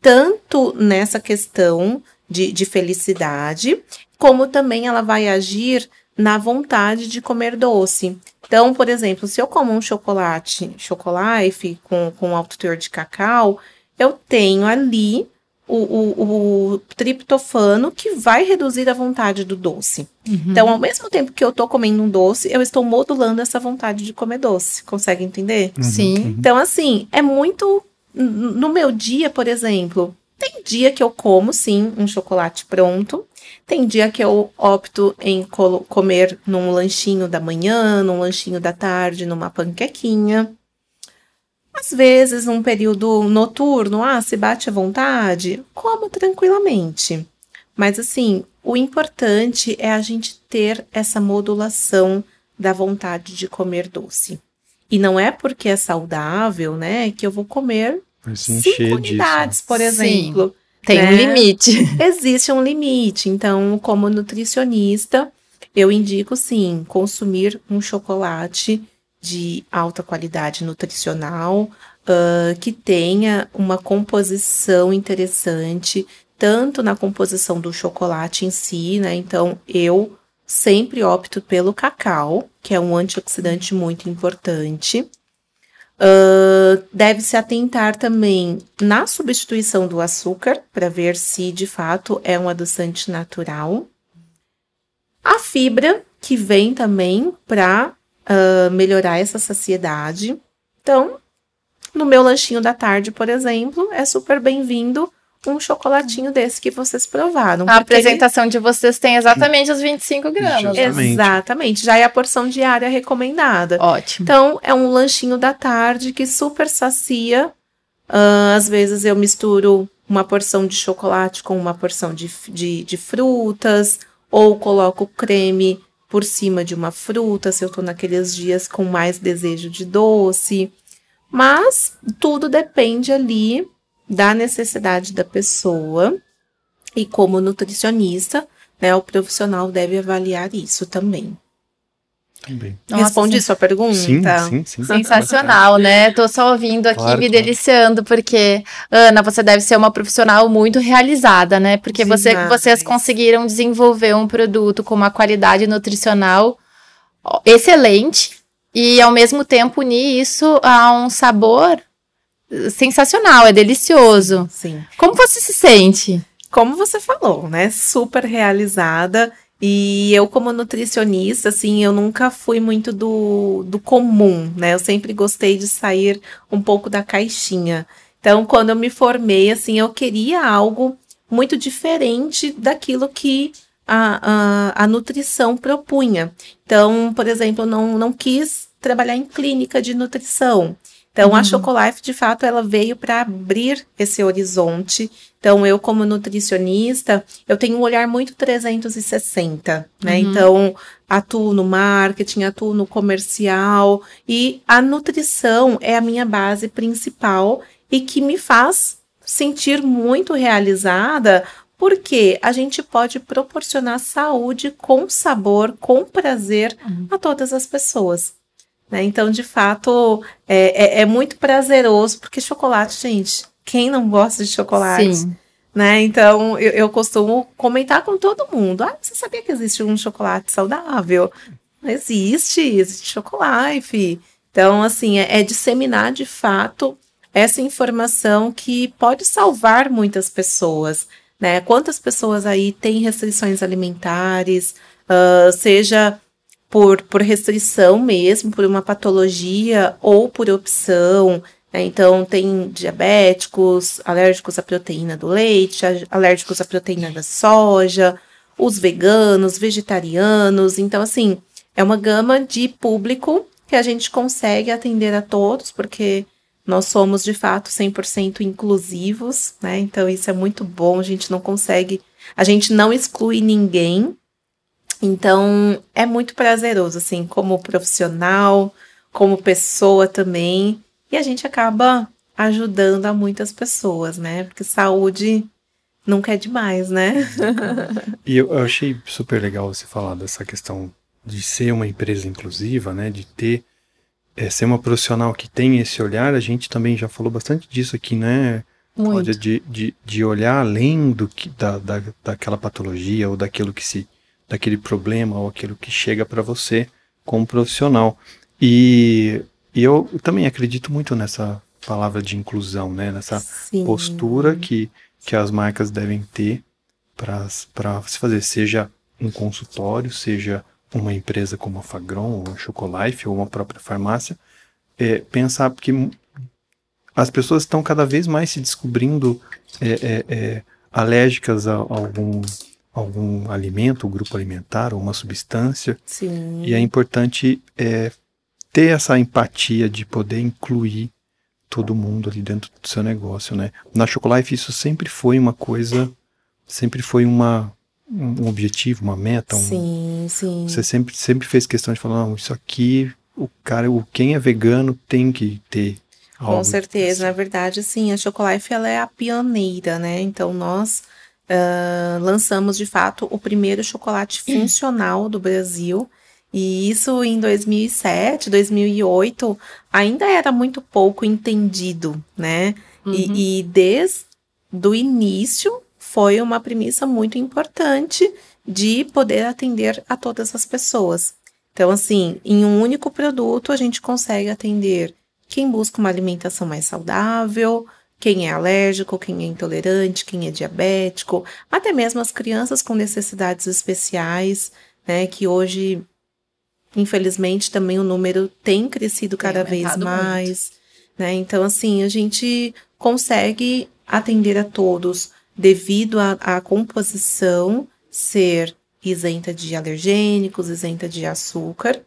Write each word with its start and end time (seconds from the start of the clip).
tanto 0.00 0.74
nessa 0.74 1.20
questão 1.20 2.02
de, 2.28 2.50
de 2.50 2.64
felicidade, 2.64 3.80
como 4.18 4.48
também 4.48 4.88
ela 4.88 5.02
vai 5.02 5.28
agir 5.28 5.88
na 6.16 6.38
vontade 6.38 7.06
de 7.06 7.20
comer 7.20 7.56
doce. 7.56 8.18
Então, 8.44 8.72
por 8.72 8.88
exemplo, 8.88 9.28
se 9.28 9.40
eu 9.40 9.46
como 9.46 9.72
um 9.72 9.80
chocolate, 9.80 10.74
chocolate 10.78 11.78
com, 11.84 12.12
com 12.16 12.34
alto 12.34 12.58
teor 12.58 12.76
de 12.76 12.88
cacau, 12.88 13.60
eu 13.98 14.18
tenho 14.28 14.66
ali 14.66 15.26
o, 15.68 15.76
o, 15.76 16.72
o, 16.74 16.78
triptofano 16.96 17.90
que 17.90 18.14
vai 18.14 18.44
reduzir 18.44 18.88
a 18.88 18.94
vontade 18.94 19.44
do 19.44 19.56
doce. 19.56 20.06
Uhum. 20.28 20.44
Então, 20.48 20.68
ao 20.68 20.78
mesmo 20.78 21.10
tempo 21.10 21.32
que 21.32 21.42
eu 21.42 21.48
estou 21.48 21.66
comendo 21.66 22.02
um 22.02 22.08
doce, 22.08 22.52
eu 22.52 22.62
estou 22.62 22.84
modulando 22.84 23.42
essa 23.42 23.58
vontade 23.58 24.04
de 24.04 24.12
comer 24.12 24.38
doce. 24.38 24.84
Consegue 24.84 25.24
entender? 25.24 25.72
Uhum. 25.76 25.82
Sim. 25.82 26.18
Uhum. 26.18 26.36
Então, 26.38 26.56
assim, 26.56 27.08
é 27.10 27.20
muito 27.20 27.82
no 28.14 28.70
meu 28.70 28.90
dia, 28.90 29.28
por 29.28 29.46
exemplo, 29.46 30.16
tem 30.38 30.62
dia 30.64 30.90
que 30.90 31.02
eu 31.02 31.10
como 31.10 31.52
sim 31.52 31.92
um 31.98 32.06
chocolate 32.06 32.64
pronto. 32.66 33.26
Tem 33.66 33.86
dia 33.86 34.10
que 34.10 34.22
eu 34.22 34.50
opto 34.56 35.14
em 35.20 35.46
comer 35.88 36.38
num 36.46 36.70
lanchinho 36.70 37.28
da 37.28 37.40
manhã, 37.40 38.02
num 38.02 38.20
lanchinho 38.20 38.60
da 38.60 38.72
tarde, 38.72 39.26
numa 39.26 39.50
panquequinha. 39.50 40.52
Às 41.78 41.90
vezes, 41.90 42.46
num 42.46 42.62
período 42.62 43.24
noturno, 43.24 44.02
ah, 44.02 44.20
se 44.22 44.36
bate 44.36 44.68
à 44.68 44.72
vontade, 44.72 45.62
como 45.74 46.08
tranquilamente. 46.08 47.26
Mas 47.76 47.98
assim, 47.98 48.44
o 48.64 48.76
importante 48.76 49.76
é 49.78 49.92
a 49.92 50.00
gente 50.00 50.40
ter 50.48 50.86
essa 50.90 51.20
modulação 51.20 52.24
da 52.58 52.72
vontade 52.72 53.36
de 53.36 53.46
comer 53.46 53.88
doce. 53.88 54.40
E 54.90 54.98
não 54.98 55.20
é 55.20 55.30
porque 55.30 55.68
é 55.68 55.76
saudável, 55.76 56.76
né, 56.76 57.10
que 57.10 57.26
eu 57.26 57.30
vou 57.30 57.44
comer 57.44 58.00
cinco 58.34 58.94
unidades, 58.94 59.58
disso. 59.58 59.68
por 59.68 59.80
exemplo. 59.80 60.48
Sim, 60.48 60.54
tem 60.86 61.02
né? 61.02 61.10
um 61.10 61.16
limite. 61.16 61.72
Existe 62.00 62.50
um 62.50 62.62
limite. 62.62 63.28
Então, 63.28 63.78
como 63.82 64.08
nutricionista, 64.08 65.30
eu 65.74 65.92
indico 65.92 66.34
sim 66.34 66.84
consumir 66.88 67.60
um 67.68 67.80
chocolate 67.80 68.82
de 69.26 69.64
alta 69.72 70.04
qualidade 70.04 70.64
nutricional, 70.64 71.62
uh, 71.62 72.58
que 72.60 72.70
tenha 72.70 73.48
uma 73.52 73.76
composição 73.76 74.92
interessante, 74.92 76.06
tanto 76.38 76.80
na 76.80 76.94
composição 76.94 77.60
do 77.60 77.72
chocolate 77.72 78.46
em 78.46 78.50
si, 78.50 79.00
né? 79.00 79.14
Então, 79.14 79.58
eu 79.66 80.16
sempre 80.46 81.02
opto 81.02 81.42
pelo 81.42 81.74
cacau, 81.74 82.48
que 82.62 82.72
é 82.72 82.78
um 82.78 82.96
antioxidante 82.96 83.74
muito 83.74 84.08
importante. 84.08 85.10
Uh, 85.98 86.84
deve 86.92 87.20
se 87.20 87.36
atentar 87.36 87.96
também 87.96 88.58
na 88.80 89.08
substituição 89.08 89.88
do 89.88 90.00
açúcar, 90.00 90.62
para 90.72 90.88
ver 90.88 91.16
se 91.16 91.50
de 91.50 91.66
fato 91.66 92.20
é 92.22 92.38
um 92.38 92.48
adoçante 92.48 93.10
natural. 93.10 93.88
A 95.24 95.40
fibra, 95.40 96.04
que 96.20 96.36
vem 96.36 96.72
também 96.72 97.32
para 97.46 97.96
uh, 98.28 98.70
melhorar 98.70 99.18
essa 99.18 99.38
saciedade. 99.38 100.36
Então, 100.82 101.16
no 101.94 102.04
meu 102.04 102.22
lanchinho 102.22 102.60
da 102.60 102.74
tarde, 102.74 103.10
por 103.10 103.28
exemplo, 103.28 103.88
é 103.92 104.04
super 104.04 104.40
bem-vindo 104.40 105.10
um 105.46 105.60
chocolatinho 105.60 106.32
desse 106.32 106.60
que 106.60 106.70
vocês 106.70 107.06
provaram. 107.06 107.66
A 107.68 107.76
apresentação 107.76 108.44
ele... 108.44 108.50
de 108.50 108.58
vocês 108.58 108.98
tem 108.98 109.16
exatamente 109.16 109.70
os 109.70 109.80
25 109.80 110.30
gramas. 110.32 110.76
Exatamente. 110.76 111.12
exatamente. 111.12 111.84
Já 111.84 111.96
é 111.96 112.04
a 112.04 112.08
porção 112.08 112.48
diária 112.48 112.88
recomendada. 112.88 113.78
Ótimo. 113.80 114.24
Então, 114.24 114.58
é 114.62 114.74
um 114.74 114.90
lanchinho 114.90 115.38
da 115.38 115.54
tarde 115.54 116.12
que 116.12 116.26
super 116.26 116.68
sacia. 116.68 117.52
Uh, 118.08 118.56
às 118.56 118.68
vezes 118.68 119.04
eu 119.04 119.14
misturo 119.16 119.88
uma 120.08 120.24
porção 120.24 120.66
de 120.66 120.76
chocolate 120.76 121.42
com 121.42 121.58
uma 121.58 121.74
porção 121.74 122.14
de, 122.14 122.30
de, 122.48 122.84
de 122.84 122.96
frutas, 122.96 124.00
ou 124.30 124.58
coloco 124.58 125.06
creme 125.06 125.80
por 126.08 126.24
cima 126.24 126.64
de 126.64 126.74
uma 126.74 126.90
fruta, 126.90 127.50
se 127.50 127.64
eu 127.64 127.70
tô 127.70 127.82
naqueles 127.82 128.34
dias 128.34 128.68
com 128.68 128.84
mais 128.84 129.18
desejo 129.18 129.68
de 129.68 129.84
doce. 129.84 130.72
Mas 131.30 131.96
tudo 132.20 132.48
depende 132.48 133.12
ali 133.12 133.66
da 134.08 134.32
necessidade 134.32 135.12
da 135.12 135.24
pessoa 135.24 136.16
e 136.94 137.04
como 137.04 137.40
nutricionista, 137.40 138.46
né, 138.80 138.94
o 138.94 139.02
profissional 139.02 139.70
deve 139.70 139.98
avaliar 139.98 140.54
isso 140.54 140.86
também. 140.86 141.36
Também. 142.46 142.78
Nossa, 142.88 143.04
Responde 143.04 143.40
sim. 143.40 143.46
sua 143.46 143.56
pergunta? 143.56 143.94
Sim, 143.94 144.22
sim, 144.22 144.64
sim. 144.64 144.84
Sensacional, 144.84 145.78
né? 145.78 146.12
Tô 146.12 146.28
só 146.28 146.52
ouvindo 146.52 146.86
aqui, 146.86 146.98
claro, 146.98 147.18
me 147.18 147.28
claro. 147.28 147.44
deliciando, 147.44 148.04
porque, 148.04 148.62
Ana, 148.88 149.20
você 149.20 149.42
deve 149.42 149.60
ser 149.60 149.76
uma 149.76 149.90
profissional 149.90 150.48
muito 150.48 150.78
realizada, 150.78 151.58
né? 151.58 151.76
Porque 151.76 152.04
você, 152.04 152.46
vocês 152.46 152.84
conseguiram 152.84 153.46
desenvolver 153.46 154.14
um 154.14 154.28
produto 154.28 154.84
com 154.84 154.94
uma 154.94 155.10
qualidade 155.10 155.66
nutricional 155.66 156.56
excelente 157.44 158.38
e, 158.72 159.00
ao 159.00 159.10
mesmo 159.10 159.44
tempo, 159.44 159.80
unir 159.80 160.20
isso 160.20 160.60
a 160.62 160.92
um 160.92 161.10
sabor 161.10 161.80
sensacional, 162.70 163.46
é 163.46 163.52
delicioso. 163.52 164.48
Sim. 164.52 164.84
Como 164.96 165.14
você 165.14 165.40
se 165.40 165.52
sente? 165.52 166.22
Como 166.48 166.76
você 166.76 167.00
falou, 167.00 167.48
né? 167.48 167.70
Super 167.70 168.24
realizada. 168.24 169.32
E 169.60 170.14
eu, 170.14 170.28
como 170.28 170.52
nutricionista, 170.52 171.48
assim, 171.48 171.82
eu 171.82 171.92
nunca 171.92 172.30
fui 172.30 172.60
muito 172.60 172.92
do, 172.92 173.64
do 173.66 173.78
comum, 173.78 174.52
né? 174.56 174.74
Eu 174.74 174.78
sempre 174.78 175.12
gostei 175.14 175.56
de 175.56 175.66
sair 175.66 176.20
um 176.52 176.60
pouco 176.60 176.90
da 176.90 177.02
caixinha. 177.02 177.86
Então, 178.20 178.44
quando 178.44 178.70
eu 178.70 178.76
me 178.76 178.90
formei, 178.90 179.50
assim, 179.50 179.78
eu 179.78 179.88
queria 179.88 180.46
algo 180.46 180.98
muito 181.30 181.56
diferente 181.56 182.52
daquilo 182.52 183.08
que 183.08 183.52
a, 183.86 184.72
a, 184.76 184.84
a 184.84 184.86
nutrição 184.86 185.56
propunha. 185.56 186.32
Então, 186.64 187.12
por 187.14 187.26
exemplo, 187.26 187.62
eu 187.62 187.66
não, 187.66 187.96
não 187.96 188.12
quis 188.12 188.68
trabalhar 188.80 189.16
em 189.16 189.24
clínica 189.24 189.80
de 189.80 189.94
nutrição. 189.94 190.76
Então, 191.16 191.30
uhum. 191.30 191.36
a 191.36 191.42
Chocolife, 191.42 192.02
de 192.02 192.12
fato, 192.12 192.44
ela 192.44 192.62
veio 192.62 192.94
para 192.94 193.22
abrir 193.22 193.86
esse 193.98 194.22
horizonte. 194.22 195.10
Então, 195.40 195.66
eu, 195.66 195.78
como 195.78 196.04
nutricionista, 196.04 197.24
eu 197.48 197.56
tenho 197.56 197.78
um 197.78 197.80
olhar 197.80 198.06
muito 198.06 198.34
360, 198.34 199.88
né? 200.04 200.12
Uhum. 200.12 200.18
Então, 200.18 200.76
atuo 201.08 201.54
no 201.54 201.64
marketing, 201.64 202.42
atuo 202.42 202.74
no 202.74 202.86
comercial 202.86 204.02
e 204.28 204.60
a 204.68 204.82
nutrição 204.82 205.78
é 205.80 205.96
a 205.96 206.02
minha 206.02 206.26
base 206.26 206.68
principal 206.68 207.62
e 207.90 208.02
que 208.02 208.20
me 208.20 208.36
faz 208.36 208.98
sentir 209.24 209.82
muito 209.82 210.34
realizada 210.34 211.44
porque 211.78 212.38
a 212.42 212.52
gente 212.52 212.82
pode 212.82 213.20
proporcionar 213.20 214.00
saúde 214.00 214.70
com 214.70 215.08
sabor, 215.08 215.74
com 215.80 216.04
prazer 216.04 216.76
uhum. 216.84 217.08
a 217.10 217.16
todas 217.16 217.54
as 217.54 217.66
pessoas. 217.66 218.34
Né? 218.90 219.02
Então, 219.02 219.30
de 219.30 219.42
fato, 219.42 220.22
é, 220.46 220.98
é, 220.98 221.00
é, 221.00 221.06
muito 221.06 221.36
prazeroso, 221.36 222.20
porque 222.20 222.40
chocolate, 222.40 223.00
gente, 223.00 223.44
quem 223.64 223.90
não 223.90 224.08
gosta 224.08 224.44
de 224.44 224.50
chocolate? 224.50 225.14
Sim. 225.14 225.36
Né? 225.74 226.02
Então, 226.02 226.58
eu, 226.58 226.70
eu 226.72 226.88
costumo 226.88 227.48
comentar 227.56 228.02
com 228.02 228.16
todo 228.16 228.48
mundo. 228.50 228.82
Ah, 228.82 228.96
você 229.00 229.14
sabia 229.14 229.42
que 229.42 229.52
existe 229.52 229.82
um 229.82 229.96
chocolate 229.96 230.50
saudável? 230.50 231.30
Existe, 231.84 232.60
existe 232.60 233.08
chocolate. 233.08 234.20
Então, 234.50 234.82
assim, 234.82 235.18
é, 235.18 235.40
é 235.40 235.42
disseminar 235.42 236.12
de 236.12 236.24
fato 236.24 236.96
essa 237.34 237.60
informação 237.60 238.50
que 238.50 238.88
pode 238.98 239.24
salvar 239.26 239.90
muitas 239.90 240.30
pessoas. 240.30 241.06
Né? 241.38 241.60
Quantas 241.60 241.98
pessoas 241.98 242.46
aí 242.46 242.72
têm 242.72 243.00
restrições 243.02 243.62
alimentares, 243.62 244.74
uh, 245.10 245.52
seja 245.52 246.18
por, 246.68 247.02
por 247.02 247.22
restrição 247.22 247.98
mesmo, 247.98 248.50
por 248.50 248.64
uma 248.64 248.82
patologia 248.82 249.96
ou 250.00 250.28
por 250.28 250.50
opção. 250.50 251.42
Né? 251.72 251.84
Então, 251.84 252.24
tem 252.24 252.68
diabéticos, 252.68 254.00
alérgicos 254.04 254.58
à 254.58 254.62
proteína 254.62 255.16
do 255.16 255.26
leite, 255.26 255.84
alérgicos 256.10 256.60
à 256.60 256.64
proteína 256.64 257.10
da 257.10 257.22
soja, 257.22 258.18
os 258.58 258.78
veganos, 258.78 259.58
vegetarianos. 259.58 260.78
Então, 260.78 261.02
assim, 261.02 261.38
é 261.76 261.82
uma 261.82 261.96
gama 261.96 262.40
de 262.40 262.68
público 262.68 263.46
que 263.66 263.76
a 263.76 263.82
gente 263.82 264.10
consegue 264.10 264.70
atender 264.70 265.12
a 265.12 265.22
todos, 265.22 265.70
porque 265.70 266.24
nós 266.66 266.86
somos 266.86 267.22
de 267.22 267.32
fato 267.32 267.70
100% 267.70 268.40
inclusivos, 268.40 269.54
né? 269.62 269.78
Então 269.78 270.08
isso 270.08 270.28
é 270.28 270.32
muito 270.32 270.64
bom, 270.64 270.98
a 270.98 271.02
gente 271.02 271.30
não 271.30 271.40
consegue, 271.40 272.00
a 272.36 272.42
gente 272.42 272.72
não 272.72 272.92
exclui 272.92 273.40
ninguém, 273.40 274.16
então, 275.02 275.82
é 275.94 276.06
muito 276.06 276.34
prazeroso, 276.34 276.98
assim, 276.98 277.26
como 277.26 277.58
profissional, 277.58 278.74
como 279.12 279.40
pessoa 279.40 280.06
também. 280.06 280.82
E 281.10 281.16
a 281.16 281.22
gente 281.22 281.46
acaba 281.46 282.08
ajudando 282.36 283.06
a 283.06 283.12
muitas 283.12 283.52
pessoas, 283.52 284.18
né? 284.18 284.44
Porque 284.44 284.64
saúde 284.64 285.44
nunca 286.06 286.34
é 286.34 286.36
demais, 286.36 286.90
né? 286.90 287.28
e 288.24 288.36
eu, 288.36 288.52
eu 288.52 288.58
achei 288.58 288.96
super 289.06 289.40
legal 289.40 289.72
você 289.72 289.86
falar 289.86 290.14
dessa 290.14 290.44
questão 290.44 290.92
de 291.24 291.42
ser 291.42 291.72
uma 291.72 291.86
empresa 291.86 292.28
inclusiva, 292.28 292.92
né? 292.92 293.10
De 293.10 293.26
ter 293.26 293.64
é, 294.36 294.50
ser 294.50 294.66
uma 294.66 294.78
profissional 294.78 295.32
que 295.32 295.48
tem 295.48 295.78
esse 295.78 296.02
olhar, 296.02 296.34
a 296.34 296.40
gente 296.40 296.68
também 296.68 296.96
já 296.96 297.08
falou 297.08 297.32
bastante 297.32 297.66
disso 297.68 297.96
aqui, 297.96 298.14
né? 298.14 298.62
Muito. 298.96 299.34
De, 299.34 299.62
de, 299.66 299.94
de 300.04 300.24
olhar 300.24 300.60
além 300.60 301.10
do 301.10 301.28
que, 301.28 301.48
da, 301.50 301.78
da, 301.78 302.02
daquela 302.24 302.56
patologia 302.56 303.28
ou 303.28 303.36
daquilo 303.36 303.72
que 303.72 303.84
se 303.84 304.06
daquele 304.48 304.76
problema 304.76 305.38
ou 305.38 305.48
aquilo 305.48 305.76
que 305.76 305.90
chega 305.90 306.24
para 306.24 306.42
você 306.42 306.88
como 307.24 307.46
profissional. 307.46 308.18
E, 308.60 309.42
e, 309.74 309.82
eu 309.82 310.08
também 310.22 310.46
acredito 310.46 310.92
muito 310.92 311.14
nessa 311.14 311.60
palavra 311.86 312.22
de 312.22 312.36
inclusão, 312.36 312.92
né? 312.92 313.10
Nessa 313.12 313.40
Sim. 313.40 313.84
postura 313.84 314.56
que, 314.56 314.90
que 315.24 315.36
as 315.36 315.50
marcas 315.50 315.90
devem 315.90 316.22
ter 316.32 316.62
para 317.16 317.48
se 317.48 318.18
fazer, 318.18 318.42
seja 318.42 318.90
um 319.20 319.30
consultório, 319.30 320.10
seja 320.12 320.64
uma 320.94 321.12
empresa 321.12 321.56
como 321.56 321.78
a 321.78 321.82
Fagron, 321.82 322.44
ou 322.46 322.52
a 322.52 322.56
Chocolife, 322.56 323.28
ou 323.28 323.34
uma 323.34 323.46
própria 323.46 323.80
farmácia, 323.80 324.36
é, 324.98 325.18
pensar 325.18 325.70
que 325.72 326.10
as 327.14 327.30
pessoas 327.30 327.62
estão 327.62 327.82
cada 327.82 328.04
vez 328.04 328.26
mais 328.26 328.50
se 328.50 328.60
descobrindo 328.60 329.40
é, 329.80 329.90
é, 329.90 330.24
é 330.28 330.62
alérgicas 330.92 331.66
a, 331.66 331.74
a 331.74 331.76
algum 331.76 332.42
algum 333.00 333.50
alimento, 333.50 334.06
um 334.06 334.10
grupo 334.10 334.34
alimentar 334.34 334.94
ou 334.94 335.00
uma 335.00 335.12
substância. 335.12 335.98
Sim. 336.06 336.62
E 336.64 336.72
é 336.72 336.78
importante 336.78 337.62
é, 337.76 338.10
ter 338.72 338.90
essa 338.90 339.18
empatia 339.18 339.88
de 339.88 340.06
poder 340.06 340.40
incluir 340.40 341.10
todo 341.68 341.94
mundo 341.94 342.30
ali 342.30 342.40
dentro 342.40 342.70
do 342.80 342.88
seu 342.88 343.02
negócio, 343.02 343.54
né? 343.54 343.70
Na 343.94 344.06
Chocolife 344.06 344.54
isso 344.54 344.72
sempre 344.72 345.10
foi 345.10 345.38
uma 345.38 345.52
coisa, 345.52 346.10
sempre 346.66 347.02
foi 347.02 347.26
uma 347.26 347.72
um 348.08 348.46
objetivo, 348.46 349.02
uma 349.02 349.16
meta. 349.16 349.56
Um, 349.56 349.60
sim, 349.60 350.26
sim. 350.28 350.66
Você 350.68 350.80
sempre, 350.80 351.14
sempre 351.16 351.46
fez 351.46 351.66
questão 351.66 351.92
de 351.92 351.98
falar, 351.98 352.24
não, 352.24 352.36
isso 352.36 352.52
aqui, 352.52 353.12
o 353.36 353.48
cara, 353.64 353.90
o 353.90 354.06
quem 354.12 354.36
é 354.36 354.38
vegano 354.38 354.96
tem 355.08 355.32
que 355.32 355.60
ter. 355.68 355.96
Com 356.38 356.62
certeza, 356.62 357.12
assim. 357.14 357.22
na 357.24 357.32
verdade, 357.32 357.82
sim, 357.82 358.12
a 358.12 358.16
Chocolife 358.16 358.72
ela 358.72 358.88
é 358.88 359.00
a 359.00 359.08
pioneira, 359.08 359.98
né? 359.98 360.20
Então 360.20 360.54
nós 360.54 361.02
uh, 361.50 362.22
lançamos 362.22 362.76
de 362.76 362.86
fato 362.86 363.26
o 363.30 363.38
primeiro 363.38 363.82
chocolate 363.82 364.42
funcional 364.42 365.28
do 365.28 365.38
Brasil. 365.38 366.08
E 366.52 366.88
isso 366.90 367.22
em 367.22 367.38
2007, 367.38 368.48
2008 368.48 369.58
ainda 369.92 370.26
era 370.26 370.50
muito 370.50 370.80
pouco 370.80 371.24
entendido, 371.24 372.22
né? 372.36 372.74
Uhum. 373.04 373.12
E, 373.12 373.58
e 373.58 373.62
desde 373.62 374.24
o 374.72 374.94
início 374.94 375.82
foi 375.98 376.40
uma 376.40 376.60
premissa 376.60 377.06
muito 377.06 377.36
importante 377.36 378.32
de 378.66 379.04
poder 379.12 379.46
atender 379.46 380.02
a 380.08 380.16
todas 380.16 380.54
as 380.54 380.64
pessoas. 380.64 381.34
Então, 381.72 381.90
assim, 381.90 382.40
em 382.44 382.64
um 382.64 382.80
único 382.80 383.10
produto 383.10 383.70
a 383.70 383.76
gente 383.76 384.00
consegue 384.00 384.48
atender 384.48 385.14
quem 385.46 385.70
busca 385.70 386.00
uma 386.00 386.08
alimentação 386.08 386.66
mais 386.66 386.86
saudável, 386.86 387.86
quem 388.18 388.48
é 388.48 388.52
alérgico, 388.52 389.18
quem 389.18 389.42
é 389.42 389.46
intolerante, 389.46 390.24
quem 390.24 390.46
é 390.46 390.50
diabético, 390.50 391.44
até 391.70 391.92
mesmo 391.92 392.20
as 392.20 392.32
crianças 392.32 392.82
com 392.82 392.94
necessidades 392.94 393.66
especiais, 393.66 394.72
né, 395.06 395.26
que 395.26 395.46
hoje, 395.46 396.02
infelizmente, 396.94 397.70
também 397.70 397.98
o 397.98 398.04
número 398.04 398.48
tem 398.62 398.88
crescido 398.88 399.36
cada 399.36 399.64
tem 399.64 399.82
vez 399.82 399.96
mais, 399.96 400.72
né? 401.18 401.32
Então, 401.34 401.62
assim, 401.62 402.02
a 402.02 402.08
gente 402.08 402.74
consegue 402.98 403.88
atender 404.06 404.56
a 404.56 404.64
todos 404.64 405.30
devido 405.56 406.18
à 406.20 406.60
composição 406.60 407.86
ser 408.10 408.74
isenta 409.04 409.54
de 409.54 409.74
alergênicos, 409.76 410.68
isenta 410.68 411.08
de 411.08 411.24
açúcar, 411.24 412.02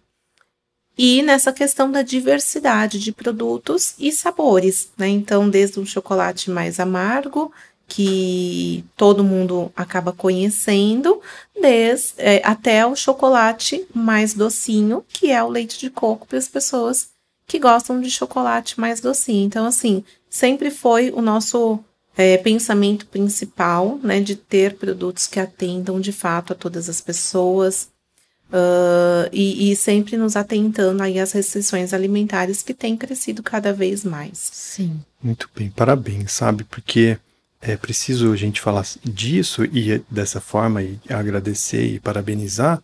e 1.02 1.22
nessa 1.22 1.54
questão 1.54 1.90
da 1.90 2.02
diversidade 2.02 3.00
de 3.00 3.14
produtos 3.14 3.94
e 3.98 4.12
sabores, 4.12 4.90
né? 4.98 5.08
Então, 5.08 5.50
desde 5.50 5.80
um 5.80 5.86
chocolate 5.86 6.52
mais 6.52 6.78
amargo, 6.78 7.54
que 7.88 8.84
todo 8.98 9.24
mundo 9.24 9.72
acaba 9.78 10.12
conhecendo, 10.12 11.22
desde, 11.60 12.16
é, 12.18 12.42
até 12.44 12.86
o 12.86 12.98
chocolate 12.98 13.88
mais 13.96 14.34
docinho, 14.34 15.06
que 15.08 15.32
é 15.32 15.42
o 15.42 15.48
leite 15.48 15.80
de 15.80 15.90
coco 15.90 16.28
para 16.28 16.38
as 16.38 16.50
pessoas 16.50 17.12
que 17.48 17.60
gostam 17.60 18.02
de 18.02 18.12
chocolate 18.12 18.78
mais 18.78 19.00
docinho. 19.00 19.46
Então, 19.46 19.66
assim, 19.66 20.04
sempre 20.30 20.70
foi 20.70 21.12
o 21.12 21.22
nosso 21.22 21.80
é, 22.18 22.36
pensamento 22.36 23.08
principal, 23.08 23.98
né, 24.04 24.20
de 24.20 24.36
ter 24.36 24.76
produtos 24.76 25.28
que 25.28 25.40
atendam 25.40 25.98
de 26.02 26.12
fato 26.12 26.52
a 26.52 26.56
todas 26.58 26.90
as 26.90 27.00
pessoas, 27.00 27.88
Uh, 28.50 29.30
e, 29.32 29.72
e, 29.72 29.76
sempre 29.76 30.18
nos 30.18 30.36
atentando 30.36 31.04
aí 31.04 31.20
às 31.20 31.34
restrições 31.34 31.94
alimentares 31.94 32.64
que 32.64 32.74
têm 32.74 32.98
crescido 32.98 33.44
cada 33.44 33.72
vez 33.72 34.04
mais. 34.04 34.40
Sim. 34.52 35.00
Muito 35.22 35.48
bem, 35.56 35.70
parabéns, 35.70 36.32
sabe? 36.32 36.64
Porque 36.64 37.20
é 37.62 37.78
preciso 37.78 38.34
a 38.34 38.36
gente 38.36 38.60
falar 38.60 38.86
disso 39.04 39.64
e 39.66 40.02
dessa 40.10 40.42
forma 40.42 40.82
e 40.82 41.00
agradecer 41.10 41.86
e 41.86 42.00
parabenizar, 42.00 42.82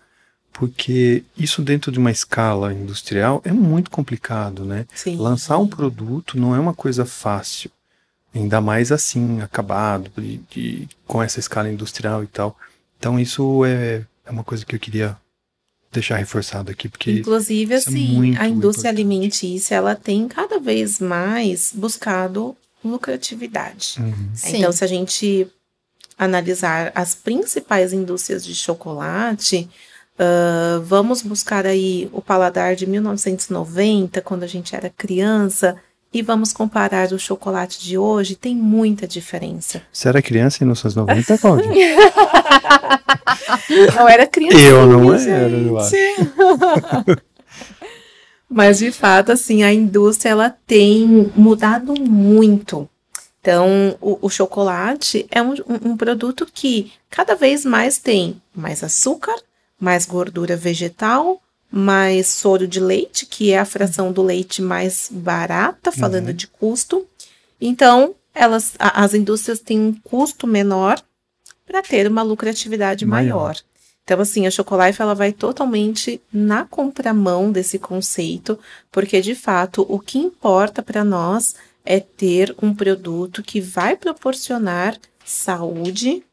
porque 0.53 1.24
isso 1.36 1.63
dentro 1.63 1.91
de 1.91 1.97
uma 1.97 2.11
escala 2.11 2.72
industrial 2.72 3.41
é 3.43 3.51
muito 3.51 3.89
complicado, 3.89 4.66
né? 4.66 4.86
Sim. 4.93 5.18
Lançar 5.18 5.57
um 5.57 5.68
produto 5.68 6.39
não 6.39 6.55
é 6.55 6.59
uma 6.59 6.76
coisa 6.76 7.05
fácil, 7.05 7.72
ainda 8.36 8.61
mais 8.61 8.91
assim, 8.91 9.41
acabado, 9.41 10.11
de, 10.16 10.38
de, 10.49 10.89
com 11.07 11.24
essa 11.24 11.39
escala 11.39 11.72
industrial 11.72 12.24
e 12.24 12.28
tal. 12.28 12.55
Então 12.99 13.20
isso 13.20 13.66
é, 13.66 14.05
é 14.26 14.32
uma 14.32 14.43
coisa 14.43 14.63
que 14.63 14.76
eu 14.76 14.80
queria 14.80 15.18
deixar 15.96 16.18
reforçado 16.18 16.72
aqui, 16.72 16.88
porque. 16.88 17.12
Inclusive, 17.12 17.74
é 17.74 17.78
assim, 17.78 18.36
é 18.36 18.39
a 18.39 18.48
indústria 18.48 18.89
importante. 18.89 19.02
alimentícia 19.02 19.76
ela 19.76 19.96
tem 19.96 20.28
cada 20.28 20.60
vez 20.60 21.00
mais 21.00 21.72
buscado 21.74 22.56
lucratividade. 22.84 23.96
Uhum. 24.00 24.32
Então, 24.46 24.72
se 24.72 24.84
a 24.84 24.88
gente 24.88 25.48
analisar 26.18 26.91
as 26.96 27.16
principais 27.16 27.91
indústrias 27.91 28.46
de 28.46 28.56
chocolate, 28.56 29.68
uh, 30.20 30.82
vamos 30.82 31.22
buscar 31.22 31.66
aí 31.66 32.10
o 32.14 32.22
paladar 32.22 32.76
de 32.76 32.86
1990, 32.86 34.22
quando 34.22 34.43
a 34.43 34.48
gente 34.48 34.76
era 34.76 34.89
criança, 34.89 35.76
e 36.16 36.22
vamos 36.22 36.53
comparar 36.53 37.11
o 37.11 37.20
chocolate 37.20 37.78
de 37.78 37.97
hoje, 37.97 38.38
tem 38.38 38.55
muita 38.55 39.05
diferença. 39.05 39.82
Você 39.91 40.07
era 40.07 40.22
criança 40.22 40.63
em 40.63 40.66
1990, 40.66 41.38
Cláudia? 41.39 41.70
não 43.93 44.07
era 44.07 44.26
criança. 44.26 44.57
Eu 44.57 44.88
não 44.88 45.13
era, 45.13 45.49
eu 45.49 45.78
acho. 45.78 45.93
Mas 48.49 48.78
de 48.78 48.93
fato, 48.93 49.34
assim, 49.34 49.63
a 49.63 49.74
indústria 49.74 50.30
ela 50.30 50.55
tem 50.66 51.30
mudado 51.36 51.93
muito. 51.99 52.88
Então, 53.41 53.97
o, 53.99 54.18
o 54.22 54.30
chocolate 54.30 55.28
é 55.30 55.41
um, 55.41 55.53
um 55.84 55.97
produto 55.97 56.47
que 56.51 56.93
cada 57.09 57.36
vez 57.36 57.66
mais 57.66 57.97
tem 57.97 58.41
mais 58.55 58.86
açúcar, 58.86 59.36
mais 59.78 60.05
gordura 60.05 60.55
vegetal, 60.55 61.41
mais 61.78 62.28
soro 62.28 62.66
de 62.66 62.80
leite, 62.80 63.26
que 63.26 63.52
é 63.52 63.60
a 63.60 63.66
fração 63.66 64.10
do 64.14 64.22
leite 64.22 64.62
mais 64.62 65.10
barata, 65.12 65.92
falando 65.92 66.28
uhum. 66.28 66.34
de 66.34 66.48
custo. 66.48 67.06
Então, 67.60 68.16
elas, 68.34 68.76
a, 68.80 69.04
as 69.04 69.14
indústrias 69.14 69.60
têm 69.60 69.78
um 69.78 69.94
custo 69.94 70.48
menor 70.48 71.02
para 71.66 71.82
ter 71.82 72.08
uma 72.08 72.24
lucratividade 72.24 73.06
maior. 73.06 73.36
maior. 73.36 73.58
Então, 74.06 74.22
assim, 74.22 74.48
a 74.48 74.52
Chocolife 74.52 75.02
ela 75.02 75.14
vai 75.14 75.34
totalmente 75.34 76.22
na 76.32 76.64
contramão 76.64 77.52
desse 77.52 77.78
conceito, 77.78 78.58
porque 78.90 79.20
de 79.20 79.36
fato 79.36 79.86
o 79.90 80.00
que 80.00 80.18
importa 80.18 80.82
para 80.82 81.04
nós 81.04 81.56
é 81.84 82.00
ter 82.00 82.56
um 82.62 82.74
produto 82.74 83.44
que 83.44 83.60
vai 83.60 83.98
proporcionar 83.98 84.98
saúde 85.26 86.24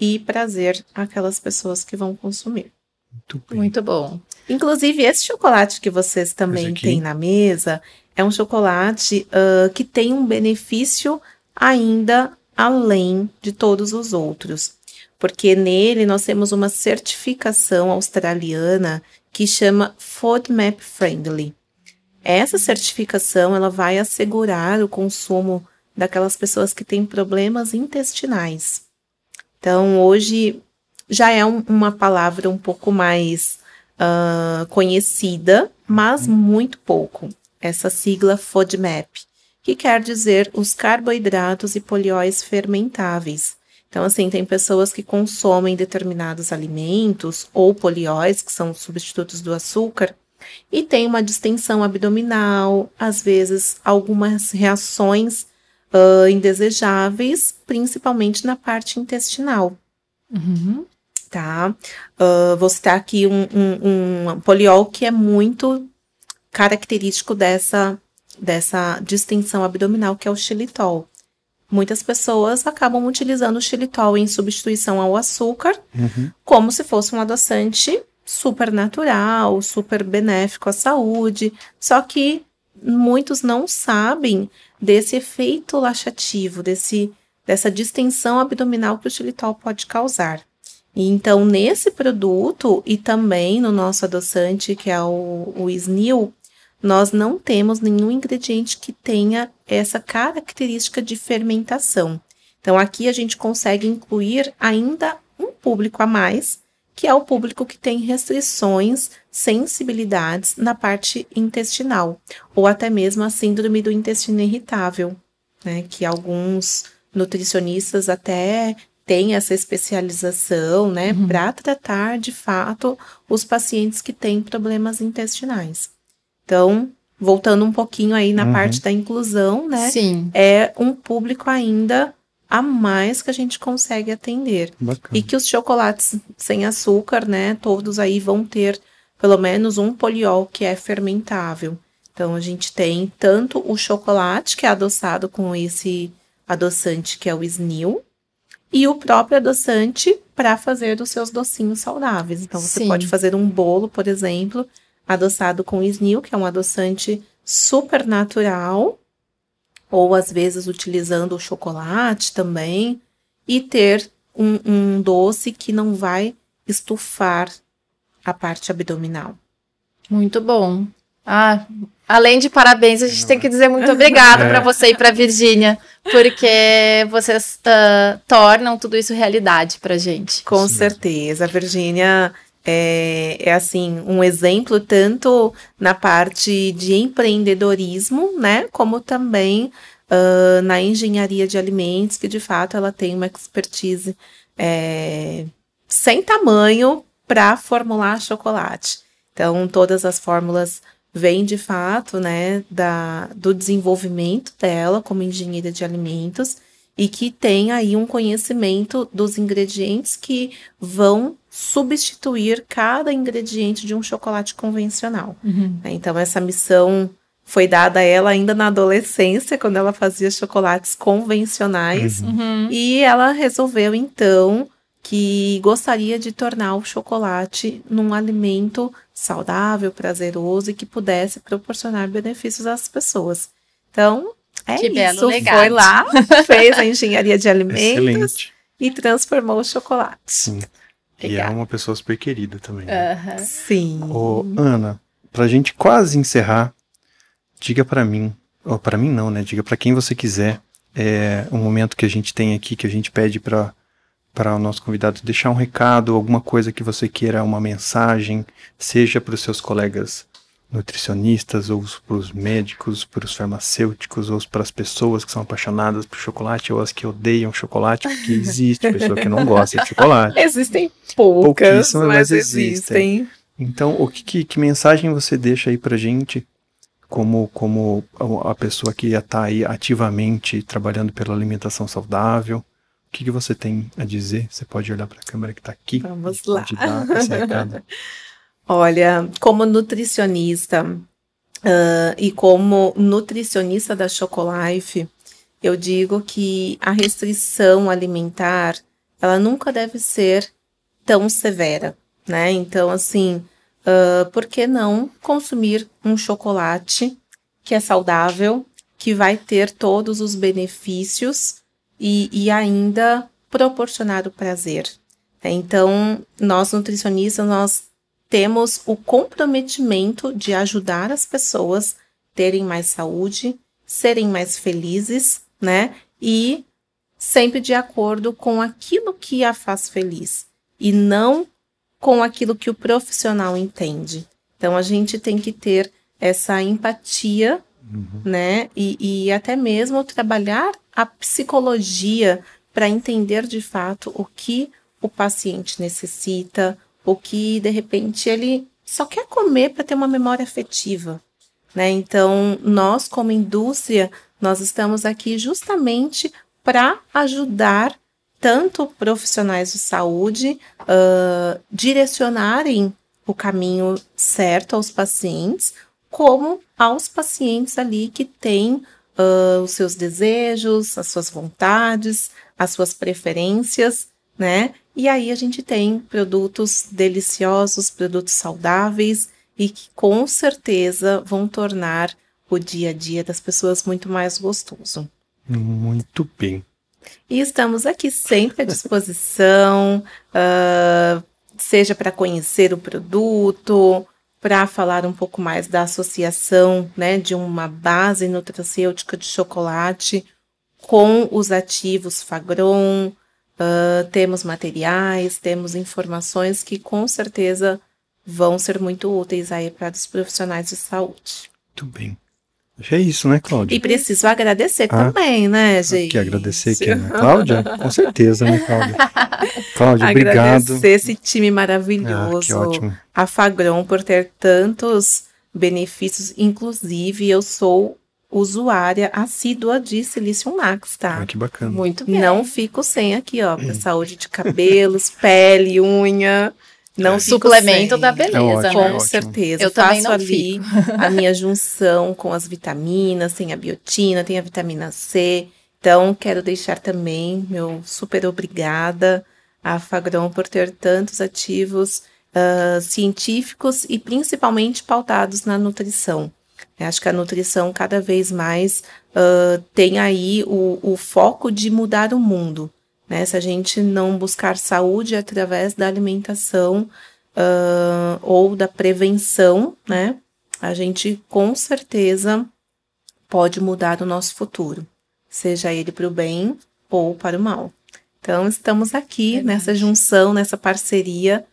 e 0.00 0.18
prazer 0.18 0.82
àquelas 0.94 1.38
pessoas 1.38 1.84
que 1.84 1.94
vão 1.94 2.16
consumir. 2.16 2.72
Muito, 3.12 3.42
bem. 3.50 3.58
Muito 3.58 3.82
bom. 3.82 4.18
Inclusive, 4.48 5.02
esse 5.02 5.26
chocolate 5.26 5.80
que 5.80 5.90
vocês 5.90 6.32
também 6.32 6.72
têm 6.72 7.00
na 7.00 7.14
mesa 7.14 7.82
é 8.16 8.24
um 8.24 8.30
chocolate 8.30 9.26
uh, 9.28 9.72
que 9.72 9.84
tem 9.84 10.12
um 10.12 10.26
benefício 10.26 11.20
ainda 11.54 12.32
além 12.56 13.30
de 13.40 13.52
todos 13.52 13.92
os 13.92 14.12
outros, 14.12 14.74
porque 15.18 15.54
nele 15.54 16.06
nós 16.06 16.24
temos 16.24 16.50
uma 16.50 16.68
certificação 16.68 17.90
australiana 17.90 19.02
que 19.32 19.46
chama 19.46 19.94
FODMAP 19.98 20.80
Friendly. 20.80 21.54
Essa 22.24 22.58
certificação 22.58 23.54
ela 23.54 23.70
vai 23.70 23.98
assegurar 23.98 24.82
o 24.82 24.88
consumo 24.88 25.64
daquelas 25.96 26.36
pessoas 26.36 26.72
que 26.72 26.84
têm 26.84 27.06
problemas 27.06 27.74
intestinais. 27.74 28.82
Então, 29.58 30.00
hoje 30.00 30.60
já 31.08 31.30
é 31.30 31.44
um, 31.44 31.62
uma 31.68 31.92
palavra 31.92 32.50
um 32.50 32.58
pouco 32.58 32.92
mais 32.92 33.57
uh, 33.98 34.66
conhecida, 34.66 35.70
mas 35.86 36.26
uhum. 36.26 36.34
muito 36.34 36.78
pouco. 36.78 37.28
Essa 37.60 37.90
sigla 37.90 38.36
FODMAP, 38.36 39.08
que 39.62 39.74
quer 39.74 40.00
dizer 40.00 40.50
os 40.54 40.72
carboidratos 40.72 41.74
e 41.74 41.80
polióis 41.80 42.42
fermentáveis. 42.42 43.56
Então, 43.88 44.04
assim, 44.04 44.30
tem 44.30 44.44
pessoas 44.44 44.92
que 44.92 45.02
consomem 45.02 45.74
determinados 45.74 46.52
alimentos 46.52 47.48
ou 47.52 47.74
polióis, 47.74 48.42
que 48.42 48.52
são 48.52 48.72
substitutos 48.74 49.40
do 49.40 49.52
açúcar, 49.52 50.14
e 50.70 50.82
tem 50.82 51.06
uma 51.06 51.22
distensão 51.22 51.82
abdominal, 51.82 52.92
às 52.98 53.22
vezes 53.22 53.80
algumas 53.84 54.52
reações 54.52 55.46
uh, 55.92 56.28
indesejáveis, 56.28 57.54
principalmente 57.66 58.46
na 58.46 58.54
parte 58.54 59.00
intestinal. 59.00 59.76
Uhum 60.30 60.86
tá? 61.28 61.74
Uh, 62.18 62.56
vou 62.56 62.68
citar 62.68 62.96
aqui 62.96 63.26
um, 63.26 63.46
um, 63.54 64.30
um 64.30 64.40
poliol 64.40 64.86
que 64.86 65.04
é 65.04 65.10
muito 65.10 65.86
característico 66.50 67.34
dessa, 67.34 68.00
dessa 68.38 69.00
distensão 69.00 69.62
abdominal, 69.62 70.16
que 70.16 70.26
é 70.26 70.30
o 70.30 70.36
xilitol. 70.36 71.08
Muitas 71.70 72.02
pessoas 72.02 72.66
acabam 72.66 73.06
utilizando 73.06 73.58
o 73.58 73.62
xilitol 73.62 74.16
em 74.16 74.26
substituição 74.26 75.00
ao 75.00 75.16
açúcar, 75.16 75.78
uhum. 75.94 76.30
como 76.44 76.72
se 76.72 76.82
fosse 76.82 77.14
um 77.14 77.20
adoçante 77.20 78.02
super 78.24 78.72
natural, 78.72 79.60
super 79.60 80.02
benéfico 80.02 80.70
à 80.70 80.72
saúde. 80.72 81.52
Só 81.78 82.00
que 82.00 82.42
muitos 82.82 83.42
não 83.42 83.68
sabem 83.68 84.50
desse 84.80 85.16
efeito 85.16 85.78
laxativo, 85.78 86.62
desse, 86.62 87.12
dessa 87.46 87.70
distensão 87.70 88.40
abdominal 88.40 88.98
que 88.98 89.08
o 89.08 89.10
xilitol 89.10 89.54
pode 89.54 89.86
causar. 89.86 90.47
Então, 91.00 91.44
nesse 91.44 91.92
produto 91.92 92.82
e 92.84 92.96
também 92.96 93.60
no 93.60 93.70
nosso 93.70 94.04
adoçante, 94.04 94.74
que 94.74 94.90
é 94.90 95.00
o, 95.00 95.54
o 95.56 95.70
Snil, 95.70 96.34
nós 96.82 97.12
não 97.12 97.38
temos 97.38 97.78
nenhum 97.78 98.10
ingrediente 98.10 98.78
que 98.78 98.92
tenha 98.92 99.48
essa 99.64 100.00
característica 100.00 101.00
de 101.00 101.14
fermentação. 101.14 102.20
Então, 102.60 102.76
aqui 102.76 103.08
a 103.08 103.12
gente 103.12 103.36
consegue 103.36 103.86
incluir 103.86 104.52
ainda 104.58 105.16
um 105.38 105.52
público 105.52 106.02
a 106.02 106.06
mais, 106.06 106.58
que 106.96 107.06
é 107.06 107.14
o 107.14 107.20
público 107.20 107.64
que 107.64 107.78
tem 107.78 107.98
restrições, 107.98 109.12
sensibilidades 109.30 110.56
na 110.56 110.74
parte 110.74 111.28
intestinal, 111.34 112.20
ou 112.56 112.66
até 112.66 112.90
mesmo 112.90 113.22
a 113.22 113.30
síndrome 113.30 113.80
do 113.80 113.92
intestino 113.92 114.40
irritável, 114.40 115.14
né? 115.64 115.84
Que 115.88 116.04
alguns 116.04 116.86
nutricionistas 117.14 118.08
até 118.08 118.74
tem 119.08 119.34
essa 119.34 119.54
especialização, 119.54 120.90
né, 120.90 121.12
uhum. 121.12 121.26
para 121.26 121.50
tratar 121.50 122.18
de 122.18 122.30
fato 122.30 122.96
os 123.26 123.42
pacientes 123.42 124.02
que 124.02 124.12
têm 124.12 124.42
problemas 124.42 125.00
intestinais. 125.00 125.88
Então, 126.44 126.90
voltando 127.18 127.64
um 127.64 127.72
pouquinho 127.72 128.14
aí 128.14 128.34
na 128.34 128.44
uhum. 128.44 128.52
parte 128.52 128.82
da 128.82 128.92
inclusão, 128.92 129.66
né, 129.66 129.90
Sim. 129.90 130.30
é 130.34 130.74
um 130.78 130.92
público 130.92 131.48
ainda 131.48 132.14
a 132.50 132.60
mais 132.60 133.22
que 133.22 133.30
a 133.30 133.32
gente 133.32 133.58
consegue 133.58 134.12
atender. 134.12 134.72
Bacana. 134.78 135.18
E 135.18 135.22
que 135.22 135.34
os 135.34 135.46
chocolates 135.46 136.16
sem 136.36 136.66
açúcar, 136.66 137.26
né, 137.26 137.56
todos 137.62 137.98
aí 137.98 138.20
vão 138.20 138.44
ter 138.44 138.78
pelo 139.18 139.38
menos 139.38 139.78
um 139.78 139.90
poliol 139.90 140.44
que 140.44 140.66
é 140.66 140.76
fermentável. 140.76 141.78
Então 142.12 142.34
a 142.34 142.40
gente 142.40 142.74
tem 142.74 143.10
tanto 143.18 143.62
o 143.66 143.74
chocolate 143.74 144.54
que 144.54 144.66
é 144.66 144.68
adoçado 144.68 145.30
com 145.30 145.56
esse 145.56 146.12
adoçante 146.46 147.18
que 147.18 147.30
é 147.30 147.34
o 147.34 147.42
SNIL 147.42 148.02
e 148.72 148.86
o 148.86 148.96
próprio 148.96 149.38
adoçante 149.38 150.18
para 150.34 150.56
fazer 150.56 151.00
os 151.00 151.10
seus 151.10 151.30
docinhos 151.30 151.80
saudáveis. 151.80 152.42
Então 152.42 152.60
você 152.60 152.80
Sim. 152.80 152.88
pode 152.88 153.06
fazer 153.06 153.34
um 153.34 153.48
bolo, 153.48 153.88
por 153.88 154.06
exemplo, 154.06 154.66
adoçado 155.06 155.64
com 155.64 155.82
SNIL, 155.82 156.20
que 156.20 156.34
é 156.34 156.38
um 156.38 156.46
adoçante 156.46 157.22
super 157.44 158.06
natural, 158.06 158.98
ou 159.90 160.14
às 160.14 160.30
vezes 160.30 160.66
utilizando 160.66 161.34
o 161.34 161.40
chocolate 161.40 162.32
também, 162.34 163.00
e 163.46 163.60
ter 163.60 164.10
um, 164.36 164.58
um 164.64 165.02
doce 165.02 165.50
que 165.50 165.72
não 165.72 165.94
vai 165.94 166.34
estufar 166.66 167.50
a 168.24 168.34
parte 168.34 168.70
abdominal. 168.70 169.34
Muito 170.10 170.40
bom. 170.40 170.86
Ah, 171.30 171.66
além 172.08 172.38
de 172.38 172.48
parabéns, 172.48 173.02
a 173.02 173.06
gente 173.08 173.26
tem 173.26 173.38
que 173.38 173.50
dizer 173.50 173.68
muito 173.68 173.90
obrigado 173.92 174.44
É. 174.44 174.48
para 174.48 174.60
você 174.60 174.88
e 174.88 174.96
para 174.96 175.10
Virgínia, 175.10 175.76
porque 176.10 177.06
vocês 177.10 177.58
ah, 177.66 178.18
tornam 178.26 178.78
tudo 178.78 178.96
isso 178.96 179.12
realidade 179.12 179.78
pra 179.78 179.98
gente. 179.98 180.42
Com 180.42 180.62
mesmo. 180.62 180.78
certeza, 180.78 181.44
a 181.44 181.48
Virgínia 181.48 182.32
é, 182.64 183.36
é 183.40 183.52
assim 183.52 184.02
um 184.06 184.24
exemplo 184.24 184.80
tanto 184.80 185.52
na 185.78 185.92
parte 185.92 186.72
de 186.72 186.94
empreendedorismo, 186.94 188.38
né, 188.40 188.66
como 188.72 188.98
também 189.00 189.70
ah, 190.10 190.62
na 190.62 190.80
engenharia 190.80 191.46
de 191.46 191.58
alimentos, 191.58 192.16
que 192.16 192.26
de 192.26 192.40
fato 192.40 192.74
ela 192.74 192.90
tem 192.90 193.14
uma 193.14 193.26
expertise 193.26 194.16
é, 194.56 195.44
sem 195.86 196.22
tamanho 196.22 197.04
para 197.26 197.54
formular 197.58 198.18
chocolate. 198.18 199.00
Então, 199.34 199.68
todas 199.68 200.04
as 200.04 200.18
fórmulas 200.18 200.82
vêm 201.12 201.44
de 201.44 201.58
fato, 201.58 202.20
né, 202.20 202.64
da, 202.70 203.28
do 203.34 203.52
desenvolvimento 203.54 204.52
dela 204.60 205.02
como 205.02 205.22
engenheira 205.22 205.72
de 205.72 205.84
alimentos 205.84 206.56
e 206.96 207.08
que 207.08 207.30
tem 207.30 207.70
aí 207.70 207.94
um 207.94 208.06
conhecimento 208.06 209.08
dos 209.12 209.38
ingredientes 209.38 210.16
que 210.16 210.50
vão 210.80 211.36
substituir 211.48 212.64
cada 212.68 213.12
ingrediente 213.12 213.86
de 213.86 213.94
um 213.94 214.02
chocolate 214.02 214.54
convencional. 214.54 215.36
né? 215.82 215.92
Então, 215.92 216.18
essa 216.18 216.40
missão 216.40 217.08
foi 217.44 217.66
dada 217.66 218.00
a 218.00 218.02
ela 218.02 218.30
ainda 218.30 218.54
na 218.54 218.66
adolescência, 218.66 219.56
quando 219.56 219.76
ela 219.76 219.92
fazia 219.92 220.30
chocolates 220.30 220.94
convencionais. 220.94 222.20
Uhum. 222.20 222.28
Uhum. 222.28 222.68
E 222.70 222.98
ela 222.98 223.32
resolveu, 223.32 223.94
então, 223.94 224.68
que 225.02 225.58
gostaria 225.62 226.18
de 226.18 226.32
tornar 226.32 226.74
o 226.76 226.84
chocolate 226.84 227.82
num 227.88 228.12
alimento 228.12 228.92
saudável, 229.14 229.90
prazeroso 229.90 230.70
e 230.70 230.74
que 230.74 230.84
pudesse 230.84 231.40
proporcionar 231.40 232.08
benefícios 232.08 232.66
às 232.66 232.88
pessoas. 232.88 233.48
Então, 233.90 234.32
é 234.66 234.76
Que 234.76 234.90
belo 234.90 235.16
isso. 235.16 235.26
legado. 235.26 235.58
Foi 235.58 235.68
lá, 235.70 236.06
fez 236.44 236.78
a 236.78 236.84
engenharia 236.84 237.38
de 237.38 237.48
alimentos 237.48 237.82
Excelente. 237.82 238.52
e 238.78 238.90
transformou 238.90 239.58
o 239.60 239.64
chocolate. 239.64 240.18
Sim. 240.26 240.60
E 241.22 241.36
é 241.36 241.48
uma 241.48 241.66
pessoa 241.66 241.96
super 241.96 242.16
querida 242.16 242.58
também. 242.60 242.86
né? 242.86 243.12
Aham. 243.12 243.38
Sim. 243.38 244.00
Ô, 244.10 244.44
Ana, 244.56 245.00
pra 245.32 245.48
gente 245.48 245.74
quase 245.74 246.16
encerrar, 246.18 246.72
diga 247.58 247.84
pra 247.84 248.04
mim, 248.04 248.32
ou 248.64 248.78
pra 248.78 248.96
mim 248.98 249.10
não, 249.10 249.30
né? 249.30 249.42
Diga 249.42 249.62
pra 249.64 249.76
quem 249.76 249.94
você 249.94 250.14
quiser, 250.14 250.60
é 250.94 251.46
um 251.50 251.58
momento 251.58 251.96
que 251.96 252.04
a 252.04 252.08
gente 252.10 252.32
tem 252.34 252.54
aqui, 252.54 252.76
que 252.76 252.86
a 252.86 252.90
gente 252.90 253.10
pede 253.10 253.40
pra 253.40 253.72
para 254.34 254.54
o 254.54 254.58
nosso 254.58 254.82
convidado 254.82 255.20
deixar 255.22 255.50
um 255.50 255.54
recado, 255.54 256.14
alguma 256.14 256.40
coisa 256.40 256.72
que 256.72 256.82
você 256.82 257.08
queira, 257.08 257.42
uma 257.42 257.60
mensagem, 257.60 258.46
seja 258.78 259.20
para 259.20 259.34
os 259.34 259.40
seus 259.40 259.60
colegas 259.60 260.26
nutricionistas, 260.70 261.70
ou 261.70 261.82
para 262.06 262.16
os 262.16 262.30
médicos, 262.30 263.04
para 263.04 263.24
os 263.24 263.34
farmacêuticos, 263.34 264.28
ou 264.28 264.38
para 264.50 264.62
as 264.62 264.70
pessoas 264.70 265.24
que 265.24 265.32
são 265.32 265.42
apaixonadas 265.42 266.04
por 266.04 266.18
chocolate, 266.18 266.72
ou 266.72 266.80
as 266.80 266.92
que 266.92 267.06
odeiam 267.06 267.52
chocolate, 267.52 268.06
porque 268.06 268.32
existe 268.32 268.92
pessoa 268.92 269.16
que 269.16 269.28
não 269.28 269.44
gosta 269.44 269.78
de 269.78 269.88
chocolate. 269.88 270.38
Existem 270.38 270.90
poucas, 271.16 271.94
mas 271.94 272.06
mas 272.06 272.30
existem. 272.30 273.28
Então, 273.58 273.96
o 273.98 274.06
que, 274.06 274.22
que, 274.22 274.44
que 274.44 274.60
mensagem 274.60 275.12
você 275.12 275.36
deixa 275.36 275.70
aí 275.70 275.78
pra 275.78 275.96
gente, 275.96 276.46
como, 277.08 277.50
como 277.52 278.04
a 278.44 278.50
a 278.50 278.54
pessoa 278.54 278.92
que 278.92 279.08
está 279.08 279.44
aí 279.44 279.64
ativamente 279.64 280.62
trabalhando 280.62 281.12
pela 281.12 281.34
alimentação 281.34 281.88
saudável? 281.88 282.62
O 283.18 283.20
que, 283.20 283.24
que 283.24 283.30
você 283.32 283.52
tem 283.52 283.90
a 283.96 284.04
dizer? 284.04 284.46
Você 284.48 284.64
pode 284.64 284.92
olhar 284.92 285.08
para 285.08 285.18
a 285.18 285.24
câmera 285.24 285.52
que 285.52 285.58
está 285.58 285.72
aqui. 285.72 285.98
Vamos 285.98 286.44
lá. 286.44 286.64
Olha, 288.68 289.28
como 289.40 289.66
nutricionista 289.66 290.96
ah, 291.64 292.14
e 292.16 292.30
como 292.30 292.94
nutricionista 292.96 293.96
da 293.96 294.08
Chocolife, 294.08 295.08
eu 295.60 295.76
digo 295.76 296.20
que 296.20 296.78
a 296.80 296.92
restrição 296.92 297.90
alimentar 297.90 298.76
ela 299.20 299.36
nunca 299.36 299.72
deve 299.72 299.98
ser 299.98 300.48
tão 301.04 301.28
severa, 301.28 301.98
né? 302.24 302.52
Então, 302.52 302.88
assim, 302.88 303.44
ah, 303.84 304.30
por 304.32 304.46
que 304.46 304.64
não 304.68 305.10
consumir 305.20 305.90
um 306.04 306.16
chocolate 306.16 307.18
que 307.64 307.74
é 307.74 307.80
saudável, 307.80 308.64
que 308.96 309.12
vai 309.12 309.36
ter 309.36 309.72
todos 309.72 310.20
os 310.20 310.36
benefícios 310.36 311.66
e, 311.98 312.28
e 312.32 312.50
ainda 312.50 313.28
proporcionar 313.50 314.26
o 314.26 314.30
prazer? 314.30 314.88
né? 315.42 315.50
Então, 315.50 316.20
nós 316.40 316.72
nutricionistas, 316.72 317.46
nós 317.46 317.82
temos 318.28 318.82
o 318.84 318.96
comprometimento 318.96 320.34
de 320.34 320.52
ajudar 320.52 321.10
as 321.10 321.24
pessoas 321.24 321.96
terem 322.34 322.62
mais 322.64 322.86
saúde, 322.86 323.58
serem 323.86 324.28
mais 324.28 324.58
felizes, 324.58 325.42
né? 325.60 325.94
E 326.20 326.64
sempre 327.18 327.60
de 327.60 327.74
acordo 327.74 328.32
com 328.32 328.60
aquilo 328.60 329.14
que 329.14 329.42
a 329.42 329.54
faz 329.54 329.88
feliz 329.88 330.46
e 330.78 330.92
não 330.92 331.46
com 331.98 332.22
aquilo 332.22 332.54
que 332.54 332.70
o 332.70 332.74
profissional 332.74 333.56
entende. 333.56 334.28
Então 334.56 334.76
a 334.76 334.82
gente 334.82 335.18
tem 335.18 335.38
que 335.38 335.52
ter 335.52 335.90
essa 336.20 336.60
empatia, 336.62 337.62
Uhum. 337.90 338.20
né? 338.22 338.68
E, 338.76 339.24
e 339.24 339.32
até 339.32 339.56
mesmo 339.56 340.04
trabalhar 340.04 340.72
a 340.98 341.06
psicologia 341.06 342.44
para 342.74 342.88
entender 342.88 343.46
de 343.46 343.62
fato 343.62 344.10
o 344.16 344.24
que 344.24 344.68
o 345.00 345.08
paciente 345.08 345.80
necessita, 345.80 346.76
o 347.04 347.14
que 347.14 347.60
de 347.60 347.70
repente 347.70 348.28
ele 348.28 348.66
só 348.84 349.04
quer 349.04 349.24
comer 349.28 349.68
para 349.68 349.84
ter 349.84 349.94
uma 349.94 350.08
memória 350.08 350.42
afetiva, 350.42 351.22
né? 351.72 351.88
Então, 351.88 352.58
nós 352.62 353.06
como 353.06 353.30
indústria, 353.30 354.10
nós 354.40 354.58
estamos 354.58 355.04
aqui 355.04 355.38
justamente 355.38 356.32
para 356.64 356.98
ajudar 357.14 357.96
tanto 358.40 358.88
profissionais 358.98 359.72
de 359.72 359.78
saúde 359.78 360.58
ah, 360.80 361.60
direcionarem 361.70 362.92
o 363.24 363.32
caminho 363.32 363.94
certo 364.16 364.74
aos 364.74 364.90
pacientes, 364.90 365.74
como 366.10 366.60
aos 366.76 367.06
pacientes 367.06 367.78
ali 367.78 368.08
que 368.08 368.24
têm 368.24 368.82
ah, 369.18 369.60
os 369.62 369.72
seus 369.72 369.96
desejos, 369.96 370.96
as 370.96 371.08
suas 371.08 371.28
vontades, 371.28 372.30
as 372.56 372.70
suas 372.70 372.94
preferências, 372.94 374.08
né? 374.38 374.72
E 374.94 375.08
aí 375.08 375.32
a 375.32 375.34
gente 375.34 375.62
tem 375.62 375.98
produtos 375.98 376.86
deliciosos, 376.90 377.90
produtos 377.90 378.34
saudáveis 378.34 379.28
e 379.58 379.68
que 379.68 379.90
com 379.94 380.24
certeza 380.26 381.20
vão 381.26 381.48
tornar 381.48 382.16
o 382.48 382.58
dia 382.58 382.90
a 382.90 382.92
dia 382.92 383.24
das 383.24 383.40
pessoas 383.40 383.82
muito 383.82 384.08
mais 384.08 384.38
gostoso. 384.38 385.10
Muito 385.48 386.28
bem. 386.38 386.64
E 387.28 387.40
estamos 387.40 387.86
aqui 387.86 388.10
sempre 388.10 388.62
à 388.62 388.64
disposição, 388.64 390.02
ah, 390.32 391.22
seja 391.56 391.94
para 391.94 392.12
conhecer 392.12 392.72
o 392.72 392.78
produto, 392.78 394.06
para 394.40 394.66
falar 394.66 395.04
um 395.04 395.12
pouco 395.12 395.40
mais 395.40 395.66
da 395.66 395.82
associação 395.82 396.90
né, 396.96 397.18
de 397.18 397.34
uma 397.34 397.66
base 397.66 398.28
nutracêutica 398.28 399.16
de 399.16 399.24
chocolate 399.24 400.24
com 400.80 401.28
os 401.30 401.50
ativos 401.50 402.22
Fagron. 402.22 403.12
ah, 403.58 404.06
temos 404.12 404.44
materiais, 404.44 405.38
temos 405.38 405.74
informações 405.74 406.62
que 406.62 406.78
com 406.78 407.06
certeza 407.08 407.80
vão 408.24 408.58
ser 408.58 408.78
muito 408.78 409.10
úteis 409.10 409.50
aí 409.50 409.70
para 409.70 409.90
os 409.90 410.06
profissionais 410.06 410.68
de 410.68 410.76
saúde. 410.76 411.50
Muito 411.68 411.86
bem. 411.86 412.16
Acho 412.78 412.90
que 412.90 412.94
é 412.94 413.00
isso, 413.00 413.28
né, 413.28 413.40
Cláudia? 413.42 413.74
E 413.74 413.80
preciso 413.80 414.26
agradecer 414.28 414.84
Ah, 414.90 415.06
também, 415.10 415.48
né, 415.48 415.82
gente? 415.82 416.10
Que 416.12 416.18
agradecer 416.18 416.76
quem, 416.76 416.94
né? 416.94 417.08
Cláudia? 417.10 417.62
Com 417.62 417.90
certeza, 417.90 418.44
né, 418.44 418.58
Cláudia? 418.58 418.94
Cláudia, 419.76 420.08
obrigado. 420.10 420.38
Agradecer 420.72 420.88
esse 420.90 421.14
time 421.16 421.48
Ah, 421.48 421.52
maravilhoso. 421.52 422.46
que 422.46 422.52
ótimo. 422.54 422.96
a 423.14 423.26
Fagron 423.26 423.84
por 423.84 424.02
ter 424.04 424.30
tantos 424.38 425.24
benefícios, 425.52 426.32
inclusive 426.36 427.28
eu 427.28 427.42
sou 427.42 427.96
usuária 428.30 429.10
assídua 429.12 429.80
de 429.80 430.04
Silicium 430.04 430.56
Max, 430.56 430.96
tá? 430.96 431.18
Ah, 431.22 431.26
que 431.26 431.36
bacana. 431.36 431.70
Muito 431.70 432.04
bem. 432.04 432.20
Não 432.20 432.44
fico 432.44 432.82
sem 432.82 433.14
aqui, 433.14 433.42
ó, 433.42 433.56
pra 433.56 433.74
saúde 433.74 434.16
de 434.16 434.28
cabelos, 434.28 435.10
pele, 435.20 435.80
unha. 435.80 436.52
Não 436.98 437.14
é. 437.14 437.20
suplemento 437.20 437.96
da 437.96 438.10
beleza, 438.10 438.36
é 438.36 438.40
ótimo, 438.40 438.80
né? 438.80 438.90
Com 438.92 439.00
certeza. 439.00 439.62
Eu 439.62 439.70
Faço 439.70 439.88
também 439.88 440.02
não 440.02 440.10
ali 440.12 440.60
a 440.98 441.08
minha 441.08 441.32
junção 441.32 442.12
com 442.12 442.32
as 442.32 442.46
vitaminas, 442.46 443.32
tem 443.32 443.52
a 443.52 443.56
biotina, 443.56 444.24
tem 444.24 444.38
a 444.38 444.42
vitamina 444.42 444.90
C. 444.90 445.46
Então, 445.80 446.12
quero 446.14 446.42
deixar 446.42 446.78
também 446.78 447.46
meu 447.48 447.80
super 447.84 448.26
obrigada 448.26 449.24
à 449.62 449.78
Fagron 449.78 450.28
por 450.28 450.48
ter 450.48 450.70
tantos 450.72 451.20
ativos 451.20 452.02
uh, 452.34 452.80
científicos 452.80 453.84
e 453.88 453.98
principalmente 453.98 454.82
pautados 454.82 455.44
na 455.44 455.56
nutrição. 455.56 456.32
Eu 456.78 456.86
acho 456.86 457.00
que 457.00 457.08
a 457.08 457.12
nutrição 457.12 457.72
cada 457.72 458.00
vez 458.00 458.30
mais 458.32 458.82
uh, 459.10 459.62
tem 459.74 459.98
aí 459.98 460.44
o, 460.46 460.78
o 460.82 460.96
foco 460.96 461.50
de 461.50 461.70
mudar 461.70 462.12
o 462.12 462.18
mundo. 462.18 462.70
Né? 463.08 463.24
Se 463.24 463.36
a 463.36 463.40
gente 463.40 463.80
não 463.80 464.18
buscar 464.18 464.56
saúde 464.56 465.16
através 465.16 465.74
da 465.74 465.86
alimentação 465.86 466.88
uh, 467.38 468.18
ou 468.22 468.56
da 468.56 468.68
prevenção, 468.68 469.76
né? 469.88 470.16
A 470.60 470.74
gente 470.74 471.22
com 471.28 471.54
certeza 471.54 472.44
pode 473.28 473.60
mudar 473.60 474.02
o 474.02 474.06
nosso 474.06 474.34
futuro, 474.34 474.84
seja 475.28 475.72
ele 475.72 475.92
para 475.92 476.08
o 476.08 476.10
bem 476.10 476.58
ou 476.90 477.14
para 477.14 477.38
o 477.38 477.40
mal. 477.40 477.72
Então, 478.20 478.48
estamos 478.48 478.94
aqui 478.94 479.34
Verdade. 479.34 479.46
nessa 479.46 479.74
junção, 479.74 480.34
nessa 480.34 480.56
parceria, 480.56 481.46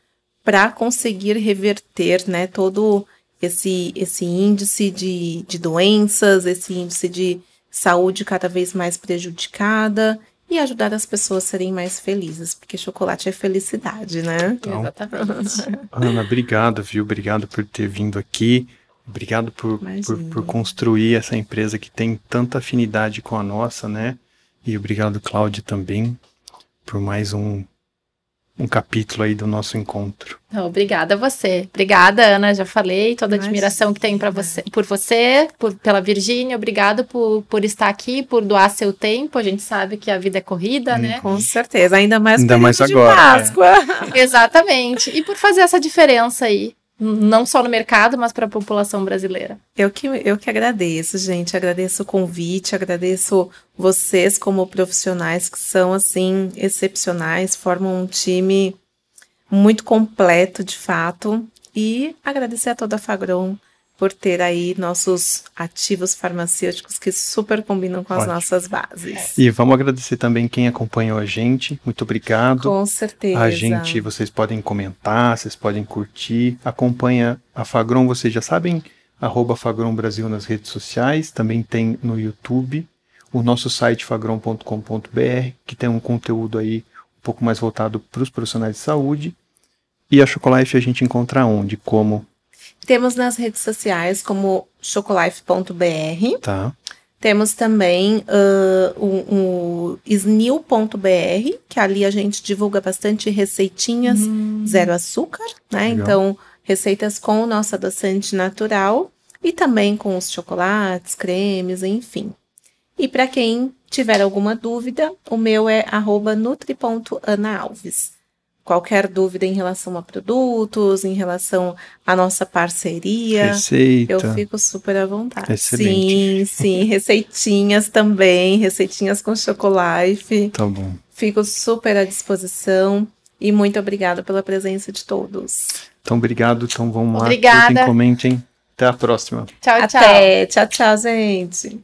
para 0.43 0.71
conseguir 0.71 1.37
reverter 1.37 2.27
né, 2.27 2.47
todo 2.47 3.05
esse, 3.41 3.93
esse 3.95 4.25
índice 4.25 4.89
de, 4.89 5.43
de 5.47 5.59
doenças, 5.59 6.45
esse 6.45 6.73
índice 6.73 7.07
de 7.07 7.39
saúde 7.69 8.25
cada 8.25 8.49
vez 8.49 8.73
mais 8.73 8.97
prejudicada 8.97 10.19
e 10.49 10.59
ajudar 10.59 10.93
as 10.93 11.05
pessoas 11.05 11.43
a 11.43 11.47
serem 11.47 11.73
mais 11.73 11.99
felizes, 11.99 12.53
porque 12.53 12.77
chocolate 12.77 13.27
é 13.27 13.31
felicidade, 13.31 14.21
né? 14.21 14.37
Então, 14.51 14.81
Exatamente. 14.81 15.61
Ana, 15.91 16.21
obrigado, 16.21 16.83
viu? 16.83 17.03
Obrigado 17.03 17.47
por 17.47 17.65
ter 17.65 17.87
vindo 17.87 18.19
aqui. 18.19 18.67
Obrigado 19.07 19.51
por, 19.51 19.79
por, 19.79 20.17
por, 20.31 20.45
construir 20.45 21.15
essa 21.15 21.37
empresa 21.37 21.77
que 21.77 21.91
tem 21.91 22.19
tanta 22.27 22.57
afinidade 22.57 23.21
com 23.21 23.37
a 23.37 23.43
nossa, 23.43 23.87
né? 23.87 24.17
E 24.65 24.75
obrigado, 24.75 25.19
Cláudia, 25.19 25.61
também, 25.63 26.17
por 26.85 26.99
mais 26.99 27.31
um 27.31 27.63
um 28.57 28.67
capítulo 28.67 29.23
aí 29.23 29.35
do 29.35 29.45
nosso 29.45 29.77
encontro. 29.77 30.39
Obrigada 30.53 31.15
a 31.15 31.17
você. 31.17 31.67
Obrigada, 31.73 32.25
Ana, 32.25 32.53
já 32.53 32.65
falei, 32.65 33.15
toda 33.15 33.35
a 33.35 33.39
admiração 33.39 33.93
que 33.93 33.99
tenho 33.99 34.17
para 34.17 34.29
você, 34.29 34.63
por 34.71 34.85
você, 34.85 35.49
por, 35.59 35.73
pela 35.73 35.99
Virgínia, 35.99 36.55
obrigado 36.55 37.03
por, 37.03 37.43
por 37.49 37.65
estar 37.65 37.89
aqui, 37.89 38.23
por 38.23 38.43
doar 38.43 38.69
seu 38.69 38.93
tempo. 38.93 39.37
A 39.37 39.43
gente 39.43 39.61
sabe 39.61 39.97
que 39.97 40.09
a 40.09 40.17
vida 40.17 40.37
é 40.37 40.41
corrida, 40.41 40.95
hum, 40.95 40.99
né? 40.99 41.19
Com 41.19 41.39
certeza, 41.39 41.97
ainda 41.97 42.19
mais 42.19 42.41
ainda 42.41 42.57
mais 42.57 42.79
agora. 42.79 43.15
Páscoa. 43.15 43.67
É. 44.15 44.19
Exatamente. 44.23 45.09
E 45.09 45.21
por 45.21 45.35
fazer 45.35 45.61
essa 45.61 45.79
diferença 45.79 46.45
aí 46.45 46.73
não 46.99 47.45
só 47.45 47.61
no 47.61 47.69
mercado, 47.69 48.17
mas 48.17 48.31
para 48.31 48.45
a 48.45 48.49
população 48.49 49.03
brasileira. 49.03 49.57
Eu 49.77 49.91
que, 49.91 50.07
eu 50.07 50.37
que 50.37 50.49
agradeço, 50.49 51.17
gente. 51.17 51.55
Agradeço 51.57 52.03
o 52.03 52.05
convite, 52.05 52.75
agradeço 52.75 53.49
vocês 53.77 54.37
como 54.37 54.65
profissionais 54.67 55.49
que 55.49 55.59
são 55.59 55.93
assim 55.93 56.51
excepcionais, 56.55 57.55
formam 57.55 58.03
um 58.03 58.07
time 58.07 58.75
muito 59.51 59.83
completo, 59.83 60.63
de 60.63 60.77
fato. 60.77 61.45
E 61.75 62.15
agradecer 62.23 62.69
a 62.69 62.75
toda 62.75 62.95
a 62.95 62.99
Fagron 62.99 63.57
por 63.97 64.11
ter 64.11 64.41
aí 64.41 64.75
nossos 64.77 65.45
ativos 65.55 66.13
farmacêuticos 66.13 66.99
que 66.99 67.11
super 67.11 67.63
combinam 67.63 68.03
com 68.03 68.13
as 68.13 68.23
Ótimo. 68.23 68.33
nossas 68.33 68.67
bases. 68.67 69.37
E 69.37 69.49
vamos 69.49 69.73
agradecer 69.73 70.17
também 70.17 70.47
quem 70.47 70.67
acompanhou 70.67 71.17
a 71.17 71.25
gente. 71.25 71.79
Muito 71.85 72.03
obrigado. 72.03 72.63
Com 72.63 72.85
certeza. 72.85 73.39
A 73.39 73.49
gente, 73.49 74.01
vocês 74.01 74.29
podem 74.29 74.61
comentar, 74.61 75.37
vocês 75.37 75.55
podem 75.55 75.83
curtir. 75.83 76.57
Acompanha 76.63 77.39
a 77.53 77.63
Fagron, 77.63 78.05
vocês 78.05 78.33
já 78.33 78.41
sabem, 78.41 78.83
arroba 79.19 79.55
Fagron 79.55 79.95
Brasil 79.95 80.27
nas 80.27 80.45
redes 80.45 80.69
sociais, 80.69 81.31
também 81.31 81.63
tem 81.63 81.97
no 82.03 82.19
YouTube. 82.19 82.85
O 83.31 83.41
nosso 83.41 83.69
site 83.69 84.05
fagron.com.br, 84.05 85.51
que 85.65 85.75
tem 85.75 85.89
um 85.89 85.99
conteúdo 85.99 86.57
aí 86.57 86.83
um 87.17 87.21
pouco 87.21 87.43
mais 87.43 87.59
voltado 87.59 87.99
para 87.99 88.23
os 88.23 88.29
profissionais 88.29 88.75
de 88.75 88.81
saúde. 88.81 89.35
E 90.11 90.21
a 90.21 90.25
Chocolife 90.25 90.77
a 90.77 90.79
gente 90.79 91.03
encontra 91.03 91.45
onde? 91.45 91.75
Como? 91.77 92.25
Temos 92.85 93.15
nas 93.15 93.35
redes 93.35 93.61
sociais 93.61 94.21
como 94.21 94.67
chocolife.br. 94.81 96.39
Tá. 96.41 96.73
Temos 97.19 97.53
também 97.53 98.17
uh, 98.17 98.99
o, 98.99 99.35
o 99.35 99.99
snil.br, 100.05 101.57
que 101.67 101.79
ali 101.79 102.05
a 102.05 102.11
gente 102.11 102.43
divulga 102.43 102.79
bastante 102.79 103.29
receitinhas 103.31 104.19
hum. 104.19 104.63
zero 104.67 104.93
açúcar, 104.93 105.45
né? 105.71 105.89
Legal. 105.89 105.97
Então, 105.97 106.37
receitas 106.61 107.17
com 107.17 107.41
o 107.41 107.47
nosso 107.47 107.73
adoçante 107.73 108.35
natural 108.35 109.11
e 109.43 109.51
também 109.51 109.97
com 109.97 110.15
os 110.17 110.31
chocolates, 110.31 111.15
cremes, 111.15 111.81
enfim. 111.81 112.31
E 112.97 113.07
para 113.07 113.27
quem 113.27 113.73
tiver 113.89 114.21
alguma 114.21 114.55
dúvida, 114.55 115.11
o 115.29 115.37
meu 115.37 115.67
é 115.67 115.83
nutri.anaalves 116.37 118.14
qualquer 118.65 119.07
dúvida 119.07 119.45
em 119.45 119.53
relação 119.53 119.95
a 119.95 120.01
produtos, 120.01 121.05
em 121.05 121.13
relação 121.13 121.75
à 122.05 122.15
nossa 122.15 122.47
parceria, 122.47 123.53
Receita. 123.53 124.11
eu 124.11 124.33
fico 124.33 124.57
super 124.57 124.97
à 124.97 125.05
vontade. 125.05 125.53
Excelente. 125.53 126.47
Sim, 126.47 126.63
sim, 126.63 126.83
receitinhas 126.85 127.87
também, 127.87 128.57
receitinhas 128.57 129.21
com 129.21 129.35
chocolate. 129.35 130.49
Tá 130.51 130.65
bom. 130.65 130.93
Fico 131.11 131.43
super 131.43 131.95
à 131.95 132.03
disposição 132.03 133.07
e 133.39 133.51
muito 133.51 133.79
obrigada 133.79 134.23
pela 134.23 134.41
presença 134.41 134.91
de 134.91 135.05
todos. 135.05 135.67
Então, 136.01 136.17
obrigado. 136.17 136.65
Então, 136.65 136.91
vamos 136.91 137.19
lá. 137.19 137.25
Obrigada. 137.25 137.85
Comentem. 137.85 138.43
Até 138.75 138.87
a 138.87 138.93
próxima. 138.93 139.45
Tchau, 139.61 139.87
tchau. 139.87 140.01
Até. 140.01 140.45
Tchau, 140.47 140.67
tchau, 140.67 140.97
gente. 140.97 141.79